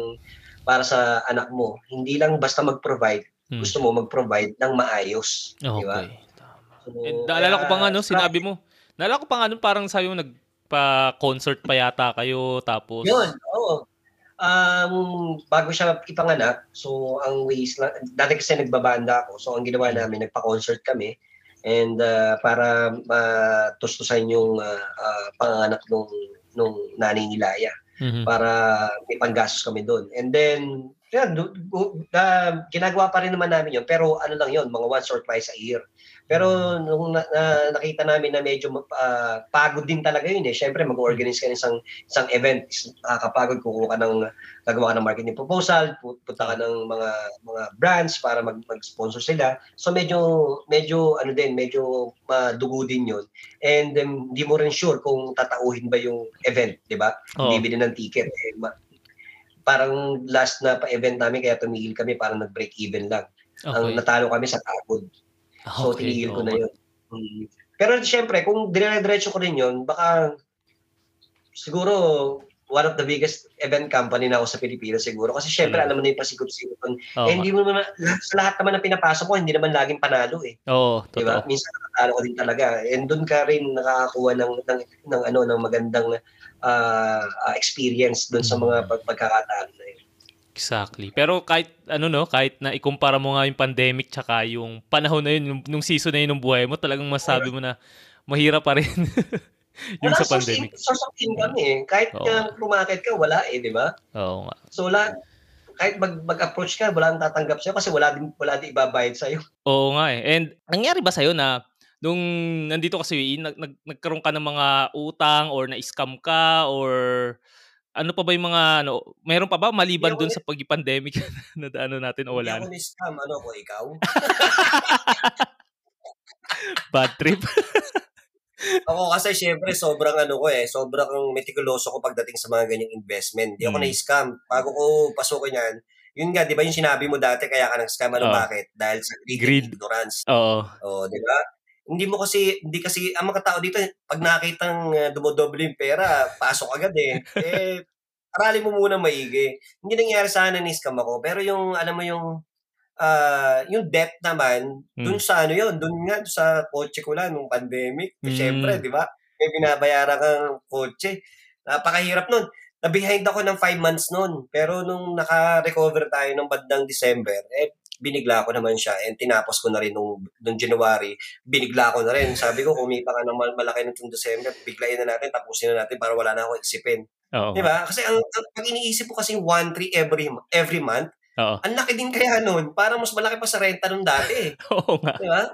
para 0.66 0.82
sa 0.82 1.22
anak 1.30 1.50
mo. 1.54 1.78
Hindi 1.90 2.18
lang 2.18 2.38
basta 2.42 2.62
mag-provide, 2.62 3.26
Mm. 3.46 3.62
gusto 3.62 3.78
mo 3.78 3.94
mag-provide 3.94 4.58
ng 4.58 4.72
maayos. 4.74 5.54
Di 5.62 5.86
ba? 5.86 6.02
Okay. 6.02 6.18
So, 6.82 6.90
And 6.98 7.18
naalala 7.30 7.62
ko 7.62 7.66
pa 7.70 7.76
nga 7.78 7.88
no, 7.94 8.02
sinabi 8.02 8.42
mo. 8.42 8.58
Naalala 8.98 9.22
ko 9.22 9.26
pa 9.30 9.36
nga 9.38 9.46
no, 9.46 9.62
parang 9.62 9.86
sabi 9.86 10.10
mo 10.10 10.18
nagpa-concert 10.18 11.62
pa 11.62 11.78
yata 11.78 12.10
kayo 12.18 12.58
tapos 12.66 13.06
Yun, 13.06 13.30
oo. 13.54 13.86
Um, 14.36 15.40
bago 15.48 15.72
siya 15.72 15.96
ipanganak, 16.04 16.68
so 16.76 17.20
ang 17.24 17.48
ways 17.48 17.80
lang, 17.80 17.92
dati 18.12 18.36
kasi 18.36 18.52
nagbabanda 18.60 19.24
ako, 19.24 19.32
so 19.40 19.48
ang 19.56 19.64
ginawa 19.64 19.88
namin, 19.96 20.28
nagpa-concert 20.28 20.84
kami, 20.84 21.16
and 21.64 21.96
uh, 22.04 22.36
para 22.44 22.92
matustusan 23.08 24.28
yung 24.28 24.60
uh, 24.60 24.84
uh, 25.00 25.26
panganak 25.40 25.80
nung, 25.88 26.08
nung 26.52 26.76
nanay 27.00 27.24
ni 27.24 27.40
Laya, 27.40 27.72
Mhm. 27.96 28.28
para 28.28 28.92
may 29.08 29.16
panggastos 29.16 29.64
kami 29.64 29.80
doon. 29.80 30.12
And 30.12 30.28
then, 30.28 30.92
yan, 31.16 31.30
uh, 31.40 32.52
ginagawa 32.68 33.08
pa 33.08 33.24
rin 33.24 33.32
naman 33.32 33.48
namin 33.48 33.80
yun, 33.80 33.86
pero 33.88 34.20
ano 34.20 34.36
lang 34.36 34.52
yun, 34.52 34.68
mga 34.68 34.86
once 34.86 35.08
or 35.08 35.24
twice 35.24 35.48
a 35.48 35.56
year. 35.56 35.80
Pero 36.26 36.76
nung 36.82 37.14
na, 37.14 37.22
na- 37.30 37.70
nakita 37.78 38.02
namin 38.02 38.34
na 38.34 38.42
medyo 38.42 38.74
uh, 38.74 39.36
pagod 39.54 39.86
din 39.86 40.02
talaga 40.02 40.26
yun 40.26 40.42
eh. 40.42 40.50
Siyempre, 40.50 40.82
mag-organize 40.82 41.38
ka 41.38 41.46
ng 41.46 41.54
isang, 41.54 41.78
isang 42.10 42.26
event, 42.34 42.66
nakakapagod, 43.06 43.62
kukuha 43.62 43.94
ka 43.94 43.98
ng, 44.02 44.26
gagawa 44.66 44.90
ka 44.90 44.96
ng 44.98 45.06
marketing 45.06 45.38
proposal, 45.38 45.94
pu- 46.02 46.18
punta 46.26 46.50
ka 46.50 46.54
ng 46.58 46.90
mga 46.90 47.10
mga 47.46 47.62
brands 47.78 48.18
para 48.18 48.42
mag, 48.42 48.58
mag-sponsor 48.66 49.22
sila. 49.22 49.54
So 49.78 49.94
medyo, 49.94 50.18
medyo, 50.66 51.14
ano 51.22 51.30
din, 51.30 51.54
medyo 51.54 52.10
madugo 52.26 52.82
din 52.82 53.06
yun. 53.06 53.22
And 53.62 53.94
um, 54.02 54.34
hindi 54.34 54.42
mo 54.42 54.58
rin 54.58 54.74
sure 54.74 54.98
kung 54.98 55.30
tatauhin 55.38 55.86
ba 55.86 55.96
yung 55.96 56.26
event, 56.42 56.74
di 56.90 56.98
ba? 56.98 57.14
Oo. 57.38 57.54
Bibili 57.54 57.78
ng 57.78 57.94
ticket. 57.94 58.26
Eh, 58.26 58.58
ma- 58.58 58.74
parang 59.66 60.22
last 60.30 60.62
na 60.62 60.78
pa-event 60.78 61.18
namin, 61.18 61.42
kaya 61.42 61.58
tumigil 61.58 61.90
kami, 61.90 62.14
parang 62.14 62.38
nag-break 62.38 62.70
even 62.78 63.10
lang. 63.10 63.26
Ang 63.66 63.90
Okay. 63.90 63.94
natalo 63.98 64.30
kami 64.30 64.46
sa 64.46 64.62
pagod. 64.62 65.10
So, 65.66 65.90
Okay, 65.90 66.06
tinigil 66.06 66.30
ko 66.30 66.40
oo 66.40 66.46
na 66.46 66.54
yun. 66.54 66.72
Mm. 67.10 67.42
Pero 67.74 67.92
siyempre, 68.06 68.46
kung 68.46 68.70
dire-diretso 68.70 69.34
ko 69.34 69.42
rin 69.42 69.58
yun, 69.58 69.82
baka 69.82 70.38
siguro 71.50 71.94
one 72.66 72.86
of 72.86 72.98
the 72.98 73.06
biggest 73.06 73.46
event 73.62 73.90
company 73.90 74.26
na 74.26 74.42
ako 74.42 74.46
sa 74.50 74.58
Pilipinas 74.58 75.06
siguro. 75.06 75.30
Kasi 75.34 75.46
siyempre, 75.50 75.78
Talaga. 75.78 75.94
alam 75.94 75.96
mo 75.98 76.02
na 76.02 76.10
yung 76.10 76.20
pasikot-sikot. 76.20 76.78
Oo 76.82 77.26
eh, 77.30 77.32
hindi 77.38 77.50
mo 77.54 77.62
naman, 77.62 77.86
lahat, 78.02 78.20
sa 78.26 78.34
lahat 78.38 78.54
naman 78.58 78.72
na 78.74 78.82
pinapasok 78.82 79.26
ko, 79.30 79.34
hindi 79.38 79.54
naman 79.54 79.70
laging 79.70 80.02
panalo 80.02 80.42
eh. 80.42 80.58
Oo, 80.66 81.06
ba? 81.06 81.10
totoo. 81.14 81.46
Minsan 81.46 81.70
nakatalo 81.70 82.10
ko 82.10 82.20
din 82.26 82.36
talaga. 82.36 82.64
And 82.82 83.06
doon 83.06 83.22
ka 83.22 83.46
rin 83.46 83.64
nakakakuha 83.70 84.30
ng, 84.34 84.52
ng, 84.66 84.80
ng, 85.14 85.22
ano, 85.30 85.38
ng 85.46 85.60
magandang 85.62 86.08
ah, 86.66 87.22
experience 87.54 88.26
doon 88.32 88.42
sa 88.42 88.58
Mm. 88.58 88.62
mga 88.66 88.76
pag, 88.90 89.00
pagkakataon 89.06 89.70
na 89.78 89.84
yun. 89.86 90.00
Exactly. 90.56 91.12
Pero 91.12 91.44
kahit 91.44 91.68
ano 91.84 92.08
no, 92.08 92.24
kahit 92.24 92.56
na 92.64 92.72
ikumpara 92.72 93.20
mo 93.20 93.36
nga 93.36 93.44
yung 93.44 93.60
pandemic 93.60 94.08
tsaka 94.08 94.40
yung 94.48 94.80
panahon 94.88 95.20
na 95.20 95.36
yun, 95.36 95.44
nung, 95.44 95.60
nung 95.68 95.84
season 95.84 96.16
na 96.16 96.24
yun 96.24 96.32
ng 96.32 96.40
buhay 96.42 96.64
mo, 96.64 96.80
talagang 96.80 97.04
masabi 97.12 97.52
mo 97.52 97.60
na 97.60 97.76
mahirap 98.24 98.64
pa 98.64 98.80
rin 98.80 98.88
yung 100.02 100.12
Wala 100.12 100.20
sa 100.20 100.26
pandemic. 100.38 100.72
in- 100.72 100.80
source 100.80 101.02
of 101.04 101.14
income 101.20 101.54
eh. 101.60 101.84
Kahit 101.84 102.10
Oo. 102.16 102.24
ka 102.24 102.56
lumakit 102.56 103.00
ka, 103.04 103.12
wala 103.14 103.44
eh, 103.48 103.60
di 103.60 103.70
ba? 103.70 103.92
Oo 104.16 104.48
nga. 104.48 104.56
So, 104.72 104.88
wala, 104.88 105.14
kahit 105.76 106.00
mag, 106.00 106.24
mag-approach 106.24 106.80
ka, 106.80 106.88
wala 106.90 107.12
nang 107.12 107.22
tatanggap 107.22 107.60
sa'yo 107.60 107.76
kasi 107.76 107.92
wala 107.92 108.16
din, 108.16 108.32
wala 108.40 108.56
din 108.56 108.72
ibabayad 108.72 109.14
sa'yo. 109.16 109.40
Oo 109.70 109.92
nga 109.96 110.12
eh. 110.12 110.20
And 110.24 110.56
nangyari 110.72 111.04
ba 111.04 111.12
sa'yo 111.12 111.36
na 111.36 111.64
nung 112.00 112.20
nandito 112.68 112.96
ka 113.00 113.04
sa 113.04 113.16
UAE, 113.16 113.40
nag, 113.40 113.56
nag, 113.56 113.72
nagkaroon 113.84 114.24
ka 114.24 114.32
ng 114.32 114.44
mga 114.44 114.66
utang 114.96 115.52
or 115.52 115.68
na-scam 115.68 116.16
ka 116.20 116.68
or 116.68 116.92
ano 117.96 118.12
pa 118.12 118.20
ba 118.20 118.36
yung 118.36 118.52
mga 118.52 118.84
ano, 118.84 119.00
mayroon 119.24 119.48
pa 119.48 119.56
ba 119.56 119.72
maliban 119.72 120.12
dun 120.12 120.28
sa 120.28 120.44
pag-pandemic 120.44 121.16
na 121.60 121.72
ano 121.72 121.96
natin 121.96 122.28
o 122.28 122.36
wala 122.36 122.60
Hindi 122.60 122.68
ako 122.68 122.72
ni-scam, 122.76 123.14
ano 123.16 123.34
ko, 123.40 123.48
ikaw? 123.56 123.84
Bad 126.92 127.12
trip? 127.16 127.40
Ako 128.88 129.12
kasi 129.12 129.36
syempre 129.36 129.76
sobrang 129.76 130.16
ano 130.16 130.40
ko 130.40 130.46
eh, 130.48 130.64
sobrang 130.64 131.08
meticuloso 131.36 131.92
ko 131.92 132.00
pagdating 132.00 132.40
sa 132.40 132.48
mga 132.48 132.64
ganyang 132.72 132.92
investment. 132.96 133.56
Hindi 133.56 133.64
ako 133.68 133.78
Mm. 133.78 133.84
na-scam. 133.84 134.26
Bago 134.48 134.68
ko 134.72 134.84
pasukin 135.12 135.56
yan, 135.58 135.74
yun 136.16 136.32
nga, 136.32 136.48
di 136.48 136.56
ba 136.56 136.64
yung 136.64 136.72
sinabi 136.72 137.04
mo 137.12 137.20
dati 137.20 137.44
kaya 137.44 137.68
ka 137.68 137.76
nag-scam? 137.76 138.08
Ano 138.16 138.32
Oo. 138.32 138.34
bakit? 138.34 138.72
Dahil 138.72 139.04
sa 139.04 139.12
greed, 139.28 139.40
Greed. 139.44 139.64
and 139.68 139.74
ignorance. 139.76 140.16
Oo. 140.32 140.64
Oh, 140.80 141.04
di 141.04 141.20
ba? 141.20 141.38
Hindi 141.86 142.04
mo 142.08 142.16
kasi, 142.18 142.56
hindi 142.64 142.80
kasi, 142.80 143.12
ang 143.14 143.28
mga 143.30 143.44
tao 143.44 143.58
dito, 143.60 143.76
pag 144.08 144.18
nakitang 144.18 144.90
uh, 144.90 145.10
dumodoble 145.12 145.60
yung 145.68 145.76
pera, 145.78 146.24
pasok 146.40 146.72
agad 146.74 146.90
eh. 146.96 147.20
eh, 147.46 147.76
aralin 148.32 148.64
mo 148.64 148.80
muna 148.80 148.96
maigi. 148.96 149.54
Hindi 149.84 149.94
nangyari 149.94 150.26
sa 150.32 150.48
akin 150.48 150.58
na 150.58 150.64
ni-scam 150.64 150.96
ako. 150.96 151.20
Pero 151.20 151.44
yung, 151.44 151.76
alam 151.76 151.94
mo 151.94 152.02
yung, 152.02 152.24
ah 152.96 153.60
yung 153.68 153.92
debt 153.92 154.16
naman, 154.24 154.84
dun 154.96 155.20
sa 155.20 155.44
ano 155.44 155.52
yun, 155.52 155.76
dun 155.76 156.08
nga 156.08 156.24
sa 156.24 156.64
kotse 156.72 157.04
ko 157.04 157.12
lang 157.12 157.36
nung 157.36 157.48
pandemic. 157.48 158.16
Mm. 158.24 158.32
Siyempre, 158.32 158.80
di 158.80 158.88
ba? 158.88 159.04
May 159.36 159.48
binabayaran 159.52 160.16
kang 160.16 160.60
kotse. 160.68 161.20
Napakahirap 161.68 162.32
nun. 162.32 162.48
Na-behind 162.80 163.24
ako 163.26 163.44
ng 163.44 163.58
five 163.60 163.80
months 163.80 164.08
nun. 164.12 164.48
Pero 164.48 164.80
nung 164.86 165.12
naka-recover 165.12 166.08
tayo 166.08 166.30
ng 166.32 166.48
bandang 166.48 166.88
December, 166.88 167.44
eh, 167.52 167.76
binigla 168.00 168.44
ko 168.44 168.52
naman 168.52 168.76
siya 168.76 168.92
and 169.08 169.16
tinapos 169.16 169.60
ko 169.60 169.72
na 169.72 169.80
rin 169.80 169.92
nung, 169.92 170.20
nung 170.44 170.56
January, 170.56 171.16
binigla 171.44 171.92
ko 171.92 172.04
na 172.04 172.12
rin. 172.12 172.36
Sabi 172.36 172.64
ko, 172.64 172.76
kumita 172.76 173.12
ka 173.12 173.24
ng 173.24 173.36
mal- 173.36 173.56
malaki 173.56 173.84
nitong 173.84 174.12
December, 174.12 174.52
biglayin 174.64 175.00
na 175.04 175.16
natin, 175.16 175.32
tapusin 175.32 175.72
na 175.72 175.84
natin 175.84 175.96
para 175.96 176.12
wala 176.12 176.36
na 176.36 176.44
ako 176.44 176.60
isipin. 176.60 177.04
Oo. 177.32 177.52
Di 177.56 177.64
ba? 177.64 177.84
Kasi 177.88 178.04
ang, 178.04 178.20
ang 178.20 178.46
pag 178.52 178.66
iniisip 178.68 179.08
ko 179.10 179.16
kasi 179.18 179.34
1-3 179.36 179.92
every, 179.96 180.28
every 180.52 180.80
month, 180.80 181.10
Oo. 181.36 181.56
ang 181.60 181.76
laki 181.76 181.92
din 181.94 182.08
kaya 182.08 182.40
nun. 182.40 182.72
Parang 182.72 182.96
mas 182.96 183.12
malaki 183.12 183.36
pa 183.36 183.44
sa 183.44 183.60
renta 183.60 183.92
nung 183.92 184.04
dati 184.04 184.32
eh. 184.32 184.50
Oo 184.72 184.96
nga. 185.00 185.14
Di 185.20 185.28
ba? 185.28 185.44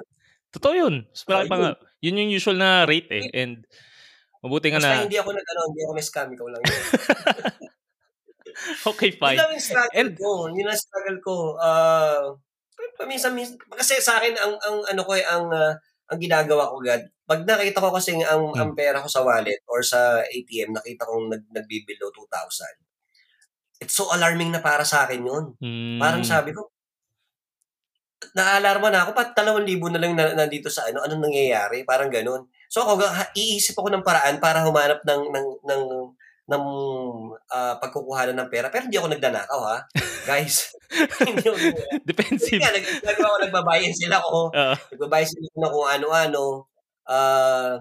Totoo 0.52 0.72
yun. 0.72 0.94
Mas 1.10 1.22
malaki 1.26 1.48
pa 1.48 1.58
nga. 1.58 1.72
Yun 1.98 2.18
yung 2.22 2.32
usual 2.34 2.56
na 2.56 2.86
rate 2.86 3.10
eh. 3.10 3.26
And 3.34 3.66
mabuti 4.42 4.70
nga 4.70 4.78
Basta 4.78 4.94
na, 4.94 5.02
hindi 5.06 5.18
ako 5.18 5.30
nag 5.33 5.46
ano, 5.46 5.60
hindi 5.70 5.83
ako 5.83 5.92
na-scam, 5.94 6.28
ikaw 6.35 6.46
lang 6.50 6.62
yun. 6.62 6.83
okay, 8.90 9.10
Yun 9.14 9.18
fine. 9.18 9.38
lang 9.38 9.50
yung 9.54 9.64
struggle 9.64 9.98
And- 9.98 10.16
ko. 10.18 10.30
Yun 10.50 10.68
ang 10.68 10.80
struggle 10.80 11.18
ko. 11.22 11.35
Uh, 11.58 12.22
paminsan, 12.98 13.33
minsan, 13.33 13.56
kasi 13.70 13.98
sa 14.02 14.18
akin, 14.18 14.35
ang, 14.37 14.54
ang 14.58 14.76
ano 14.85 15.00
ko 15.02 15.12
eh, 15.14 15.24
ang, 15.24 15.46
ah, 15.50 15.74
ang 16.10 16.18
ginagawa 16.20 16.68
ko, 16.68 16.83
God, 16.83 17.02
pag 17.24 17.40
nakita 17.46 17.80
ko 17.80 17.88
kasi 17.94 18.18
ang, 18.20 18.52
Hmm. 18.52 18.60
ang 18.60 18.70
pera 18.76 19.00
ko 19.00 19.08
sa 19.08 19.24
wallet 19.24 19.62
or 19.66 19.80
sa 19.80 20.20
ATM, 20.20 20.76
nakita 20.76 21.08
kong 21.08 21.33
nag, 21.33 21.42
nagbibelow 21.48 22.12
2,000. 22.12 22.76
It's 23.83 23.92
so 23.92 24.06
alarming 24.08 24.54
na 24.54 24.62
para 24.62 24.87
sa 24.87 25.02
akin 25.04 25.20
yun. 25.20 25.44
Parang 25.98 26.22
Hmm. 26.22 26.30
sabi 26.30 26.54
ko, 26.54 26.70
naalarma 28.33 28.88
na 28.88 29.02
ako, 29.02 29.10
ba't 29.12 29.35
2,000 29.35 29.90
na 29.90 29.98
lang 29.98 30.14
na, 30.14 30.33
nandito 30.38 30.70
sa 30.70 30.87
ano, 30.87 31.02
anong 31.02 31.26
nangyayari? 31.26 31.83
Parang 31.83 32.08
ganun. 32.08 32.46
So 32.70 32.87
ako, 32.87 33.02
iisip 33.35 33.74
ako 33.74 33.90
ng 33.90 34.06
paraan 34.06 34.38
para 34.38 34.62
humanap 34.62 35.02
ng, 35.02 35.22
ng, 35.28 35.46
ng, 35.66 35.83
ng 36.46 36.64
ah, 37.50 37.74
pagkukuhanan 37.76 38.38
ng 38.38 38.48
pera. 38.48 38.70
Pero 38.70 38.87
hindi 38.87 38.96
ako 38.96 39.10
nagdanakaw, 39.12 39.60
ha? 39.66 39.78
Guys, 40.30 40.70
hindi 41.26 41.42
ako 41.42 41.58
Defensive. 42.06 42.62
nga, 42.62 42.70
nag, 42.70 42.87
nagawa 43.02 43.26
ko, 43.28 43.38
nagbabayan 43.42 43.92
sila 43.92 44.16
ko. 44.22 44.48
Oo. 44.54 44.74
Nagbabayad 44.94 45.28
sila 45.28 45.46
na 45.58 45.68
kung 45.74 45.88
ano-ano. 45.90 46.42
Ah, 47.04 47.76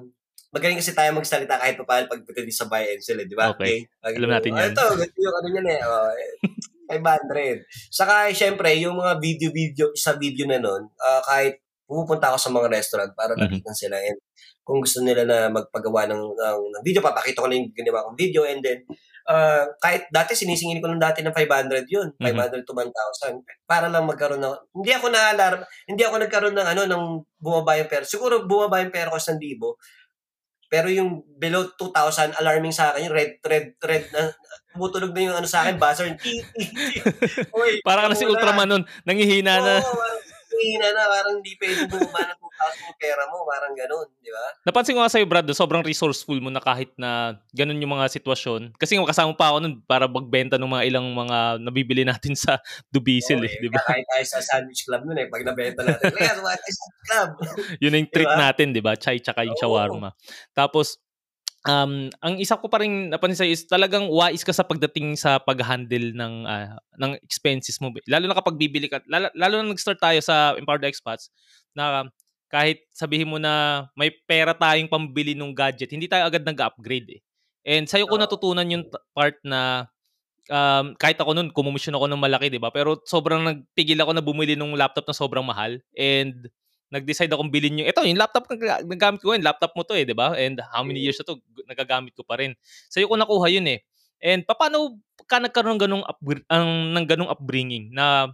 magaling 0.52 0.80
kasi 0.80 0.92
tayo 0.92 1.12
magsalita 1.16 1.56
kahit 1.58 1.76
pa 1.80 1.86
paano 1.88 2.06
pag 2.12 2.22
pagdating 2.28 2.56
sa 2.56 2.68
buy 2.68 2.84
and 2.92 3.02
sell, 3.04 3.20
eh, 3.20 3.28
di 3.28 3.36
ba? 3.36 3.52
Okay. 3.56 3.88
Lagi 4.04 4.16
Alam 4.20 4.32
natin 4.36 4.52
"Ah, 4.54 4.60
yan." 4.68 4.72
Ito, 4.76 4.84
ganito 5.00 5.20
yung 5.20 5.36
ano 5.40 5.48
yan 5.56 5.68
eh. 5.72 5.80
Oh, 5.82 6.10
eh, 6.12 6.32
500. 6.92 7.64
Saka, 7.88 8.14
syempre, 8.36 8.76
yung 8.78 9.00
mga 9.00 9.16
video-video, 9.24 9.96
sa 9.96 10.20
video 10.20 10.44
na 10.46 10.60
nun, 10.60 10.92
ah, 11.00 11.24
kahit 11.24 11.60
pumupunta 11.88 12.32
ako 12.32 12.38
sa 12.40 12.52
mga 12.52 12.68
restaurant 12.72 13.12
para 13.16 13.36
nakita 13.36 13.72
sila 13.76 13.96
and 14.00 14.16
kung 14.64 14.80
gusto 14.80 15.00
nila 15.04 15.24
na 15.28 15.48
magpagawa 15.52 16.08
ng, 16.08 16.22
ng, 16.36 16.60
ng 16.78 16.84
video, 16.84 17.00
papakita 17.04 17.44
ko 17.44 17.48
na 17.52 17.56
yung 17.60 17.72
ginawa 17.76 18.04
kong 18.08 18.16
video 18.20 18.44
and 18.48 18.60
then, 18.64 18.80
ah, 19.28 19.68
kahit 19.80 20.08
dati 20.12 20.36
sinisingin 20.36 20.80
ko 20.80 20.88
lang 20.92 21.00
dati 21.04 21.20
ng 21.24 21.36
500 21.36 21.88
yun, 21.88 22.12
Mhm. 22.16 22.24
500 22.32 22.64
to 22.64 22.72
1,000 22.76 23.40
para 23.66 23.88
lang 23.92 24.04
magkaroon 24.08 24.40
ng, 24.40 24.56
hindi 24.76 24.92
ako 24.92 25.08
na-alarm, 25.12 25.60
hindi 25.88 26.04
ako 26.04 26.16
nagkaroon 26.24 26.56
ng 26.56 26.68
ano, 26.76 26.82
ng 26.88 27.04
bumaba 27.40 27.76
yung 27.80 27.88
pera. 27.92 28.04
Siguro 28.04 28.44
bumaba 28.48 28.80
yung 28.84 28.92
pera 28.94 29.12
ko 29.12 29.20
sa 29.20 29.36
1,000, 29.36 29.76
pero 30.72 30.88
yung 30.88 31.28
below 31.36 31.68
2,000, 31.76 32.40
alarming 32.40 32.72
sa 32.72 32.96
akin, 32.96 33.12
yung 33.12 33.16
red, 33.20 33.44
red, 33.44 33.76
red, 33.84 34.08
na, 34.16 34.32
tumutulog 34.72 35.12
na 35.12 35.22
yung 35.28 35.36
ano 35.36 35.44
sa 35.44 35.68
akin, 35.68 35.76
buzzer. 35.76 36.16
Uy, 37.60 37.84
Para 37.84 38.08
ka 38.08 38.08
na 38.08 38.16
si. 38.16 38.24
Ultraman 38.24 38.72
nun. 38.72 38.84
Nangihina 39.04 39.60
na. 39.60 39.84
Hihina 40.58 40.88
na, 40.92 41.04
parang 41.08 41.34
hindi 41.40 41.54
pwede 41.56 41.88
bumaba 41.88 42.22
ng 42.28 42.40
2,000 42.40 42.88
yung 42.88 42.98
pera 43.00 43.24
mo, 43.32 43.38
parang 43.48 43.74
ganun, 43.74 44.08
di 44.20 44.32
ba? 44.32 44.46
Napansin 44.68 44.96
ko 44.96 45.02
nga 45.02 45.12
sa'yo, 45.12 45.26
Brad, 45.30 45.48
sobrang 45.56 45.84
resourceful 45.86 46.38
mo 46.44 46.52
na 46.52 46.60
kahit 46.60 46.92
na 47.00 47.40
ganun 47.56 47.80
yung 47.80 47.94
mga 47.96 48.12
sitwasyon. 48.12 48.76
Kasi 48.76 49.00
nga 49.00 49.08
kasama 49.08 49.32
pa 49.38 49.52
ako 49.54 49.58
nun 49.64 49.76
para 49.88 50.06
magbenta 50.12 50.60
ng 50.60 50.72
mga 50.72 50.84
ilang 50.92 51.08
mga 51.14 51.38
nabibili 51.64 52.04
natin 52.04 52.36
sa 52.36 52.60
Dubisil, 52.92 53.40
Oo, 53.42 53.48
eh, 53.48 53.54
di 53.62 53.70
ba? 53.72 53.80
Kakain 53.82 54.06
tayo 54.08 54.26
sa 54.28 54.40
sandwich 54.44 54.84
club 54.84 55.02
nun 55.08 55.18
eh, 55.20 55.28
pag 55.32 55.44
nabenta 55.48 55.82
natin. 55.86 56.12
Kaya, 56.12 56.32
kumain 56.38 56.60
tayo 56.60 56.76
sa 56.76 56.88
club. 57.08 57.30
Yun 57.84 57.98
yung 57.98 58.10
treat 58.12 58.30
Diba? 58.32 58.40
natin, 58.40 58.68
di 58.72 58.82
ba? 58.84 58.94
Chai 59.00 59.18
tsaka 59.20 59.44
yung 59.48 59.58
shawarma. 59.58 60.14
Tapos, 60.52 61.00
um, 61.68 62.10
ang 62.22 62.36
isa 62.42 62.58
ko 62.58 62.68
pa 62.70 62.82
rin 62.82 63.10
napansin 63.14 63.46
sa'yo 63.46 63.54
is 63.54 63.66
talagang 63.70 64.10
wise 64.10 64.46
ka 64.46 64.54
sa 64.54 64.66
pagdating 64.66 65.14
sa 65.18 65.38
pag-handle 65.38 66.14
ng 66.14 66.34
ah, 66.48 66.78
ng 66.98 67.18
expenses 67.22 67.78
mo. 67.82 67.94
Lalo 68.10 68.26
na 68.26 68.38
kapag 68.38 68.58
bibili 68.58 68.90
ka, 68.90 69.02
lalo, 69.06 69.30
lalo 69.38 69.54
na 69.62 69.72
nag-start 69.74 70.00
tayo 70.02 70.20
sa 70.22 70.58
Empowered 70.58 70.86
Expats 70.88 71.30
na 71.78 72.10
kahit 72.52 72.84
sabihin 72.92 73.32
mo 73.32 73.40
na 73.40 73.88
may 73.96 74.12
pera 74.12 74.52
tayong 74.52 74.92
pambili 74.92 75.32
ng 75.38 75.56
gadget, 75.56 75.92
hindi 75.94 76.12
tayo 76.12 76.28
agad 76.28 76.44
nag-upgrade 76.44 77.20
eh. 77.20 77.22
And 77.64 77.86
sa'yo 77.88 78.10
ko 78.10 78.18
natutunan 78.18 78.68
yung 78.68 78.90
part 79.14 79.38
na 79.46 79.88
um, 80.52 80.98
kahit 80.98 81.16
ako 81.22 81.32
nun, 81.32 81.50
kumumisyon 81.56 81.96
ako 81.96 82.12
ng 82.12 82.20
malaki, 82.22 82.52
di 82.52 82.60
ba? 82.60 82.74
Pero 82.74 83.00
sobrang 83.08 83.46
nagpigil 83.46 84.00
ako 84.02 84.12
na 84.18 84.24
bumili 84.26 84.60
ng 84.60 84.76
laptop 84.76 85.08
na 85.08 85.16
sobrang 85.16 85.46
mahal. 85.46 85.80
And 85.96 86.52
nag-decide 86.92 87.32
akong 87.32 87.50
bilhin 87.50 87.80
yung, 87.80 87.88
ito, 87.88 88.04
yung 88.04 88.20
laptop 88.20 88.52
na 88.52 88.84
nagamit 88.84 89.24
ko 89.24 89.32
ngayon, 89.32 89.48
laptop 89.48 89.72
mo 89.74 89.82
to 89.88 89.96
eh, 89.96 90.04
di 90.04 90.12
ba? 90.12 90.36
And 90.36 90.60
how 90.76 90.84
many 90.84 91.00
years 91.00 91.18
na 91.24 91.32
to, 91.32 91.40
nagagamit 91.66 92.12
ko 92.14 92.28
pa 92.28 92.38
rin. 92.38 92.52
Sa'yo 92.92 93.08
ko 93.08 93.16
nakuha 93.16 93.48
yun 93.48 93.66
eh. 93.72 93.80
And 94.22 94.44
paano 94.44 95.00
ka 95.26 95.40
nagkaroon 95.40 95.80
ng 95.80 95.84
ganong, 95.88 96.06
upgr- 96.06 96.46
ang, 96.52 96.94
ng 96.94 97.06
ganong 97.08 97.32
upbringing 97.32 97.96
na 97.96 98.30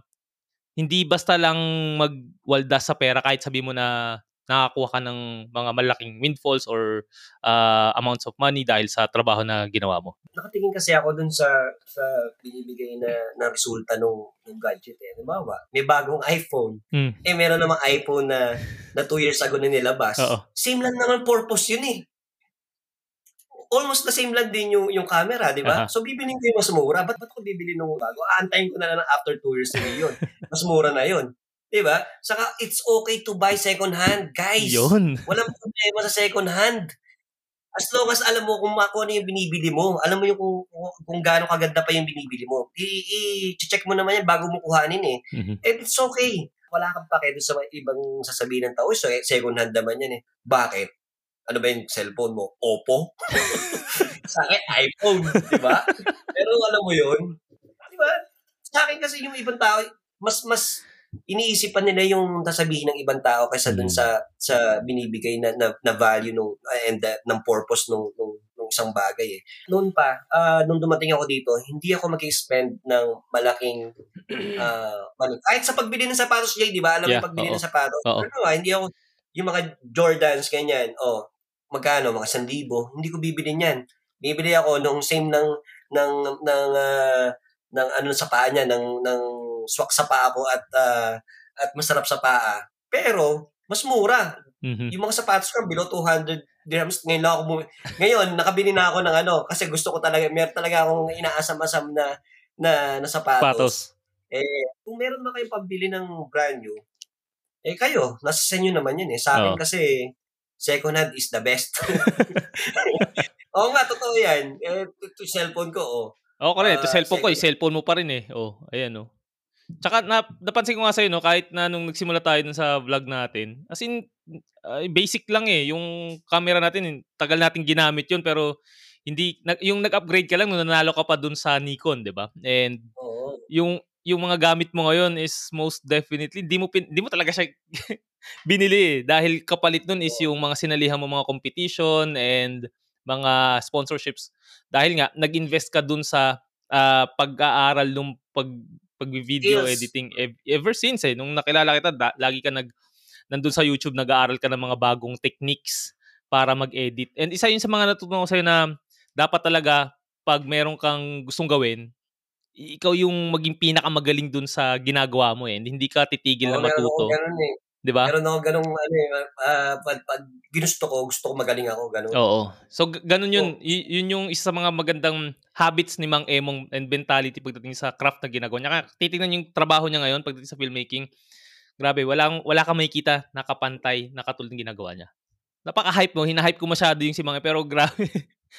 hindi 0.78 1.02
basta 1.06 1.38
lang 1.38 1.58
magwaldas 1.98 2.86
sa 2.86 2.94
pera 2.94 3.18
kahit 3.18 3.42
sabi 3.42 3.62
mo 3.62 3.74
na 3.74 4.18
nakakuha 4.48 4.88
ka 4.96 5.00
ng 5.04 5.52
mga 5.52 5.70
malaking 5.76 6.12
windfalls 6.24 6.64
or 6.64 7.04
uh, 7.44 7.92
amounts 8.00 8.24
of 8.24 8.32
money 8.40 8.64
dahil 8.64 8.88
sa 8.88 9.04
trabaho 9.04 9.44
na 9.44 9.68
ginawa 9.68 10.00
mo. 10.00 10.16
Nakatingin 10.32 10.72
kasi 10.72 10.96
ako 10.96 11.12
dun 11.12 11.28
sa 11.28 11.46
sa 11.84 12.02
binibigay 12.40 12.96
na, 12.96 13.12
na 13.36 13.52
resulta 13.52 14.00
nung, 14.00 14.32
nung 14.48 14.56
gadget 14.56 14.96
eh. 14.96 15.12
Halimbawa, 15.12 15.68
may 15.68 15.84
bagong 15.84 16.24
iPhone. 16.24 16.80
Hmm. 16.88 17.12
Eh, 17.20 17.36
meron 17.36 17.60
namang 17.60 17.78
iPhone 17.84 18.32
na 18.32 18.56
na 18.96 19.04
2 19.04 19.20
years 19.20 19.38
ago 19.44 19.60
na 19.60 19.68
nilabas. 19.68 20.16
Oo. 20.24 20.48
Same 20.56 20.80
lang 20.80 20.96
naman 20.96 21.28
purpose 21.28 21.76
yun 21.76 21.84
eh. 21.84 22.00
Almost 23.68 24.08
the 24.08 24.14
same 24.16 24.32
lang 24.32 24.48
din 24.48 24.72
yung, 24.72 24.88
yung 24.88 25.04
camera, 25.04 25.52
di 25.52 25.60
ba? 25.60 25.84
Aha. 25.84 25.92
So, 25.92 26.00
bibilin 26.00 26.40
ko 26.40 26.44
yung 26.48 26.56
mas 26.56 26.72
mura. 26.72 27.04
Ba't, 27.04 27.20
ba't 27.20 27.28
ko 27.28 27.44
bibili 27.44 27.76
nung 27.76 28.00
bago? 28.00 28.24
Aantayin 28.32 28.72
ko 28.72 28.80
na 28.80 28.96
lang 28.96 29.04
after 29.12 29.36
2 29.36 29.44
years 29.60 29.72
na 29.76 29.92
yun. 29.92 30.14
Mas 30.48 30.64
mura 30.64 30.88
na 30.88 31.04
yun. 31.04 31.36
Di 31.68 31.84
ba? 31.84 32.00
Saka, 32.24 32.56
it's 32.64 32.80
okay 32.80 33.20
to 33.20 33.36
buy 33.36 33.52
second 33.52 33.92
hand, 33.92 34.32
guys. 34.32 34.72
Yun. 34.72 35.20
Walang 35.28 35.52
problema 35.52 35.98
sa 36.08 36.12
second 36.24 36.48
hand. 36.48 36.88
As 37.76 37.86
long 37.92 38.08
as 38.10 38.24
alam 38.24 38.48
mo 38.48 38.58
kung, 38.58 38.74
kung 38.74 39.02
ano 39.04 39.12
yung 39.12 39.28
binibili 39.28 39.68
mo, 39.68 40.00
alam 40.00 40.18
mo 40.18 40.24
yung 40.24 40.40
kung, 40.40 40.64
kung, 41.04 41.20
gaano 41.20 41.46
kaganda 41.46 41.84
pa 41.84 41.92
yung 41.92 42.08
binibili 42.08 42.48
mo, 42.48 42.72
i-check 42.74 43.84
mo 43.84 43.94
naman 43.94 44.18
yan 44.18 44.26
bago 44.26 44.48
mo 44.48 44.58
kuhanin 44.64 45.04
eh. 45.04 45.18
Mhm. 45.36 45.54
And 45.62 45.76
it's 45.84 45.94
okay. 45.94 46.48
Wala 46.72 46.90
kang 46.90 47.06
pake 47.06 47.36
sa 47.38 47.54
mga 47.54 47.70
ibang 47.76 48.00
sasabihin 48.24 48.72
ng 48.72 48.76
tao. 48.76 48.88
So, 48.96 49.12
eh, 49.12 49.22
second 49.22 49.60
hand 49.60 49.76
naman 49.76 50.00
yan 50.00 50.18
eh. 50.18 50.22
Bakit? 50.42 50.88
Ano 51.52 51.64
ba 51.64 51.68
yung 51.70 51.86
cellphone 51.86 52.34
mo? 52.34 52.56
Oppo? 52.60 53.14
sa 54.32 54.40
akin, 54.44 54.60
iPhone. 54.84 55.20
Di 55.48 55.60
ba? 55.60 55.80
Pero 56.36 56.50
alam 56.72 56.82
mo 56.82 56.92
yun? 56.92 57.40
Di 57.88 57.96
ba? 57.96 58.10
Sa 58.64 58.84
akin 58.84 59.00
kasi 59.00 59.24
yung 59.24 59.36
ibang 59.36 59.56
tao, 59.56 59.80
mas, 60.20 60.44
mas, 60.44 60.84
iniisip 61.24 61.72
pa 61.72 61.80
nila 61.80 62.04
yung 62.04 62.44
sasabihin 62.44 62.92
ng 62.92 63.00
ibang 63.00 63.20
tao 63.24 63.48
kaysa 63.48 63.72
dun 63.72 63.88
Mm. 63.88 63.96
sa 63.96 64.20
sa 64.36 64.56
binibigay 64.84 65.40
na 65.40 65.56
na, 65.56 65.72
na 65.80 65.92
value 65.96 66.36
nung 66.36 66.52
and 66.84 67.00
uh, 67.00 67.16
ng 67.24 67.40
purpose 67.44 67.88
nung, 67.88 68.12
nung 68.20 68.36
nung 68.58 68.68
isang 68.68 68.92
bagay 68.92 69.38
eh. 69.38 69.42
Noon 69.70 69.94
pa, 69.94 70.18
ah, 70.28 70.60
nung 70.66 70.82
dumating 70.82 71.14
ako 71.14 71.24
dito, 71.24 71.54
hindi 71.70 71.94
ako 71.94 72.18
mag-spend 72.18 72.82
ng 72.84 73.06
malaking 73.32 73.88
ah, 74.60 75.00
money. 75.16 75.38
Kahit 75.46 75.62
sa 75.64 75.72
pagbili 75.78 76.04
ng 76.04 76.18
sapatos, 76.18 76.58
Jay, 76.58 76.74
di 76.74 76.82
ba? 76.82 76.98
Alam 77.00 77.08
Yeah, 77.08 77.22
mo 77.22 77.30
pagbili 77.30 77.48
oo. 77.48 77.56
ng 77.56 77.62
sapatos. 77.64 78.02
Oo. 78.04 78.20
Ano 78.20 78.50
hindi 78.50 78.74
ako, 78.74 78.90
yung 79.38 79.48
mga 79.48 79.60
Jordans, 79.94 80.50
ganyan, 80.50 80.90
oh, 81.00 81.30
magkano, 81.70 82.10
mga 82.12 82.28
1,000, 82.44 82.98
hindi 82.98 83.08
ko 83.08 83.16
bibili 83.22 83.54
niyan. 83.56 83.86
Bibili 84.18 84.52
ako 84.52 84.82
nung 84.82 85.00
same 85.00 85.30
ng, 85.30 85.48
ng, 85.94 86.12
ng, 86.42 86.64
ah, 86.74 87.30
ng 87.72 87.88
ano 88.02 88.10
sa 88.12 88.26
paa 88.26 88.50
niya, 88.50 88.66
ng, 88.66 89.06
ng 89.06 89.22
swak 89.68 89.92
sa 89.92 90.08
paa 90.08 90.32
ko 90.32 90.42
at, 90.48 90.64
ah, 90.74 91.14
at 91.58 91.70
masarap 91.76 92.08
sa 92.08 92.18
paa. 92.18 92.64
Pero, 92.88 93.52
mas 93.68 93.84
mura. 93.84 94.40
Mhm. 94.64 94.90
Yung 94.90 95.04
mga 95.04 95.22
sapatos 95.22 95.52
ko, 95.52 95.68
below 95.68 95.86
200 95.86 96.42
dirhams. 96.64 97.04
Ngayon 97.04 97.22
lang 97.22 97.32
ako 97.32 97.42
bumi- 97.46 97.70
Ngayon, 97.96 98.28
nakabili 98.34 98.72
na 98.72 98.90
ako 98.90 98.98
ng 99.04 99.16
ano, 99.24 99.34
kasi 99.44 99.68
gusto 99.68 99.92
ko 99.92 99.98
talaga, 100.00 100.26
meron 100.28 100.56
talaga 100.56 100.84
akong 100.84 101.12
inaasam-asam 101.14 101.84
na, 101.92 102.06
na, 102.58 102.72
na 102.98 103.08
sapatos. 103.08 103.44
Patos. 103.44 103.76
Eh, 104.28 104.66
kung 104.82 104.98
meron 104.98 105.22
ba 105.22 105.32
kayong 105.32 105.52
pambili 105.52 105.86
ng 105.88 106.04
brand 106.28 106.60
new, 106.60 106.76
eh 107.64 107.72
kayo, 107.74 108.16
nasa 108.20 108.40
sa 108.40 108.56
inyo 108.56 108.72
naman 108.72 108.98
yun 108.98 109.08
eh. 109.12 109.20
Sa 109.20 109.36
akin 109.36 109.54
Oo. 109.54 109.60
kasi, 109.60 110.10
second 110.58 110.96
hand 110.96 111.12
is 111.14 111.30
the 111.30 111.40
best. 111.40 111.78
Oo 113.56 113.68
nga, 113.72 113.82
totoo 113.88 114.14
yan. 114.14 114.58
Eh, 114.60 114.84
ito 114.86 115.18
yung 115.18 115.32
cellphone 115.32 115.70
ko, 115.72 115.80
oh. 115.82 116.06
Oo, 116.38 116.54
correct. 116.54 116.82
Ito 116.82 116.88
Ah, 116.88 116.94
cellphone 116.94 117.18
ko, 117.18 117.26
sige. 117.28 117.34
yung 117.34 117.44
cellphone 117.48 117.74
mo 117.74 117.82
pa 117.82 117.98
rin 117.98 118.08
eh. 118.12 118.24
Oh, 118.30 118.62
ayan 118.70 118.94
oh. 118.94 119.08
Tsaka 119.78 120.00
na, 120.02 120.24
napansin 120.40 120.74
ko 120.74 120.82
nga 120.88 120.96
sa'yo, 120.96 121.12
no, 121.12 121.20
kahit 121.20 121.52
na 121.52 121.68
nung 121.68 121.84
nagsimula 121.84 122.24
tayo 122.24 122.40
dun 122.40 122.56
sa 122.56 122.80
vlog 122.80 123.04
natin, 123.04 123.62
as 123.68 123.84
in, 123.84 124.08
ah, 124.64 124.82
basic 124.88 125.28
lang 125.28 125.44
eh. 125.46 125.68
Yung 125.68 126.18
camera 126.24 126.58
natin, 126.58 127.04
tagal 127.20 127.36
natin 127.36 127.68
ginamit 127.68 128.08
yun, 128.08 128.24
pero 128.24 128.58
hindi, 129.04 129.38
nag- 129.44 129.62
yung 129.62 129.84
nag-upgrade 129.84 130.26
ka 130.26 130.40
lang, 130.40 130.48
nung 130.48 130.64
nanalo 130.64 130.96
ka 130.96 131.04
pa 131.04 131.20
dun 131.20 131.36
sa 131.36 131.60
Nikon, 131.60 132.00
di 132.02 132.12
ba? 132.12 132.32
And 132.40 132.80
Oo. 132.96 133.36
yung 133.52 133.80
yung 134.08 134.24
mga 134.24 134.40
gamit 134.40 134.72
mo 134.72 134.88
ngayon 134.88 135.20
is 135.20 135.52
most 135.52 135.84
definitely 135.84 136.40
hindi 136.40 136.56
mo 136.56 136.72
pin, 136.72 136.88
hindi 136.88 137.04
mo 137.04 137.12
talaga 137.12 137.28
siya 137.28 137.52
binili 138.48 138.80
eh. 138.80 138.96
dahil 139.04 139.44
kapalit 139.44 139.84
nun 139.84 140.00
is 140.00 140.16
yung 140.24 140.40
mga 140.40 140.56
sinalihan 140.56 140.96
mo 140.96 141.04
mga 141.04 141.28
competition 141.28 142.16
and 142.16 142.72
mga 143.04 143.60
sponsorships 143.60 144.32
dahil 144.72 144.96
nga 144.96 145.12
nag-invest 145.12 145.68
ka 145.68 145.84
dun 145.84 146.00
sa 146.00 146.40
ah, 146.72 147.04
pag-aaral 147.20 147.92
nung 147.92 148.16
pag 148.32 148.48
pag-video 148.98 149.62
Skills. 149.64 149.72
editing 149.78 150.06
ev- 150.18 150.42
ever 150.44 150.74
since 150.74 151.06
eh 151.06 151.14
nung 151.14 151.32
nakilala 151.32 151.78
kita 151.78 151.94
da- 151.94 152.16
lagi 152.18 152.42
ka 152.42 152.50
nag 152.50 152.66
nandun 153.30 153.54
sa 153.54 153.62
YouTube 153.62 153.94
nag-aaral 153.94 154.36
ka 154.36 154.50
ng 154.50 154.58
mga 154.58 154.76
bagong 154.76 155.14
techniques 155.22 155.94
para 156.26 156.52
mag-edit 156.52 157.08
and 157.14 157.30
isa 157.30 157.46
yun 157.46 157.62
sa 157.62 157.70
mga 157.70 157.94
natutunan 157.94 158.24
ko 158.24 158.28
sa'yo 158.28 158.42
na 158.42 158.74
dapat 159.14 159.40
talaga 159.40 159.94
pag 160.26 160.42
meron 160.44 160.76
kang 160.76 161.22
gustong 161.24 161.48
gawin 161.48 161.88
ikaw 162.58 162.90
yung 162.90 163.30
maging 163.30 163.54
pinakamagaling 163.54 164.28
dun 164.34 164.50
sa 164.50 164.74
ginagawa 164.82 165.30
mo 165.38 165.46
eh. 165.46 165.62
Hindi 165.62 165.86
ka 165.86 166.10
titigil 166.10 166.50
na 166.50 166.58
Oo, 166.58 166.66
meron 166.66 166.82
matuto. 166.82 167.04
ganun 167.06 167.38
eh. 167.38 167.54
'Di 167.82 167.92
ba? 167.94 168.10
Meron 168.10 168.26
ako 168.26 168.38
ganung 168.42 168.68
ano 168.68 168.94
eh, 168.94 169.08
ah, 169.46 169.74
pag, 169.80 170.02
pag 170.02 170.22
ginusto 170.50 170.90
ko, 170.90 171.06
gusto 171.06 171.30
ko 171.30 171.34
magaling 171.38 171.68
ako, 171.70 171.82
ganun. 171.92 172.12
Oo. 172.16 172.40
So, 172.66 172.90
ganun 172.90 173.30
yun. 173.30 173.48
Y- 173.62 173.86
yun 174.00 174.12
yung 174.12 174.26
isa 174.32 174.50
sa 174.50 174.54
mga 174.54 174.72
magandang 174.74 175.36
habits 175.54 176.00
ni 176.00 176.08
Mang 176.08 176.26
Emong 176.26 176.66
and 176.72 176.88
mentality 176.88 177.38
pagdating 177.38 177.76
sa 177.76 177.92
craft 177.94 178.24
na 178.24 178.32
ginagawa 178.32 178.58
niya. 178.58 178.72
Kaya 178.72 178.84
titingnan 178.98 179.34
yung 179.36 179.46
trabaho 179.52 179.86
niya 179.86 180.02
ngayon 180.02 180.24
pagdating 180.24 180.50
sa 180.50 180.58
filmmaking. 180.58 181.06
Grabe, 181.78 182.02
walang, 182.02 182.42
wala 182.42 182.66
kang 182.66 182.80
makikita 182.80 183.30
na 183.30 183.46
kapantay 183.46 184.10
na 184.10 184.26
katulad 184.26 184.50
ng 184.50 184.62
ginagawa 184.66 184.98
niya. 184.98 185.08
Napaka-hype 185.62 186.16
mo. 186.16 186.26
Hina-hype 186.26 186.58
ko 186.58 186.66
masyado 186.66 186.98
yung 187.04 187.14
si 187.14 187.22
Mang 187.22 187.38
Pero 187.44 187.62
grabe. 187.68 188.08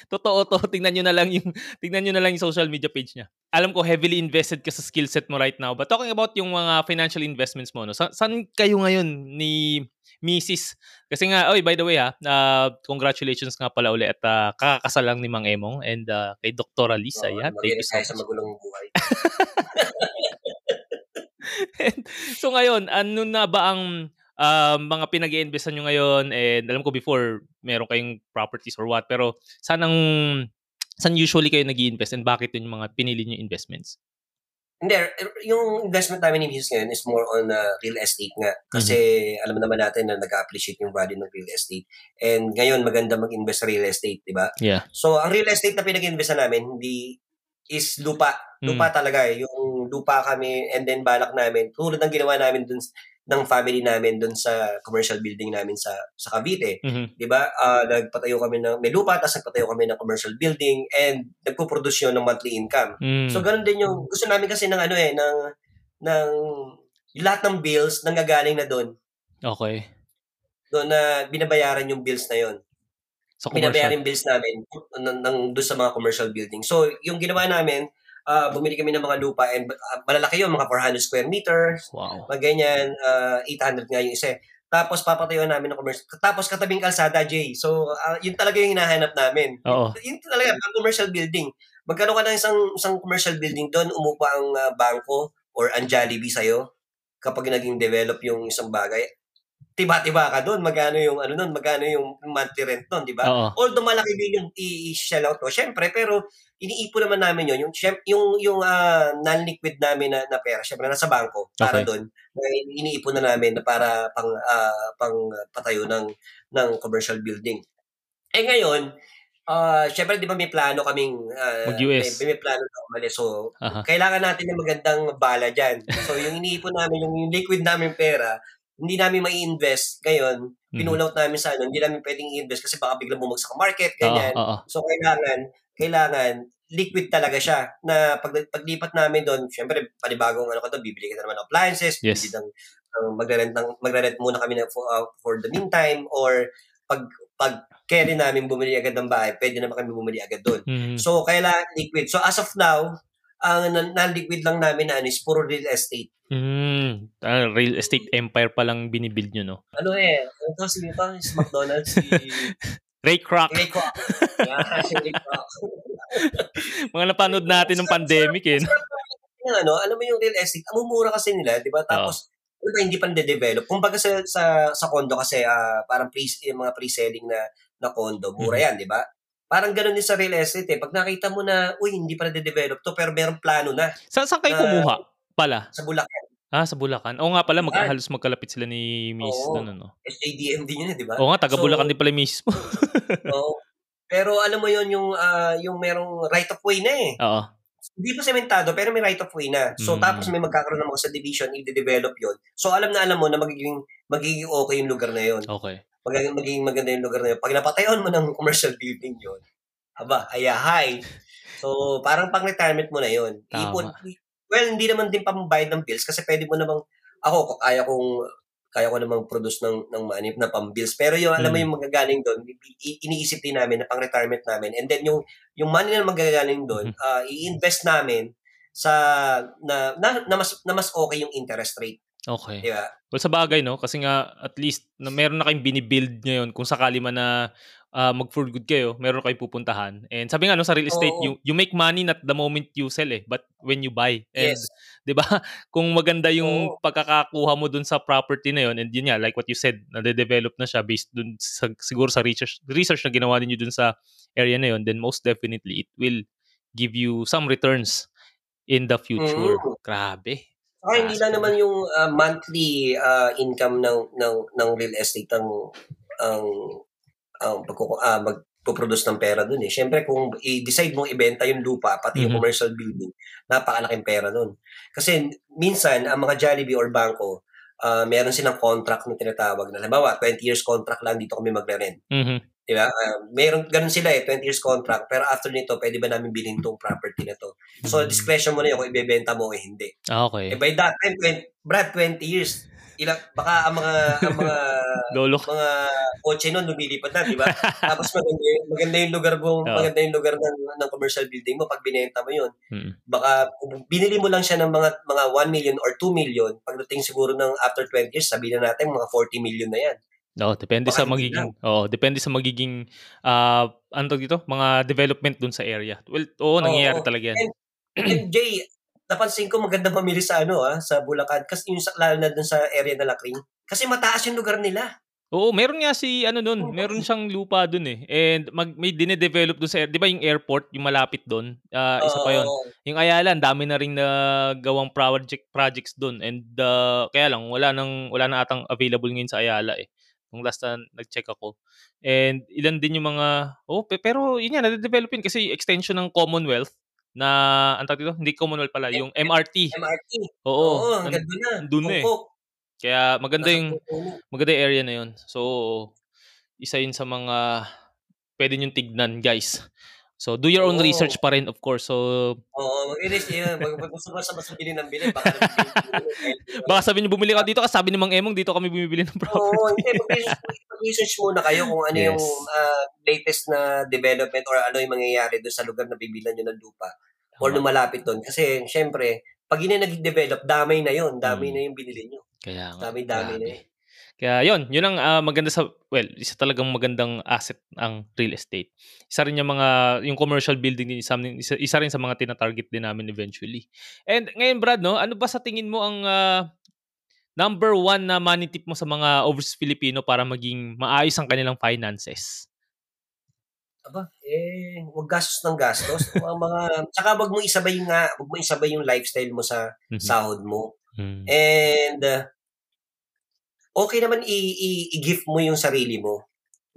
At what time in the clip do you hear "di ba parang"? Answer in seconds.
178.76-179.74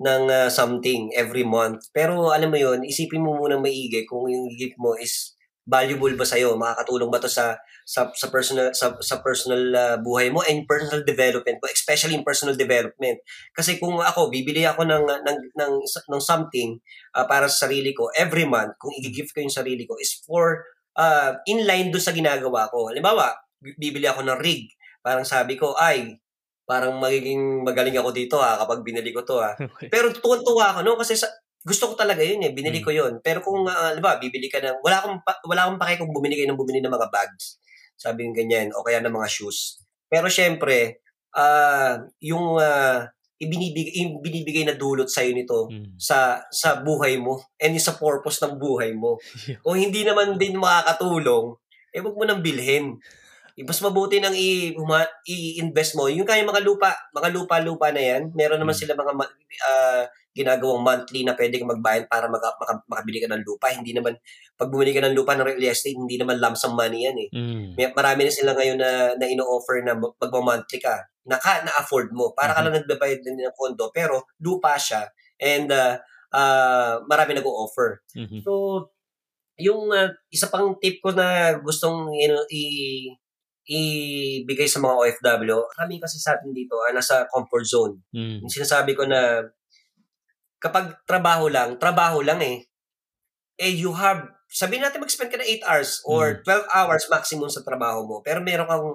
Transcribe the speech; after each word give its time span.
ng 0.02 0.24
uh, 0.30 0.50
something 0.52 1.14
every 1.16 1.46
month. 1.48 1.88
Pero 1.96 2.34
alam 2.34 2.52
mo 2.54 2.60
yun, 2.60 2.84
isipin 2.86 3.24
mo 3.24 3.38
muna 3.38 3.58
maigi 3.62 4.04
kung 4.10 4.28
yung 4.30 4.50
gift 4.58 4.76
mo 4.82 4.98
is 5.00 5.34
valuable 5.64 6.12
ba 6.20 6.28
sa'yo, 6.28 6.60
makakatulong 6.60 7.08
ba 7.08 7.24
to 7.24 7.32
sa 7.32 7.56
sa, 7.88 8.12
sa 8.16 8.28
personal 8.32 8.72
sa, 8.76 8.96
sa 9.00 9.20
personal 9.24 9.64
uh, 9.76 9.98
buhay 10.00 10.28
mo 10.32 10.44
and 10.48 10.68
personal 10.68 11.04
development 11.08 11.60
mo, 11.64 11.68
especially 11.72 12.16
in 12.18 12.24
personal 12.28 12.56
development. 12.58 13.20
Kasi 13.56 13.80
kung 13.80 14.00
ako 14.04 14.28
bibili 14.34 14.68
ako 14.68 14.84
ng 14.88 15.04
ng 15.08 15.40
ng, 15.56 15.74
ng 15.84 16.22
something 16.24 16.80
uh, 17.16 17.26
para 17.30 17.48
sa 17.48 17.68
sarili 17.70 17.96
ko 17.96 18.12
every 18.20 18.44
month, 18.48 18.76
kung 18.82 18.92
i-gift 19.00 19.32
ko 19.36 19.40
yung 19.44 19.54
sarili 19.54 19.88
ko 19.88 19.96
is 20.02 20.20
for 20.28 20.64
uh, 21.00 21.38
in 21.48 21.64
line 21.64 21.90
do 21.94 22.00
sa 22.02 22.12
ginagawa 22.16 22.68
ko. 22.72 22.92
Halimbawa, 22.92 23.32
bi- 23.64 23.78
bibili 23.80 24.08
ako 24.10 24.24
ng 24.26 24.40
rig. 24.44 24.68
Parang 25.04 25.28
sabi 25.28 25.56
ko, 25.60 25.76
ay, 25.76 26.16
parang 26.64 26.96
magiging 26.98 27.62
magaling 27.62 27.96
ako 28.00 28.10
dito 28.12 28.36
ha 28.40 28.56
kapag 28.60 28.82
binili 28.82 29.12
ko 29.12 29.22
to 29.24 29.40
ha. 29.40 29.52
Okay. 29.76 29.88
Pero 29.92 30.12
tuwan-tuwa 30.12 30.72
ako 30.76 30.80
no 30.84 30.96
kasi 30.96 31.14
sa, 31.16 31.28
gusto 31.64 31.92
ko 31.92 31.96
talaga 31.96 32.24
yun 32.24 32.44
eh, 32.44 32.52
binili 32.52 32.80
Mm. 32.80 32.86
ko 32.86 32.92
yun. 32.92 33.14
Pero 33.24 33.40
kung 33.40 33.64
uh, 33.64 33.92
ba, 34.00 34.20
bibili 34.20 34.48
ka 34.52 34.60
ng 34.60 34.80
wala 34.84 35.00
akong 35.00 35.20
pa, 35.24 35.40
wala 35.48 35.68
akong 35.68 35.80
pake 35.80 35.96
kung 36.00 36.12
bumili 36.12 36.36
kayo 36.36 36.52
ng 36.52 36.60
bumili 36.60 36.80
ng 36.84 36.92
mga 36.92 37.08
bags. 37.12 37.60
Sabi 37.96 38.28
ng 38.28 38.36
ganyan 38.36 38.68
o 38.76 38.84
kaya 38.84 39.00
ng 39.00 39.12
mga 39.12 39.30
shoes. 39.32 39.80
Pero 40.12 40.28
syempre, 40.28 41.00
ah 41.34 41.98
yung 42.20 42.60
ah, 42.60 43.08
ibinibigay 43.40 43.92
yung 44.08 44.20
binibigay 44.24 44.64
na 44.64 44.76
dulot 44.76 45.08
sa 45.08 45.24
nito 45.24 45.68
Mm. 45.68 45.96
sa 46.00 46.44
sa 46.48 46.80
buhay 46.80 47.20
mo 47.20 47.44
and 47.60 47.76
yung 47.76 47.84
sa 47.84 47.96
purpose 47.96 48.40
ng 48.40 48.56
buhay 48.56 48.92
mo. 48.96 49.20
Kung 49.64 49.76
hindi 49.76 50.04
naman 50.04 50.36
din 50.40 50.56
makakatulong, 50.56 51.56
eh 51.92 52.00
wag 52.00 52.16
mo 52.16 52.24
nang 52.24 52.40
bilhin. 52.40 52.96
Mas 53.62 53.78
mabuti 53.86 54.18
nang 54.18 54.34
i- 54.34 54.74
i-invest 55.30 55.94
mo. 55.94 56.10
Yung 56.10 56.26
kaya 56.26 56.42
mga 56.42 56.66
lupa, 56.66 56.90
mga 57.14 57.30
lupa-lupa 57.30 57.94
na 57.94 58.02
yan, 58.02 58.34
meron 58.34 58.58
naman 58.58 58.74
Mm. 58.74 58.82
sila 58.82 58.98
mga 58.98 59.14
ah, 59.62 60.04
ginagawang 60.34 60.82
monthly 60.82 61.22
na 61.22 61.38
pwede 61.38 61.62
kang 61.62 61.70
magbayad 61.70 62.10
para 62.10 62.26
maka, 62.26 62.50
maka- 62.58 62.82
makabili 62.90 63.22
ka 63.22 63.30
ng 63.30 63.46
lupa. 63.46 63.70
Hindi 63.70 63.94
naman, 63.94 64.18
pag 64.58 64.74
bumili 64.74 64.90
ka 64.90 65.06
ng 65.06 65.14
lupa 65.14 65.38
ng 65.38 65.46
real 65.46 65.70
estate, 65.70 65.94
hindi 65.94 66.18
naman 66.18 66.42
lump 66.42 66.58
sum 66.58 66.74
money 66.74 67.06
yan 67.06 67.18
eh. 67.22 67.30
Mm. 67.30 67.78
May, 67.78 67.94
marami 67.94 68.26
na 68.26 68.34
sila 68.34 68.58
ngayon 68.58 68.82
na, 68.82 69.14
na 69.14 69.26
ino-offer 69.30 69.86
na 69.86 69.94
magma-monthly 69.94 70.82
ka. 70.82 71.06
Naka, 71.30 71.62
na-afford 71.62 72.10
mo. 72.18 72.34
Para 72.34 72.58
ka 72.58 72.60
Mhm. 72.60 72.66
lang 72.66 72.76
nagbabayad 72.82 73.20
din 73.22 73.38
ng 73.38 73.54
kondo, 73.54 73.94
pero 73.94 74.26
lupa 74.42 74.74
siya. 74.76 75.06
And 75.38 75.70
uh, 75.70 76.02
uh, 76.34 77.06
marami 77.06 77.38
nag-o-offer. 77.38 78.02
Mhm. 78.18 78.42
So, 78.42 78.90
yung 79.62 79.94
uh, 79.94 80.10
isa 80.34 80.50
pang 80.50 80.74
tip 80.82 80.98
ko 80.98 81.14
na 81.14 81.54
gustong 81.62 82.10
you 82.18 82.34
know, 82.34 82.42
i 82.50 82.64
ibigay 83.68 84.68
sa 84.68 84.84
mga 84.84 84.96
OFW, 84.96 85.58
kami 85.72 85.96
kasi 86.00 86.20
sa 86.20 86.36
atin 86.36 86.52
dito, 86.52 86.76
ah, 86.84 86.92
nasa 86.92 87.24
comfort 87.32 87.64
zone. 87.64 87.96
Mm. 88.12 88.44
Yung 88.44 88.52
sinasabi 88.52 88.92
ko 88.96 89.08
na 89.08 89.44
kapag 90.60 90.96
trabaho 91.08 91.48
lang, 91.48 91.76
trabaho 91.80 92.24
lang 92.24 92.40
eh. 92.44 92.68
Eh, 93.60 93.72
you 93.72 93.92
have, 93.96 94.28
sabihin 94.50 94.84
natin 94.84 95.00
mag-spend 95.00 95.32
ka 95.32 95.40
na 95.40 95.48
8 95.48 95.64
hours 95.68 95.92
or 96.04 96.44
12 96.44 96.68
hours 96.72 97.04
maximum 97.08 97.48
sa 97.48 97.64
trabaho 97.64 98.04
mo. 98.04 98.16
Pero 98.24 98.44
meron 98.44 98.68
kang 98.68 98.86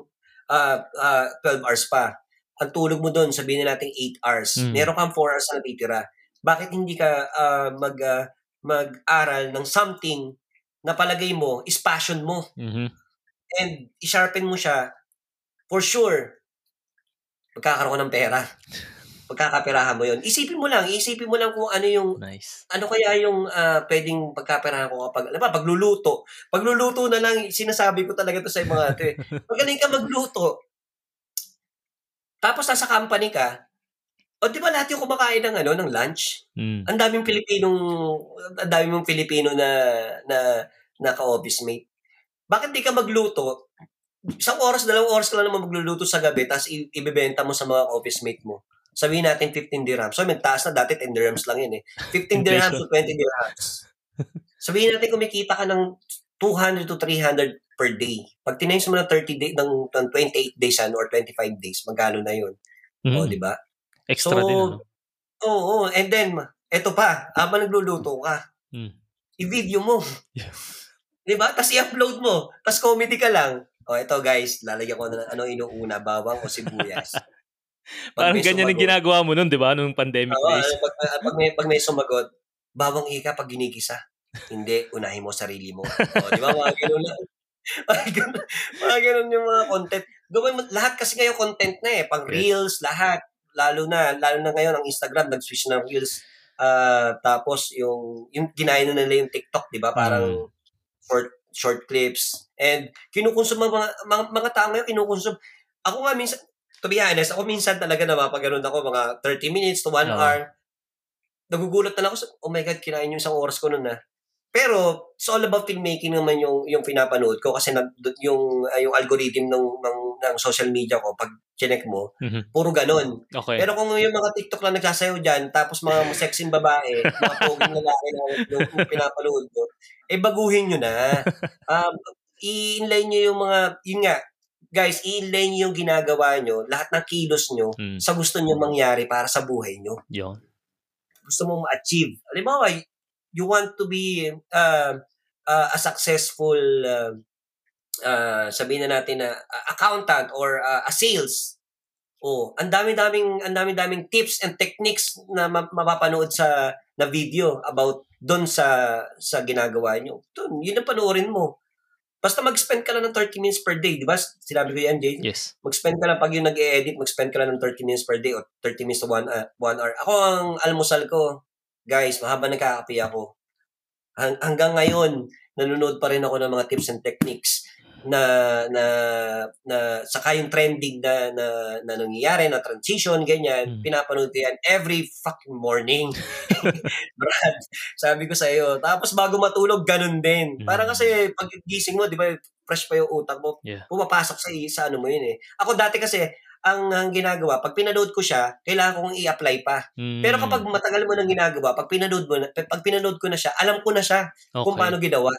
ah, 0.52 0.84
ah, 0.96 1.26
12 1.44 1.64
hours 1.64 1.84
pa. 1.88 2.16
Ang 2.58 2.70
tulog 2.74 2.98
mo 2.98 3.08
doon, 3.14 3.30
sabihin 3.30 3.62
na 3.62 3.76
natin 3.76 3.88
8 3.92 4.24
hours. 4.24 4.50
Mm. 4.60 4.72
Meron 4.74 4.96
kang 4.96 5.12
4 5.14 5.32
hours 5.32 5.46
na 5.48 5.56
natitira. 5.60 6.00
Bakit 6.44 6.68
hindi 6.72 6.96
ka 6.96 7.10
ah, 7.32 7.68
mag, 7.72 7.96
ah, 8.04 8.26
mag-aral 8.64 9.54
ng 9.54 9.64
something 9.64 10.34
na 10.82 10.94
palagay 10.94 11.30
mo 11.34 11.62
is 11.66 11.78
passion 11.78 12.22
mo 12.22 12.42
Mhm. 12.58 12.90
And 13.60 13.88
i-sharpen 14.02 14.44
mo 14.46 14.56
siya, 14.58 14.92
for 15.68 15.80
sure, 15.80 16.40
magkakaroon 17.56 17.96
ka 17.96 18.02
ng 18.04 18.14
pera. 18.14 18.40
Pagkakapirahan 19.28 20.00
mo 20.00 20.08
yon 20.08 20.24
Isipin 20.24 20.56
mo 20.56 20.72
lang, 20.72 20.88
isipin 20.88 21.28
mo 21.28 21.36
lang 21.36 21.52
kung 21.52 21.68
ano 21.68 21.84
yung 21.84 22.10
Nice. 22.16 22.64
ano 22.72 22.88
kaya 22.88 23.12
yung 23.20 23.44
ah, 23.52 23.84
pwedeng 23.84 24.32
pagkaperahan 24.32 24.88
ko 24.88 25.12
kapag, 25.12 25.28
alam 25.28 25.40
ba, 25.40 25.52
pagluluto. 25.52 26.24
Pagluluto 26.48 27.12
na 27.12 27.20
lang, 27.20 27.44
sinasabi 27.52 28.08
ko 28.08 28.16
talaga 28.16 28.40
to 28.40 28.48
sa 28.48 28.64
mga 28.64 28.84
ate. 28.96 29.08
Magaling 29.50 29.76
ka 29.80 29.88
magluto. 29.92 30.64
Tapos 32.40 32.64
nasa 32.70 32.86
company 32.86 33.28
ka, 33.34 33.66
o 34.38 34.46
di 34.46 34.62
ba 34.62 34.70
lahat 34.70 34.86
yung 34.94 35.02
kumakain 35.02 35.42
ng 35.42 35.56
ano, 35.66 35.72
ng 35.74 35.90
lunch? 35.90 36.46
Mm. 36.54 36.86
Ang 36.86 36.98
daming 36.98 37.26
Pilipinong, 37.26 37.78
ang 38.54 38.70
daming 38.70 38.92
mong 38.94 39.08
Pilipino 39.08 39.50
na, 39.58 39.68
na, 40.30 40.62
na 41.02 41.10
ka-office 41.10 41.66
mate. 41.66 41.87
Bakit 42.48 42.72
di 42.72 42.80
ka 42.80 42.96
magluto? 42.96 43.68
Isang 44.24 44.58
oras, 44.64 44.88
dalawang 44.88 45.20
oras 45.20 45.28
ka 45.30 45.38
lang 45.38 45.52
naman 45.52 45.68
magluluto 45.68 46.08
sa 46.08 46.18
gabi, 46.18 46.48
tapos 46.48 46.66
i- 46.72 46.88
ibebenta 46.90 47.44
mo 47.44 47.52
sa 47.52 47.68
mga 47.68 47.92
office 47.92 48.24
mate 48.24 48.42
mo. 48.42 48.64
Sabihin 48.90 49.28
natin 49.28 49.54
15 49.54 49.86
dirhams. 49.86 50.16
So, 50.16 50.26
may 50.26 50.42
taas 50.42 50.66
na 50.66 50.82
dati 50.82 50.98
10 50.98 51.14
dirhams 51.14 51.46
lang 51.46 51.62
yun 51.62 51.78
eh. 51.78 51.82
15 52.10 52.42
dirhams 52.42 52.74
to 52.74 52.88
20 52.90 53.14
dirhams. 53.14 53.86
Sabihin 54.58 54.90
natin 54.90 55.14
kumikita 55.14 55.54
ka 55.54 55.62
ng 55.68 55.94
200 56.42 56.82
to 56.88 56.98
300 56.98 57.62
per 57.78 57.94
day. 57.94 58.26
Pag 58.42 58.58
tinimes 58.58 58.90
mo 58.90 58.98
ng 58.98 59.06
30 59.06 59.38
day, 59.38 59.50
ng, 59.54 59.70
ng 59.86 60.06
28 60.10 60.58
days 60.58 60.78
ano, 60.82 60.98
or 60.98 61.06
25 61.06 61.62
days, 61.62 61.86
magkano 61.86 62.26
na 62.26 62.34
yun? 62.34 62.58
Mm. 63.06 63.14
O, 63.14 63.30
di 63.30 63.38
ba? 63.38 63.54
Extra 64.10 64.34
So, 64.34 64.42
din, 64.42 64.58
ano? 64.58 64.82
Oo, 65.46 65.86
oh, 65.86 65.94
and 65.94 66.10
then, 66.10 66.34
eto 66.66 66.90
pa, 66.90 67.30
habang 67.38 67.62
nagluluto 67.62 68.18
ka, 68.18 68.50
Mm. 68.74 68.92
i-video 69.38 69.78
mo. 69.78 70.02
Yeah. 70.34 70.50
Di 71.28 71.36
ba? 71.36 71.52
Tapos 71.52 71.68
i-upload 71.76 72.24
mo. 72.24 72.48
Tapos 72.64 72.80
comedy 72.80 73.20
ka 73.20 73.28
lang. 73.28 73.68
O, 73.84 73.96
eto 73.96 74.24
guys, 74.24 74.64
lalagyan 74.64 74.96
ko 74.96 75.12
na 75.12 75.28
ano 75.28 75.44
inuuna, 75.44 76.00
bawang 76.00 76.40
o 76.40 76.48
sibuyas. 76.48 77.12
Pag 78.16 78.32
Parang 78.32 78.40
ganyan 78.40 78.68
sumagot- 78.68 78.80
ginagawa 78.84 79.18
mo 79.24 79.32
nun, 79.32 79.48
di 79.48 79.60
ba? 79.60 79.72
Nung 79.76 79.96
pandemic 79.96 80.36
Oo, 80.36 80.48
days. 80.52 80.64
ano, 80.64 80.80
pag, 80.80 80.94
ah, 81.04 81.18
pag, 81.24 81.34
may, 81.36 81.48
pag 81.56 81.68
may 81.68 81.80
sumagot, 81.80 82.28
bawang 82.72 83.08
ika 83.08 83.32
pag 83.32 83.48
ginikisa. 83.48 83.96
Hindi, 84.52 84.88
unahin 84.92 85.24
mo 85.24 85.32
sarili 85.32 85.72
mo. 85.72 85.84
O, 85.88 86.28
di 86.28 86.40
ba? 86.40 86.52
Mga 86.52 86.74
ganun 86.84 87.04
lang. 87.04 87.20
Mga 87.88 88.04
ganun, 88.16 88.44
mga 88.80 88.98
ganun 89.04 89.28
yung 89.28 89.44
mga 89.44 89.64
content. 89.68 90.04
Gawin 90.32 90.56
mo, 90.56 90.64
lahat 90.72 90.96
kasi 90.96 91.20
ngayon 91.20 91.36
content 91.36 91.76
na 91.84 92.00
eh. 92.00 92.04
Pang 92.08 92.24
reels, 92.24 92.80
lahat. 92.80 93.20
Lalo 93.52 93.84
na, 93.84 94.16
lalo 94.16 94.40
na 94.40 94.56
ngayon 94.56 94.80
ang 94.80 94.88
Instagram, 94.88 95.28
nag-switch 95.28 95.68
ng 95.68 95.84
reels. 95.84 96.24
Ah, 96.56 97.12
tapos 97.20 97.68
yung, 97.76 98.24
yung 98.32 98.48
ginaya 98.56 98.88
na 98.88 98.96
nila 98.96 99.20
yung 99.20 99.28
TikTok, 99.28 99.68
di 99.68 99.84
ba? 99.84 99.92
Parang 99.92 100.48
short, 101.08 101.28
short 101.56 101.80
clips. 101.88 102.52
And 102.60 102.92
kinukonsum 103.10 103.56
mga, 103.56 104.04
mga, 104.04 104.22
mga 104.30 104.50
tao 104.52 104.68
ngayon, 104.70 104.86
kinukonsum. 104.86 105.34
Ako 105.88 106.04
nga 106.04 106.12
minsan, 106.12 106.38
to 106.84 106.86
be 106.92 107.00
honest, 107.00 107.32
ako 107.32 107.48
minsan 107.48 107.80
talaga 107.80 108.04
na 108.04 108.14
mapaganoon 108.14 108.62
ako 108.62 108.92
mga 108.92 109.24
30 109.24 109.56
minutes 109.56 109.80
to 109.80 109.90
1 109.90 110.06
Oo. 110.06 110.14
hour. 110.14 110.52
Nagugulat 111.48 111.96
na 111.96 112.06
lang 112.06 112.12
ako 112.12 112.28
oh 112.44 112.52
my 112.52 112.60
God, 112.60 112.84
kinain 112.84 113.08
yung 113.08 113.22
isang 113.22 113.34
oras 113.34 113.56
ko 113.56 113.72
nun 113.72 113.88
na. 113.88 113.96
Pero, 114.48 115.12
it's 115.14 115.28
all 115.28 115.42
about 115.44 115.68
filmmaking 115.68 116.14
naman 116.16 116.40
yung 116.40 116.64
yung 116.64 116.80
pinapanood 116.80 117.36
ko 117.38 117.52
kasi 117.52 117.70
na, 117.76 117.84
yung 118.24 118.64
ah, 118.70 118.80
yung 118.80 118.94
algorithm 118.96 119.46
ng, 119.52 119.64
ng 119.84 119.98
ng 120.18 120.34
social 120.40 120.72
media 120.72 120.98
ko 120.98 121.12
pag 121.14 121.28
chinek 121.58 121.84
mo, 121.86 122.14
Mhm. 122.22 122.54
puro 122.54 122.70
ganon. 122.70 123.22
Okay. 123.28 123.58
Pero 123.58 123.74
kung 123.74 123.90
yung 123.94 124.14
mga 124.14 124.30
TikTok 124.34 124.62
lang 124.62 124.78
nagsasayaw 124.78 125.18
dyan, 125.18 125.42
tapos 125.50 125.82
mga 125.82 126.14
sexy 126.14 126.46
babae, 126.48 127.02
mga 127.02 127.34
poging 127.44 127.74
lalaki 127.74 128.06
na 128.14 128.22
yung, 128.30 128.62
yung 128.72 128.88
pinapanood 128.88 129.44
ko, 129.50 129.62
eh 130.06 130.18
baguhin 130.18 130.70
nyo 130.70 130.78
na. 130.80 130.94
Um, 131.68 131.94
i-inlay 132.40 133.04
nyo 133.04 133.20
yung 133.34 133.38
mga, 133.42 133.58
yun 133.84 134.00
nga, 134.06 134.16
guys, 134.70 135.02
i-inlay 135.04 135.50
nyo 135.50 135.68
yung 135.68 135.76
ginagawa 135.76 136.38
nyo, 136.40 136.62
lahat 136.70 136.88
ng 136.94 137.04
kilos 137.04 137.50
nyo, 137.52 137.68
Mm. 137.76 137.98
sa 138.00 138.14
gusto 138.14 138.38
nyo 138.40 138.54
mangyari 138.56 139.04
para 139.10 139.26
sa 139.28 139.42
buhay 139.44 139.76
nyo. 139.82 139.98
Yun. 140.08 140.38
Gusto 141.26 141.42
mo 141.44 141.60
ma-achieve. 141.60 142.22
Halimbawa, 142.32 142.70
you 143.38 143.46
want 143.46 143.78
to 143.78 143.86
be 143.86 144.26
uh, 144.50 144.98
uh, 145.46 145.68
a 145.70 145.78
successful, 145.78 146.58
uh, 146.82 147.14
uh, 148.02 148.50
sabihin 148.50 148.90
na 148.90 148.98
natin 148.98 149.22
na 149.22 149.30
uh, 149.30 149.64
accountant 149.70 150.34
or 150.34 150.58
uh, 150.58 150.82
a 150.82 150.90
sales. 150.90 151.54
Oh, 152.18 152.50
ang 152.58 152.66
dami-daming 152.66 153.46
ang 153.46 153.54
dami-daming 153.54 154.10
tips 154.10 154.42
and 154.42 154.58
techniques 154.58 155.22
na 155.30 155.46
ma- 155.46 155.70
mapapanood 155.70 156.34
sa 156.34 156.74
na 156.98 157.06
video 157.06 157.62
about 157.62 158.02
doon 158.18 158.42
sa 158.42 158.98
sa 159.22 159.46
ginagawa 159.46 160.02
nyo. 160.02 160.26
Doon, 160.34 160.58
yun 160.58 160.82
ang 160.82 160.88
panoorin 160.90 161.30
mo. 161.30 161.62
Basta 162.18 162.42
mag-spend 162.42 162.82
ka 162.82 162.90
lang 162.90 163.06
ng 163.06 163.14
30 163.14 163.38
minutes 163.38 163.62
per 163.62 163.78
day, 163.78 163.94
di 163.94 164.02
ba? 164.02 164.18
Sinabi 164.18 164.74
ko 164.74 164.80
yan, 164.82 164.98
Jay. 164.98 165.22
Yes. 165.22 165.54
Mag-spend 165.62 166.02
ka 166.02 166.10
lang 166.10 166.18
pag 166.18 166.34
yung 166.34 166.50
nag-edit, 166.50 166.98
mag-spend 166.98 167.30
ka 167.30 167.38
lang 167.38 167.54
ng 167.54 167.62
30 167.62 167.86
minutes 167.86 168.02
per 168.02 168.18
day 168.18 168.34
o 168.34 168.42
30 168.66 168.82
minutes 168.82 169.06
to 169.06 169.06
1 169.06 169.30
uh, 169.30 169.46
one 169.62 169.78
hour. 169.78 169.94
Ako 170.02 170.12
ang 170.18 170.46
almusal 170.66 171.06
ko, 171.06 171.46
guys, 171.88 172.20
mahaba 172.20 172.52
nagkakape 172.52 173.00
ako. 173.00 173.32
Hang- 174.12 174.40
hanggang 174.44 174.76
ngayon, 174.76 175.24
nanonood 175.56 175.96
pa 175.96 176.12
rin 176.12 176.20
ako 176.20 176.36
ng 176.36 176.52
mga 176.52 176.68
tips 176.68 176.92
and 176.92 177.00
techniques 177.00 177.64
na 178.06 178.22
na 178.70 178.84
na 179.66 180.06
saka 180.06 180.30
yung 180.30 180.46
trending 180.46 181.02
na 181.02 181.34
na, 181.34 181.46
na 181.82 181.98
nangyayari 181.98 182.46
na 182.46 182.62
transition 182.62 183.26
ganyan 183.26 183.66
Hmm. 183.66 183.82
pinapanood 183.82 184.30
ko 184.30 184.38
yan 184.38 184.54
every 184.70 185.02
fucking 185.18 185.58
morning 185.58 186.06
Brad 187.18 187.56
sabi 187.98 188.30
ko 188.30 188.38
sa 188.38 188.46
iyo 188.46 188.78
tapos 188.78 189.18
bago 189.18 189.42
matulog 189.42 189.82
ganun 189.82 190.22
din 190.22 190.62
Hmm. 190.62 190.62
para 190.62 190.86
kasi 190.86 191.34
pag 191.34 191.50
gising 191.66 191.98
mo 191.98 192.06
di 192.06 192.14
ba 192.14 192.30
fresh 192.62 192.86
pa 192.86 192.94
yung 192.94 193.10
utak 193.10 193.42
mo 193.42 193.58
Yeah. 193.66 193.82
pumapasok 193.90 194.38
sa 194.38 194.48
sa 194.70 194.82
ano 194.86 195.02
mo 195.02 195.10
yun 195.10 195.34
eh 195.34 195.36
ako 195.58 195.74
dati 195.74 195.98
kasi 195.98 196.22
ang, 196.64 196.90
ang 196.90 197.10
ginagawa 197.14 197.62
pag 197.62 197.74
pinanood 197.74 198.10
ko 198.10 198.22
siya 198.22 198.58
kailangan 198.66 198.98
kong 198.98 199.16
i-apply 199.18 199.56
pa 199.62 199.78
Mm. 199.94 200.22
pero 200.22 200.36
kapag 200.42 200.62
matagal 200.66 201.02
mo 201.06 201.14
nang 201.14 201.30
ginagawa 201.30 201.74
pag 201.74 201.86
pinanood 201.90 202.26
mo 202.26 202.36
na, 202.38 202.50
pag 202.50 202.82
pinanood 202.82 203.18
ko 203.18 203.26
na 203.30 203.38
siya 203.38 203.54
alam 203.58 203.78
ko 203.82 203.90
na 203.94 204.02
siya 204.02 204.30
kung 204.54 204.74
okay. 204.74 204.80
paano 204.82 204.96
ginawa. 204.98 205.30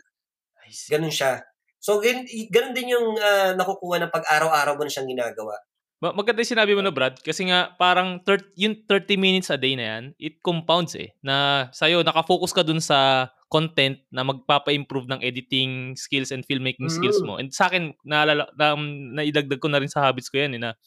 Ganun 0.70 1.10
siya. 1.10 1.42
So, 1.80 1.98
gan, 2.04 2.28
ganun 2.52 2.76
din 2.76 2.94
yung 2.94 3.16
ah, 3.18 3.56
nakukuha 3.56 4.04
ng 4.04 4.14
pag-araw-araw 4.14 4.76
mo 4.76 4.84
na 4.86 4.92
siyang 4.92 5.10
ginagawa. 5.10 5.56
Ma- 6.00 6.16
maganda 6.16 6.44
yung 6.44 6.54
sinabi 6.56 6.76
mo 6.76 6.84
na 6.84 6.94
Brad 6.94 7.20
kasi 7.20 7.48
nga 7.48 7.74
parang 7.76 8.20
thir- 8.24 8.52
yung 8.56 8.84
30 8.88 9.18
minutes 9.20 9.50
a 9.52 9.58
day 9.60 9.74
na 9.76 9.86
yan, 9.98 10.04
it 10.20 10.40
compounds 10.44 10.96
eh. 10.96 11.16
Na 11.24 11.68
sa'yo, 11.74 12.04
nakafocus 12.04 12.52
ka 12.54 12.64
dun 12.64 12.80
sa 12.84 13.32
content 13.50 13.97
na 14.14 14.22
magpapa-improve 14.22 15.10
ng 15.10 15.22
editing 15.26 15.97
skills 15.97 16.30
and 16.30 16.45
filmmaking 16.45 16.86
skills 16.89 17.18
Mm. 17.20 17.26
mo. 17.26 17.34
And 17.41 17.50
sa 17.50 17.66
akin, 17.66 17.97
naalala, 18.06 18.45
na, 18.54 18.78
naidagdag 19.18 19.58
ko 19.58 19.68
na 19.74 19.82
rin 19.82 19.89
sa 19.89 20.06
habits 20.06 20.30
ko 20.30 20.38
yan 20.38 20.56
eh, 20.58 20.62
na 20.62 20.78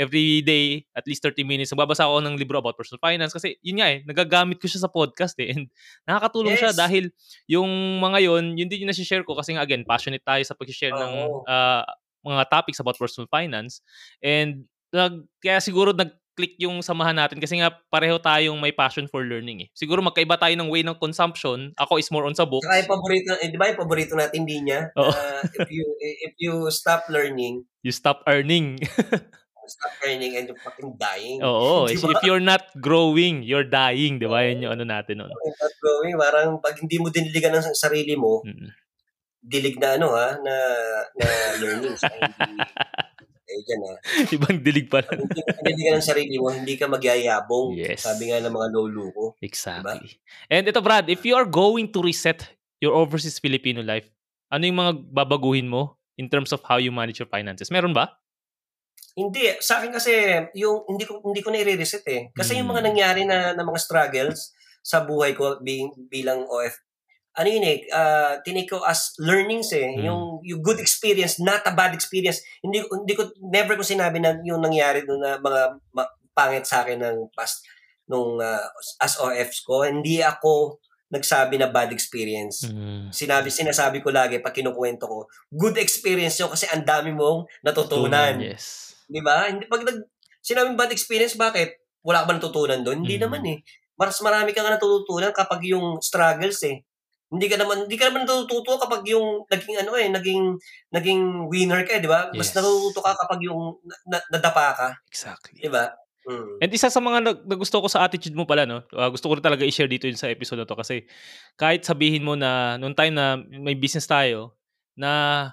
every 0.00 0.40
day, 0.44 0.84
at 0.96 1.04
least 1.08 1.24
30 1.24 1.44
minutes, 1.44 1.72
magbabasa 1.72 2.04
ako 2.08 2.20
ng 2.24 2.36
libro 2.40 2.60
about 2.60 2.76
personal 2.76 3.00
finance 3.00 3.32
kasi 3.32 3.56
yun 3.64 3.80
nga 3.80 3.88
eh, 3.92 4.00
nagagamit 4.04 4.60
ko 4.60 4.68
siya 4.68 4.84
sa 4.84 4.92
podcast 4.92 5.36
eh. 5.40 5.52
And 5.52 5.68
nakakatulong 6.08 6.56
siya 6.56 6.72
Yes. 6.72 6.80
dahil 6.80 7.04
yung 7.48 7.68
mga 8.00 8.18
yun, 8.24 8.44
yun 8.56 8.68
din 8.68 8.84
yung 8.84 8.92
nasi-share 8.92 9.24
ko 9.24 9.36
kasi 9.36 9.52
nga 9.56 9.64
again, 9.64 9.84
passionate 9.84 10.24
tayo 10.24 10.40
sa 10.44 10.56
pag-share 10.56 10.92
ng 10.96 11.12
Oo. 11.20 11.44
ah, 11.48 11.84
mga 12.24 12.42
topics 12.50 12.80
about 12.80 12.98
personal 12.98 13.28
finance. 13.30 13.80
And 14.24 14.66
nag, 14.92 15.24
kaya 15.44 15.60
siguro 15.60 15.92
nag-click 16.36 16.60
yung 16.60 16.84
samahan 16.84 17.16
natin 17.16 17.40
kasi 17.40 17.56
nga 17.56 17.72
pareho 17.88 18.20
tayong 18.20 18.60
may 18.60 18.68
passion 18.68 19.08
for 19.08 19.24
learning 19.24 19.64
eh. 19.64 19.68
Siguro 19.72 20.04
magkaiba 20.04 20.36
tayo 20.36 20.52
ng 20.52 20.68
way 20.68 20.84
ng 20.84 21.00
consumption. 21.00 21.72
Ako 21.80 21.96
is 21.96 22.12
more 22.12 22.28
on 22.28 22.36
sa 22.36 22.44
books. 22.44 22.68
Yung 22.68 22.84
paborito, 22.84 23.32
eh, 23.40 23.48
di 23.48 23.56
ba 23.56 23.72
yung 23.72 23.80
paborito 23.80 24.12
natin 24.12 24.44
linya? 24.44 24.92
Oo. 25.00 25.08
na 25.08 25.40
if 25.48 25.68
you 25.72 25.84
if 25.96 26.32
you 26.36 26.52
stop 26.68 27.08
learning, 27.08 27.64
You 27.80 27.88
stop 27.88 28.20
earning. 28.28 28.76
stop 29.66 29.94
learning 30.04 30.36
and 30.36 30.44
you're 30.46 30.60
fucking 30.60 30.92
dying. 31.00 31.40
Oo. 31.40 31.86
Di 31.88 31.96
if, 31.96 32.04
if 32.04 32.20
you're 32.22 32.42
not 32.44 32.68
growing, 32.78 33.40
you're 33.42 33.66
dying. 33.66 34.20
Di 34.20 34.28
ba? 34.28 34.44
Yun 34.44 34.62
yung 34.68 34.72
ano 34.76 34.84
natin 34.84 35.24
nun. 35.24 35.32
You're 35.32 35.58
not 35.58 35.74
growing. 35.80 36.14
Parang 36.20 36.48
pag 36.60 36.76
hindi 36.78 37.00
mo 37.00 37.08
diniligan 37.08 37.56
ng 37.56 37.72
sarili 37.72 38.12
mo, 38.14 38.44
Mm. 38.44 38.70
dilig 39.46 39.78
na 39.78 39.94
ano 39.96 40.10
ha, 40.12 40.34
na, 40.38 40.54
na 41.14 41.26
learning. 41.58 41.94
Saka 41.96 42.14
hindi, 42.18 42.34
eh, 43.46 43.60
dyan 43.62 43.80
ha. 43.86 43.94
Ibang 44.36 44.58
dilig 44.62 44.90
pa 44.90 45.06
Pag 45.06 45.22
hindi 45.22 45.40
diniligan 45.42 46.02
ng 46.02 46.06
sarili 46.06 46.36
mo, 46.36 46.50
hindi 46.50 46.74
ka 46.74 46.90
magyayabong. 46.90 47.78
Yes. 47.78 48.02
Sabi 48.02 48.30
nga 48.30 48.42
ng 48.42 48.50
mga 48.50 48.68
lolo 48.74 49.04
ko. 49.14 49.24
Exactly. 49.40 50.18
And 50.50 50.66
ito 50.66 50.82
Brad, 50.82 51.06
if 51.06 51.22
you 51.22 51.38
are 51.38 51.46
going 51.46 51.90
to 51.94 52.02
reset 52.02 52.42
your 52.82 52.92
overseas 52.94 53.38
Filipino 53.38 53.80
life, 53.80 54.10
ano 54.50 54.62
yung 54.66 54.78
mga 54.78 54.92
babaguhin 55.10 55.66
mo 55.66 55.96
in 56.18 56.26
terms 56.30 56.50
of 56.50 56.62
how 56.66 56.76
you 56.78 56.90
manage 56.90 57.18
your 57.18 57.30
finances? 57.30 57.70
Meron 57.70 57.94
ba? 57.94 58.14
Hindi, 59.16 59.48
sa 59.64 59.80
akin 59.80 59.90
kasi 59.96 60.12
yung 60.52 60.84
hindi 60.92 61.08
ko 61.08 61.24
hindi 61.24 61.40
ko 61.40 61.48
na 61.48 61.64
i-reset 61.64 62.04
eh. 62.04 62.28
Kasi 62.36 62.60
yung 62.60 62.68
mga 62.68 62.84
Mm. 62.84 62.88
nangyari 62.92 63.22
na, 63.24 63.56
na 63.56 63.64
mga 63.64 63.80
struggles 63.80 64.52
sa 64.84 65.02
buhay 65.02 65.34
ko 65.34 65.58
being 65.64 65.90
bilang 66.06 66.46
OF 66.46 66.76
ano 67.36 67.48
yun 67.52 67.64
eh, 67.68 67.84
uh, 67.92 68.40
tinake 68.40 68.72
ko 68.72 68.80
as 68.80 69.12
learnings 69.20 69.68
eh. 69.76 69.84
Mm. 69.84 70.08
Yung, 70.08 70.22
yung 70.40 70.60
good 70.64 70.80
experience, 70.80 71.36
not 71.36 71.60
a 71.68 71.72
bad 71.72 71.92
experience. 71.92 72.40
Hindi, 72.64 72.80
hindi 72.80 73.12
ko, 73.12 73.28
never 73.52 73.76
ko 73.76 73.84
sinabi 73.84 74.24
na 74.24 74.40
yung 74.40 74.64
nangyari 74.64 75.04
doon 75.04 75.20
na 75.20 75.36
mga 75.36 75.62
ma- 75.92 76.12
pangit 76.32 76.64
sa 76.64 76.80
akin 76.80 76.96
ng 76.96 77.16
past 77.36 77.60
nung 78.08 78.40
uh, 78.40 78.64
as 79.00 79.20
OFs 79.20 79.60
ko. 79.62 79.84
Hindi 79.84 80.24
ako 80.24 80.80
nagsabi 81.12 81.60
na 81.60 81.68
bad 81.68 81.92
experience. 81.92 82.64
Mm. 82.66 83.12
Sinabi, 83.12 83.52
sinasabi 83.52 84.00
ko 84.00 84.08
lagi 84.08 84.40
pag 84.40 84.56
kinukwento 84.56 85.04
ko, 85.04 85.18
good 85.52 85.76
experience 85.76 86.40
yun 86.40 86.48
kasi 86.48 86.66
ang 86.72 86.82
dami 86.82 87.12
mong 87.12 87.44
natutunan. 87.60 88.40
Yes. 88.40 88.96
Di 89.06 89.20
ba? 89.20 89.46
Hindi 89.46 89.68
pag 89.68 89.84
nag 89.84 90.08
sinabing 90.40 90.78
bad 90.78 90.90
experience, 90.90 91.36
bakit? 91.36 91.84
Wala 92.00 92.22
ka 92.24 92.32
ba 92.32 92.34
natutunan 92.38 92.80
doon? 92.80 93.04
Hindi 93.04 93.20
Mm. 93.20 93.22
naman 93.28 93.42
eh. 93.44 93.58
Mas 93.96 94.18
marami 94.20 94.56
ka 94.56 94.64
nga 94.64 94.76
natutunan 94.76 95.32
kapag 95.36 95.68
yung 95.68 95.98
struggles 96.00 96.64
eh. 96.64 96.80
Hindi 97.26 97.46
ka 97.50 97.56
naman 97.58 97.90
hindi 97.90 97.96
ka 97.98 98.06
naman 98.10 98.22
natututo 98.22 98.78
kapag 98.78 99.02
yung 99.10 99.42
naging 99.50 99.76
ano 99.82 99.92
eh, 99.98 100.06
naging 100.06 100.42
naging 100.94 101.20
winner 101.50 101.82
ka, 101.82 101.98
eh, 101.98 102.02
di 102.02 102.06
ba? 102.10 102.30
Mas 102.30 102.54
Yes. 102.54 102.62
natututo 102.62 103.02
ka 103.02 103.18
kapag 103.18 103.42
yung 103.42 103.82
na, 103.82 103.94
na- 104.06 104.26
nadapa 104.30 104.66
ka, 104.78 104.88
Exactly. 105.10 105.58
di 105.58 105.70
ba? 105.70 105.90
Mm. 106.26 106.58
And 106.62 106.70
isa 106.74 106.90
sa 106.90 106.98
mga 106.98 107.18
nag- 107.22 107.44
nagusto 107.46 107.78
ko 107.78 107.86
sa 107.86 108.02
attitude 108.02 108.34
mo 108.34 108.46
pala, 108.46 108.66
no? 108.66 108.82
ah, 108.98 109.10
gusto 109.10 109.30
ko 109.30 109.38
rin 109.38 109.46
talaga 109.46 109.62
i-share 109.62 109.86
dito 109.90 110.10
yun 110.10 110.18
sa 110.18 110.26
episode 110.30 110.58
na 110.58 110.66
to 110.66 110.74
kasi 110.74 111.06
kahit 111.54 111.86
sabihin 111.86 112.26
mo 112.26 112.34
na 112.34 112.74
noong 112.82 112.98
time 112.98 113.14
na 113.14 113.38
may 113.38 113.78
business 113.78 114.06
tayo, 114.10 114.58
na 114.98 115.50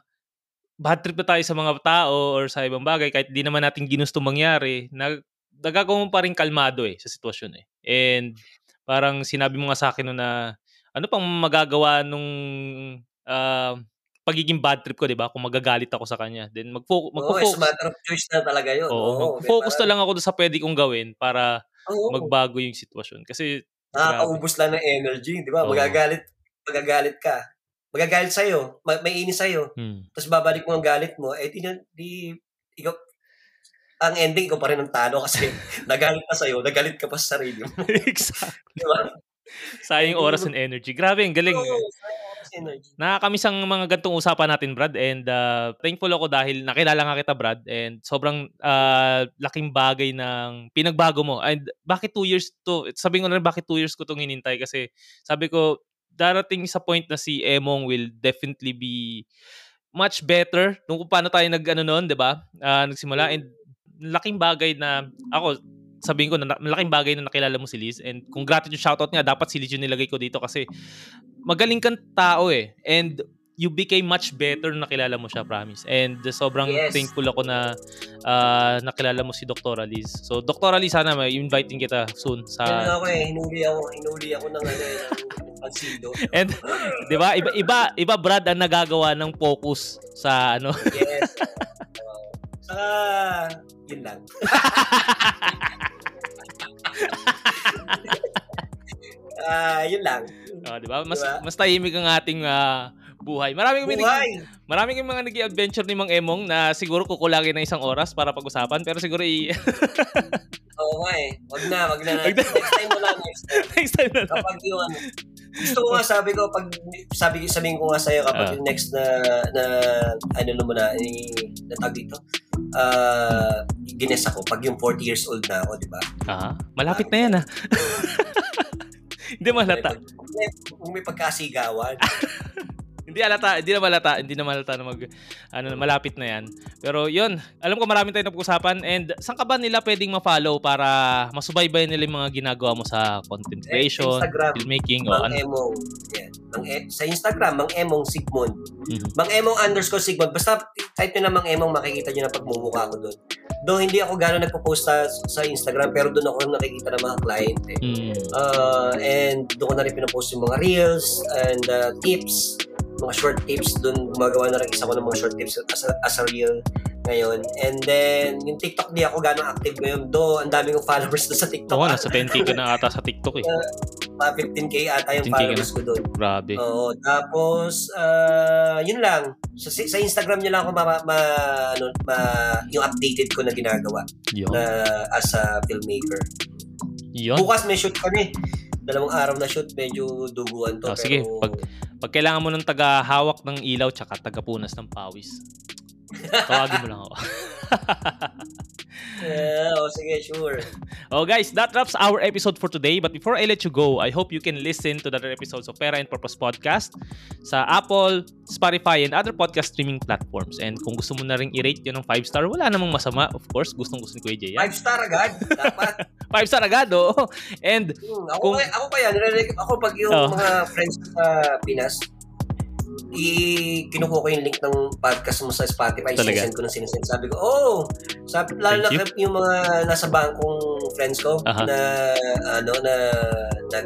bad 0.77 1.05
trip 1.05 1.13
na 1.17 1.25
tayo 1.25 1.43
sa 1.45 1.53
mga 1.53 1.77
tao 1.85 2.33
or 2.37 2.49
sa 2.49 2.65
ibang 2.65 2.81
bagay, 2.81 3.13
kahit 3.13 3.29
di 3.29 3.45
naman 3.45 3.61
natin 3.61 3.85
ginusto 3.85 4.17
mangyari, 4.17 4.89
nag 4.89 5.21
nagagawa 5.63 6.03
mo 6.03 6.09
pa 6.11 6.25
rin 6.25 6.33
kalmado 6.35 6.83
eh 6.83 6.97
sa 6.99 7.07
sitwasyon 7.07 7.51
eh. 7.55 7.65
And 7.85 8.35
parang 8.83 9.21
sinabi 9.23 9.55
mo 9.55 9.69
nga 9.71 9.79
sa 9.79 9.87
akin 9.93 10.11
no 10.11 10.15
na 10.17 10.57
ano 10.93 11.05
pang 11.09 11.25
magagawa 11.25 12.05
nung 12.05 12.27
ah, 13.27 13.75
pagiging 14.23 14.59
bad 14.63 14.81
trip 14.87 14.95
ko, 14.95 15.05
'di 15.05 15.19
ba? 15.19 15.27
Kung 15.27 15.43
magagalit 15.43 15.91
ako 15.91 16.07
sa 16.07 16.15
kanya, 16.15 16.47
then 16.55 16.71
magfo 16.71 17.11
magfo-focus. 17.11 17.59
matter 17.59 17.87
of 17.91 17.95
choice 18.07 18.27
na 18.31 18.39
talaga 18.39 18.71
yun. 18.71 18.87
Oo, 18.87 18.95
Oo, 18.95 19.19
mag-focus 19.39 19.75
na 19.83 19.87
lang 19.91 19.99
ako 19.99 20.11
sa 20.23 20.31
pwede 20.35 20.63
kong 20.63 20.77
gawin 20.77 21.11
para 21.19 21.63
Oo. 21.91 22.15
magbago 22.15 22.63
yung 22.63 22.75
sitwasyon. 22.75 23.27
Kasi 23.27 23.63
Nakakaubos 23.93 24.57
lang 24.57 24.73
ng 24.73 24.81
energy, 24.81 25.45
di 25.45 25.51
ba? 25.53 25.61
Oo. 25.67 25.69
Magagalit, 25.69 26.25
magagalit 26.65 27.17
ka. 27.21 27.45
Magagalit 27.93 28.33
sa'yo, 28.33 28.81
ma- 28.81 29.05
maiinis 29.05 29.37
sa'yo, 29.37 29.69
hmm, 29.77 30.09
tapos 30.17 30.25
babalik 30.25 30.65
mo 30.65 30.73
ang 30.73 30.81
galit 30.81 31.13
mo, 31.21 31.29
eh 31.37 31.45
di, 31.53 31.61
di 31.93 32.33
ikaw, 32.73 32.89
ang 34.01 34.17
ending 34.17 34.49
ko 34.49 34.57
pa 34.57 34.73
rin 34.73 34.81
ng 34.81 34.89
talo 34.89 35.21
kasi 35.23 35.45
nagalit 35.91 36.25
pa 36.25 36.33
sa'yo, 36.35 36.65
nagalit 36.65 36.97
ka 36.97 37.05
pa 37.05 37.21
sa 37.21 37.37
sarili 37.37 37.61
mo. 37.63 37.69
exact. 38.09 38.57
Di 38.73 38.81
ba? 38.81 39.13
Sayang 39.83 40.19
oras 40.19 40.47
and 40.47 40.55
energy. 40.55 40.95
Grabe, 40.95 41.23
ang 41.23 41.35
galing. 41.35 41.55
Oo, 41.55 41.79
energy. 42.55 42.93
Nakakamiss 42.95 43.45
ang 43.49 43.57
mga 43.65 43.85
gantong 43.97 44.15
usapan 44.17 44.49
natin, 44.49 44.71
Brad. 44.77 44.95
And 44.95 45.25
uh, 45.27 45.73
thankful 45.81 46.11
ako 46.11 46.29
dahil 46.31 46.63
nakilala 46.63 47.01
nga 47.03 47.19
kita, 47.19 47.33
Brad. 47.33 47.61
And 47.67 47.99
sobrang 48.05 48.49
uh, 48.61 49.27
laking 49.41 49.73
bagay 49.73 50.15
ng 50.15 50.71
pinagbago 50.71 51.25
mo. 51.25 51.41
And 51.43 51.67
bakit 51.83 52.15
two 52.15 52.25
years 52.25 52.53
to? 52.63 52.87
Sabi 52.95 53.19
ko 53.19 53.27
na 53.27 53.37
rin, 53.37 53.45
bakit 53.45 53.67
two 53.67 53.81
years 53.81 53.97
ko 53.97 54.07
itong 54.07 54.21
hinintay? 54.21 54.61
Kasi 54.61 54.87
sabi 55.25 55.51
ko, 55.51 55.81
darating 56.13 56.63
sa 56.69 56.77
point 56.77 57.03
na 57.09 57.17
si 57.17 57.41
Emong 57.41 57.89
will 57.89 58.07
definitely 58.21 58.71
be 58.71 59.25
much 59.93 60.25
better 60.25 60.77
nung 60.89 61.01
kung 61.01 61.11
paano 61.11 61.29
tayo 61.29 61.45
nag 61.49 61.65
ano 61.65 61.83
noon, 61.85 62.05
'di 62.09 62.17
ba? 62.17 62.41
Ah, 62.61 62.85
nagsimula 62.89 63.33
and 63.33 63.45
laking 64.01 64.41
bagay 64.41 64.73
na 64.73 65.05
ako 65.29 65.61
sabihin 66.03 66.29
ko 66.29 66.37
na 66.37 66.59
malaking 66.59 66.91
bagay 66.91 67.13
na 67.15 67.25
nakilala 67.25 67.55
mo 67.55 67.63
si 67.63 67.79
Liz 67.79 68.03
and 68.03 68.27
kung 68.27 68.43
gratitude 68.43 68.79
shoutout 68.79 69.09
nga 69.09 69.23
dapat 69.23 69.47
si 69.47 69.57
Liz 69.57 69.71
yung 69.71 69.87
nilagay 69.87 70.11
ko 70.11 70.19
dito 70.19 70.37
kasi 70.43 70.67
magaling 71.47 71.79
kang 71.79 71.95
tao 72.11 72.51
eh 72.51 72.75
and 72.83 73.23
you 73.53 73.69
became 73.69 74.09
much 74.09 74.33
better 74.33 74.73
nung 74.73 74.81
nakilala 74.81 75.13
mo 75.13 75.29
siya, 75.29 75.45
promise. 75.45 75.85
And 75.85 76.17
uh, 76.25 76.33
sobrang 76.33 76.73
Yes. 76.73 76.89
thankful 76.89 77.21
ako 77.21 77.45
na 77.45 77.77
ah, 78.25 78.81
nakilala 78.81 79.21
mo 79.21 79.29
si 79.29 79.45
Dr. 79.45 79.85
Liz. 79.85 80.09
So, 80.25 80.41
Dr. 80.41 80.73
Liz, 80.81 80.89
sana 80.89 81.13
may 81.13 81.37
inviting 81.37 81.77
kita 81.77 82.09
soon 82.17 82.41
sa 82.49 82.97
ako 82.97 83.05
eh, 83.05 83.29
hinuli 83.29 83.61
ako, 83.61 83.81
hinuli 83.93 84.29
ako 84.33 84.45
ng 84.49 84.63
ano 84.65 84.83
eh, 84.83 84.97
ng 85.37 85.57
pansido. 85.61 86.09
And 86.37 86.49
'di 87.07 87.17
ba? 87.21 87.37
Iba 87.37 87.49
iba 87.53 87.77
iba 87.93 88.15
Brad 88.17 88.45
ang 88.49 88.57
nagagawa 88.57 89.13
ng 89.13 89.37
focus 89.37 90.01
sa 90.17 90.57
ano. 90.57 90.73
Yes. 90.89 91.37
Uh, 92.69 93.45
saka, 93.45 93.59
yun 93.87 94.01
lang. 94.01 94.19
Ah, 99.43 99.83
yun 99.83 99.99
lang. 99.99 100.23
Oh, 100.63 100.77
'di 100.79 100.87
ba? 100.87 101.03
Mas 101.03 101.19
Diba? 101.19 101.43
mas 101.43 101.55
tahimik 101.57 101.91
ang 101.91 102.07
ating 102.07 102.47
ah, 102.47 102.95
buhay. 103.19 103.51
Maraming 103.51 103.83
Buhay. 103.87 104.39
maraming 104.67 104.99
yung 104.99 105.09
mga 105.09 105.23
nag-adventure 105.23 105.83
ni 105.83 105.95
Mang 105.95 106.07
Emong 106.07 106.47
na 106.47 106.71
siguro 106.71 107.03
kukulangin 107.03 107.51
ng 107.51 107.65
isang 107.65 107.83
oras 107.83 108.11
para 108.11 108.31
pag-usapan 108.31 108.83
pero 108.83 108.99
siguro 108.99 109.19
i 109.19 109.51
Oo 110.81 110.95
nga 111.03 111.13
eh. 111.13 111.29
Wag 111.47 111.63
na, 111.67 111.79
wag 111.91 112.01
na. 112.01 112.11
Wag 112.23 112.33
na. 112.33 112.43
Next 112.43 112.71
time 112.73 112.89
mo 112.89 112.99
lang, 112.99 113.17
next 113.19 113.43
time. 113.45 113.65
next 113.75 113.93
time 113.93 114.11
na 114.11 114.21
lang. 114.23 114.37
Kapag 114.41 114.57
yung 114.63 114.81
ano, 114.81 114.97
gusto 115.53 115.79
ko 115.79 115.87
nga 115.93 116.03
sabi 116.03 116.29
ko, 116.33 116.41
pag 116.49 116.65
sabi, 117.13 117.37
sabihin 117.45 117.77
ko 117.77 117.85
nga 117.93 118.01
sa'yo 118.01 118.21
kapag 118.25 118.47
Ah. 118.49 118.53
yung 118.57 118.65
next 118.65 118.89
na, 118.89 119.03
na 119.53 119.63
ano 120.33 120.49
naman 120.55 120.75
na, 120.75 120.85
eh, 120.97 121.29
natag 121.69 121.93
dito, 121.93 122.17
ah, 122.75 123.65
gines 123.83 124.23
ako, 124.27 124.43
pag 124.45 124.61
yung 124.65 124.77
40 124.77 125.01
years 125.01 125.23
old 125.29 125.43
na 125.47 125.61
ako, 125.63 125.71
di 125.79 125.89
ba? 125.89 126.01
Ah, 126.27 126.53
malapit 126.73 127.07
na 127.09 127.17
'yan 127.17 127.33
ah. 127.41 127.45
Hindi 129.39 129.49
malata. 129.49 129.97
Kung 130.13 130.29
may, 130.29 130.47
kung 130.69 130.91
may 130.93 131.03
pagkasigawan. 131.03 131.97
Hindi 133.13 133.19
alata, 133.19 133.61
hindi 133.61 133.69
na 133.69 133.81
malata, 133.83 134.11
hindi 134.17 134.33
na 134.33 134.41
malata 134.41 134.73
na 134.73 134.89
mag 134.89 134.97
ano 135.53 135.77
malapit 135.77 136.17
na 136.17 136.25
'yan. 136.25 136.49
Pero 136.81 137.05
'yun, 137.05 137.37
alam 137.61 137.77
ko 137.77 137.85
marami 137.85 138.09
tayong 138.09 138.33
napag-usapan 138.33 138.81
and 138.81 139.13
saan 139.21 139.37
ka 139.37 139.45
ba 139.45 139.61
nila 139.61 139.85
pwedeng 139.85 140.17
ma-follow 140.17 140.57
para 140.57 141.29
masubaybayan 141.29 141.93
nila 141.93 142.09
yung 142.09 142.17
mga 142.17 142.33
ginagawa 142.33 142.73
mo 142.73 142.81
sa 142.81 143.21
content 143.29 143.61
creation, 143.69 144.17
Instagram, 144.17 144.57
filmmaking 144.57 145.05
o 145.05 145.13
ano. 145.13 145.29
Emong. 145.29 145.77
Yan. 146.17 146.42
Mang 146.53 146.65
e- 146.69 146.87
sa 146.93 147.03
Instagram, 147.03 147.59
Mang 147.59 147.71
Emong 147.73 148.05
Sigmund. 148.05 148.53
Mhm. 148.85 149.17
Mang 149.17 149.29
Emong 149.33 149.57
underscore 149.57 149.99
Sigmund. 149.99 150.31
Basta 150.31 150.61
type 150.93 151.17
nyo 151.17 151.21
na 151.25 151.33
Mang 151.33 151.47
Emong, 151.49 151.73
makikita 151.73 152.13
nyo 152.13 152.29
na 152.29 152.31
pagmumukha 152.31 152.93
ko 152.93 152.95
doon. 153.01 153.17
Though 153.65 153.79
hindi 153.79 154.03
ako 154.03 154.19
gano'n 154.19 154.43
nagpo-post 154.43 154.85
sa, 154.85 155.07
sa 155.07 155.41
Instagram, 155.41 155.95
pero 155.95 156.11
doon 156.11 156.29
ako 156.29 156.53
nakikita 156.53 156.93
ng 156.93 157.01
mga 157.01 157.17
client 157.23 157.63
eh. 157.71 157.79
Mm. 157.79 158.13
Uh, 158.35 158.93
and 158.99 159.49
doon 159.55 159.67
ko 159.71 159.75
na 159.79 159.83
rin 159.87 159.95
pinapost 159.95 160.35
yung 160.35 160.43
mga 160.45 160.57
reels 160.61 161.07
and 161.47 161.63
uh, 161.71 161.95
tips, 162.03 162.59
mga 162.99 163.13
short 163.15 163.37
tips. 163.47 163.79
Doon 163.79 164.11
gumagawa 164.13 164.51
na 164.51 164.59
rin 164.59 164.69
isa 164.69 164.85
ko 164.85 164.93
ng 164.93 165.07
mga 165.07 165.17
short 165.17 165.35
tips 165.39 165.57
as 165.63 165.81
a, 165.87 165.91
as 166.03 166.15
a 166.19 166.27
reel 166.29 166.59
ngayon. 167.05 167.39
And 167.63 167.77
then, 167.83 168.39
yung 168.43 168.57
TikTok 168.59 168.91
di 168.95 169.03
ako 169.03 169.19
gano'ng 169.19 169.47
active 169.47 169.75
ngayon. 169.79 170.09
Do, 170.09 170.39
ang 170.39 170.51
dami 170.51 170.71
kong 170.73 170.87
followers 170.87 171.27
doon 171.29 171.39
sa 171.39 171.49
TikTok. 171.49 171.75
Oo, 171.75 171.87
nasa 171.87 172.07
10k 172.07 172.35
ka 172.47 172.53
na 172.55 172.75
ata 172.75 172.87
sa 172.87 173.03
TikTok 173.03 173.39
eh. 173.39 173.45
Mga 174.19 174.31
15k 174.39 174.75
ata 174.93 175.09
yung 175.17 175.25
15K 175.27 175.33
ka 175.33 175.37
followers 175.37 175.71
ko 175.71 175.81
doon. 175.83 176.01
Grabe. 176.15 176.53
Oo, 176.59 176.95
tapos 177.01 177.91
ah, 177.97 178.79
yun 178.83 178.99
lang. 179.03 179.35
Sa, 179.57 179.69
sa 179.69 179.97
Instagram 179.99 180.41
niyo 180.41 180.51
lang 180.53 180.63
ako 180.65 180.71
ma, 180.73 180.83
ma, 181.05 181.17
ano, 181.77 181.85
ma, 182.07 182.17
yung 182.73 182.83
updated 182.85 183.29
ko 183.33 183.45
na 183.45 183.53
ginagawa 183.53 184.01
Yun. 184.33 184.49
na 184.49 184.61
as 185.13 185.33
a 185.37 185.61
filmmaker. 185.69 186.21
Yun. 187.13 187.37
Bukas 187.37 187.65
may 187.69 187.77
shoot 187.77 187.93
kami. 187.93 188.33
Dalawang 188.83 189.15
araw 189.15 189.35
na 189.39 189.47
shoot, 189.47 189.69
medyo 189.79 190.27
duguan 190.33 190.81
to. 190.83 190.91
Oh, 190.91 190.97
sige, 190.97 191.23
pero, 191.23 191.39
pag- 191.39 191.61
Pag 192.03 192.19
kailangan 192.19 192.43
mo 192.43 192.51
ng 192.51 192.67
taga-hawak 192.67 193.47
ng 193.47 193.63
ilaw 193.63 193.87
tsaka 193.87 194.19
taga-punas 194.19 194.75
ng 194.75 194.91
pawis. 194.91 195.39
Tawagin 196.47 196.79
mo 196.83 196.87
lang 196.89 196.99
ako. 197.01 197.15
Oh, 199.23 199.87
sige, 199.95 200.19
sure. 200.21 200.59
Oh 201.09 201.23
guys, 201.25 201.51
that 201.55 201.71
wraps 201.73 201.95
our 201.95 202.19
episode 202.19 202.59
for 202.59 202.67
today. 202.67 202.99
But 202.99 203.13
before 203.13 203.39
I 203.39 203.45
let 203.45 203.63
you 203.63 203.71
go, 203.71 203.99
I 203.99 204.11
hope 204.11 204.31
you 204.35 204.41
can 204.43 204.59
listen 204.61 204.99
to 204.99 205.09
the 205.09 205.15
other 205.17 205.31
episodes 205.31 205.67
of 205.71 205.79
Pera 205.79 205.95
and 205.97 206.09
Purpose 206.11 206.35
Podcast 206.35 206.91
sa 207.41 207.63
Apple, 207.71 208.27
Spotify, 208.45 209.07
and 209.07 209.15
other 209.15 209.31
podcast 209.31 209.71
streaming 209.73 209.99
platforms. 210.03 210.59
And 210.59 210.75
kung 210.83 210.99
gusto 210.99 211.15
mo 211.15 211.23
na 211.23 211.39
ring 211.39 211.55
i-rate 211.55 211.81
yun 211.87 211.95
ng 211.97 212.05
5 212.05 212.27
star, 212.27 212.43
wala 212.51 212.67
namang 212.67 212.91
masama. 212.91 213.31
Of 213.31 213.47
course, 213.49 213.71
gustong 213.71 214.03
gusto 214.03 214.19
ni 214.19 214.23
Kuya 214.27 214.37
Jay. 214.37 214.51
yan. 214.53 214.59
Five 214.67 214.75
star 214.75 214.99
agad. 215.07 215.31
Dapat. 215.39 215.93
5 216.43 216.49
star 216.51 216.63
agad, 216.67 216.87
oo. 216.91 217.15
And 217.63 217.95
Hmm, 217.95 218.27
ako, 218.27 218.43
Kung- 218.43 218.55
kaya, 218.59 218.69
ako 218.75 218.85
kaya, 218.91 219.07
nire- 219.15 219.55
ako 219.55 219.71
pag 219.79 219.93
yung 219.95 220.11
Oh. 220.13 220.27
mga 220.35 220.49
friends 220.67 220.95
ko 220.99 221.05
sa 221.15 221.25
Pinas, 221.63 221.95
i 223.13 223.27
kinukuha 223.93 224.23
ko 224.25 224.27
yung 224.29 224.45
link 224.45 224.57
ng 224.57 224.77
podcast 224.97 225.45
mo 225.45 225.51
sa 225.53 225.69
Spotify, 225.69 226.17
Talaga? 226.17 226.43
sinesend 226.43 226.53
ko 226.57 226.61
ng 226.65 226.73
sinesend. 226.73 227.05
Sabi 227.05 227.25
ko, 227.29 227.35
oh, 227.37 227.75
sabi, 228.25 228.57
lalo 228.57 228.89
Thank 228.89 229.13
na 229.13 229.21
yung 229.21 229.33
mga 229.37 229.55
nasa 229.85 230.09
bangkong 230.09 230.61
friends 230.97 231.21
ko 231.21 231.37
Aha. 231.45 231.63
na, 231.65 231.77
ano, 232.59 232.73
na 232.81 232.93
nag, 233.69 233.85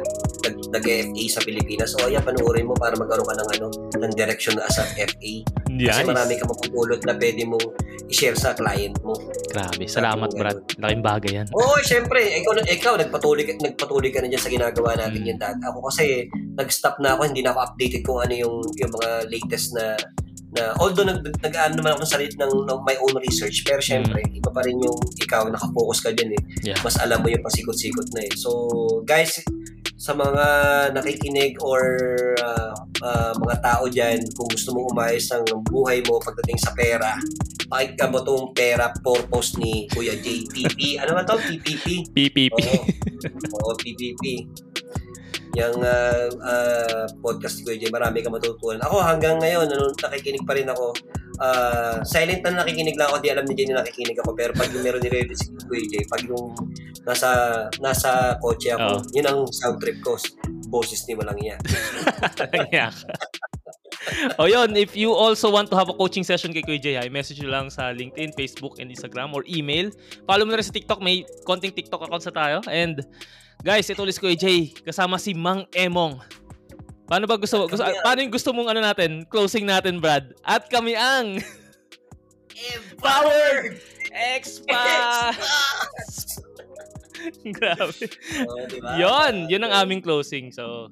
nag-FA 0.68 1.24
sa 1.28 1.40
Pilipinas. 1.40 1.92
So, 1.92 2.04
ayan, 2.04 2.20
panuorin 2.20 2.68
mo 2.68 2.74
para 2.74 2.92
magkaroon 2.92 3.24
ka 3.24 3.34
ng, 3.36 3.48
ano, 3.56 3.66
ng 3.94 4.12
direction 4.12 4.56
as 4.60 4.76
a 4.76 4.84
FA. 4.94 5.32
Kasi 5.68 6.02
Nice. 6.02 6.04
marami 6.04 6.32
ka 6.36 6.44
mapupulot 6.44 7.00
na 7.04 7.14
pwede 7.14 7.42
mong 7.44 7.66
i-share 8.08 8.34
sa 8.34 8.52
client 8.52 8.96
mo. 9.00 9.12
Grabe. 9.48 9.84
Salamat, 9.84 10.32
Brad. 10.32 10.58
Laking 10.76 11.04
bagay 11.04 11.32
yan. 11.40 11.46
Oo, 11.52 11.76
oh, 11.76 11.80
syempre. 11.80 12.20
Ikaw, 12.40 12.52
ikaw 12.64 12.92
nagpatuloy, 12.96 13.44
nagpatuloy 13.46 14.10
ka 14.10 14.20
na 14.20 14.28
dyan 14.28 14.42
sa 14.42 14.50
ginagawa 14.50 14.92
natin 14.94 15.20
Mm. 15.24 15.28
yan 15.28 15.38
dati. 15.38 15.60
Ako 15.64 15.78
kasi, 15.88 16.26
nag-stop 16.56 17.00
na 17.00 17.16
ako, 17.16 17.28
hindi 17.28 17.40
na 17.40 17.52
ako 17.52 17.60
updated 17.64 18.02
kung 18.02 18.20
ano 18.20 18.34
yung, 18.34 18.56
yung 18.76 18.92
mga 18.92 19.10
latest 19.28 19.72
na 19.72 19.96
na 20.48 20.72
although 20.80 21.04
nag 21.04 21.20
nag-ano 21.44 21.76
naman 21.76 21.92
ako 21.92 22.08
ng 22.08 22.12
sarili 22.16 22.32
ng, 22.40 22.64
ng 22.64 22.80
my 22.80 22.96
own 23.04 23.20
research 23.20 23.68
pero 23.68 23.84
syempre 23.84 24.24
iba 24.32 24.48
pa 24.48 24.64
rin 24.64 24.80
yung 24.80 24.96
ikaw 25.20 25.44
nakafocus 25.44 26.00
ka 26.00 26.08
diyan 26.08 26.32
eh 26.32 26.40
Mm. 26.40 26.66
Yeah. 26.72 26.78
mas 26.80 26.96
alam 26.96 27.20
mo 27.20 27.28
yung 27.28 27.44
pasikot-sikot 27.44 28.16
na 28.16 28.24
eh 28.24 28.32
so 28.32 28.48
guys 29.04 29.44
sa 29.98 30.14
mga 30.14 30.46
nakikinig 30.94 31.58
or 31.58 31.82
ah, 32.38 32.70
ah, 33.02 33.32
mga 33.34 33.56
tao 33.58 33.90
diyan 33.90 34.22
kung 34.38 34.46
gusto 34.46 34.70
mong 34.70 34.94
umayos 34.94 35.26
ang 35.34 35.42
buhay 35.66 35.98
mo 36.06 36.22
pagdating 36.22 36.58
sa 36.62 36.70
pera 36.78 37.18
pakinggan 37.66 38.14
mo 38.14 38.22
tong 38.22 38.54
pera 38.54 38.94
purpose 39.02 39.58
ni 39.58 39.90
Kuya 39.90 40.14
JPP 40.14 41.02
ano 41.02 41.18
ba 41.18 41.26
to 41.26 41.36
PPP 41.36 42.14
PPP. 42.14 42.58
Oo. 42.62 42.82
Oo, 43.58 43.70
PPP. 43.74 44.46
Yung 45.58 45.82
ah, 45.82 46.30
ah, 46.46 47.04
podcast 47.18 47.66
ko, 47.66 47.74
Jay, 47.74 47.90
marami 47.90 48.22
ka 48.22 48.30
matutunan. 48.30 48.78
Ako 48.86 49.02
hanggang 49.02 49.42
ngayon, 49.42 49.66
ano, 49.66 49.90
nakikinig 49.90 50.46
pa 50.46 50.54
rin 50.54 50.70
ako. 50.70 50.94
Ah, 51.42 51.98
silent 52.06 52.46
na 52.46 52.62
nakikinig 52.62 52.94
lang 52.94 53.10
ako, 53.10 53.18
di 53.18 53.34
alam 53.34 53.42
ni 53.42 53.58
Jay 53.58 53.66
na 53.66 53.82
nakikinig 53.82 54.14
ako. 54.22 54.38
Pero 54.38 54.54
pag 54.54 54.70
yung 54.70 54.86
meron 54.86 55.02
nire-receive 55.02 55.58
ko, 55.66 55.74
Jay, 55.74 56.06
pag 56.06 56.22
yung 56.22 56.54
nasa, 57.02 57.30
nasa 57.82 58.38
kotse 58.38 58.70
ako, 58.70 59.02
Oo. 59.02 59.10
yun 59.10 59.26
ang 59.26 59.40
sound 59.50 59.82
trip 59.82 59.98
ko. 60.06 60.14
Boses 60.70 61.02
ni 61.10 61.18
Walang 61.18 61.42
Iya. 61.42 61.58
Yeah. 62.70 62.94
o 64.38 64.46
yun, 64.46 64.78
if 64.78 64.94
you 64.94 65.10
also 65.10 65.50
want 65.50 65.66
to 65.70 65.76
have 65.76 65.90
a 65.90 65.96
coaching 65.96 66.22
session 66.22 66.54
kay 66.54 66.62
Kuya 66.62 66.78
Jay, 66.78 66.94
ay 66.94 67.10
message 67.10 67.42
nyo 67.42 67.50
lang 67.50 67.66
sa 67.66 67.90
LinkedIn, 67.90 68.30
Facebook, 68.38 68.78
and 68.78 68.94
Instagram 68.94 69.34
or 69.34 69.42
email. 69.50 69.90
Follow 70.22 70.46
mo 70.46 70.54
na 70.54 70.62
rin 70.62 70.66
sa 70.66 70.74
TikTok. 70.74 71.02
May 71.02 71.26
konting 71.42 71.74
TikTok 71.74 72.06
accounts 72.06 72.30
na 72.30 72.34
tayo. 72.34 72.56
And 72.70 73.02
guys, 73.62 73.88
ito 73.90 74.00
ulit 74.00 74.18
Kuya 74.18 74.38
Jay 74.38 74.70
kasama 74.82 75.18
si 75.18 75.34
Mang 75.34 75.66
Emong. 75.74 76.20
Paano 77.08 77.24
ba 77.24 77.40
gusto, 77.40 77.64
gusto 77.64 77.80
ang- 77.80 78.04
paano 78.04 78.20
yung 78.20 78.34
gusto 78.34 78.52
mong 78.52 78.68
ano 78.68 78.80
natin, 78.84 79.24
closing 79.26 79.64
natin, 79.64 79.96
Brad? 79.98 80.36
At 80.44 80.68
kami 80.68 80.92
ang 80.92 81.40
Powered! 82.98 83.78
Expa! 84.10 85.30
Grabe. 87.58 88.04
Oh, 88.46 88.66
diba? 88.66 88.90
Yon, 88.98 89.46
yun 89.46 89.62
ang 89.62 89.86
aming 89.86 90.02
closing. 90.02 90.50
So, 90.50 90.90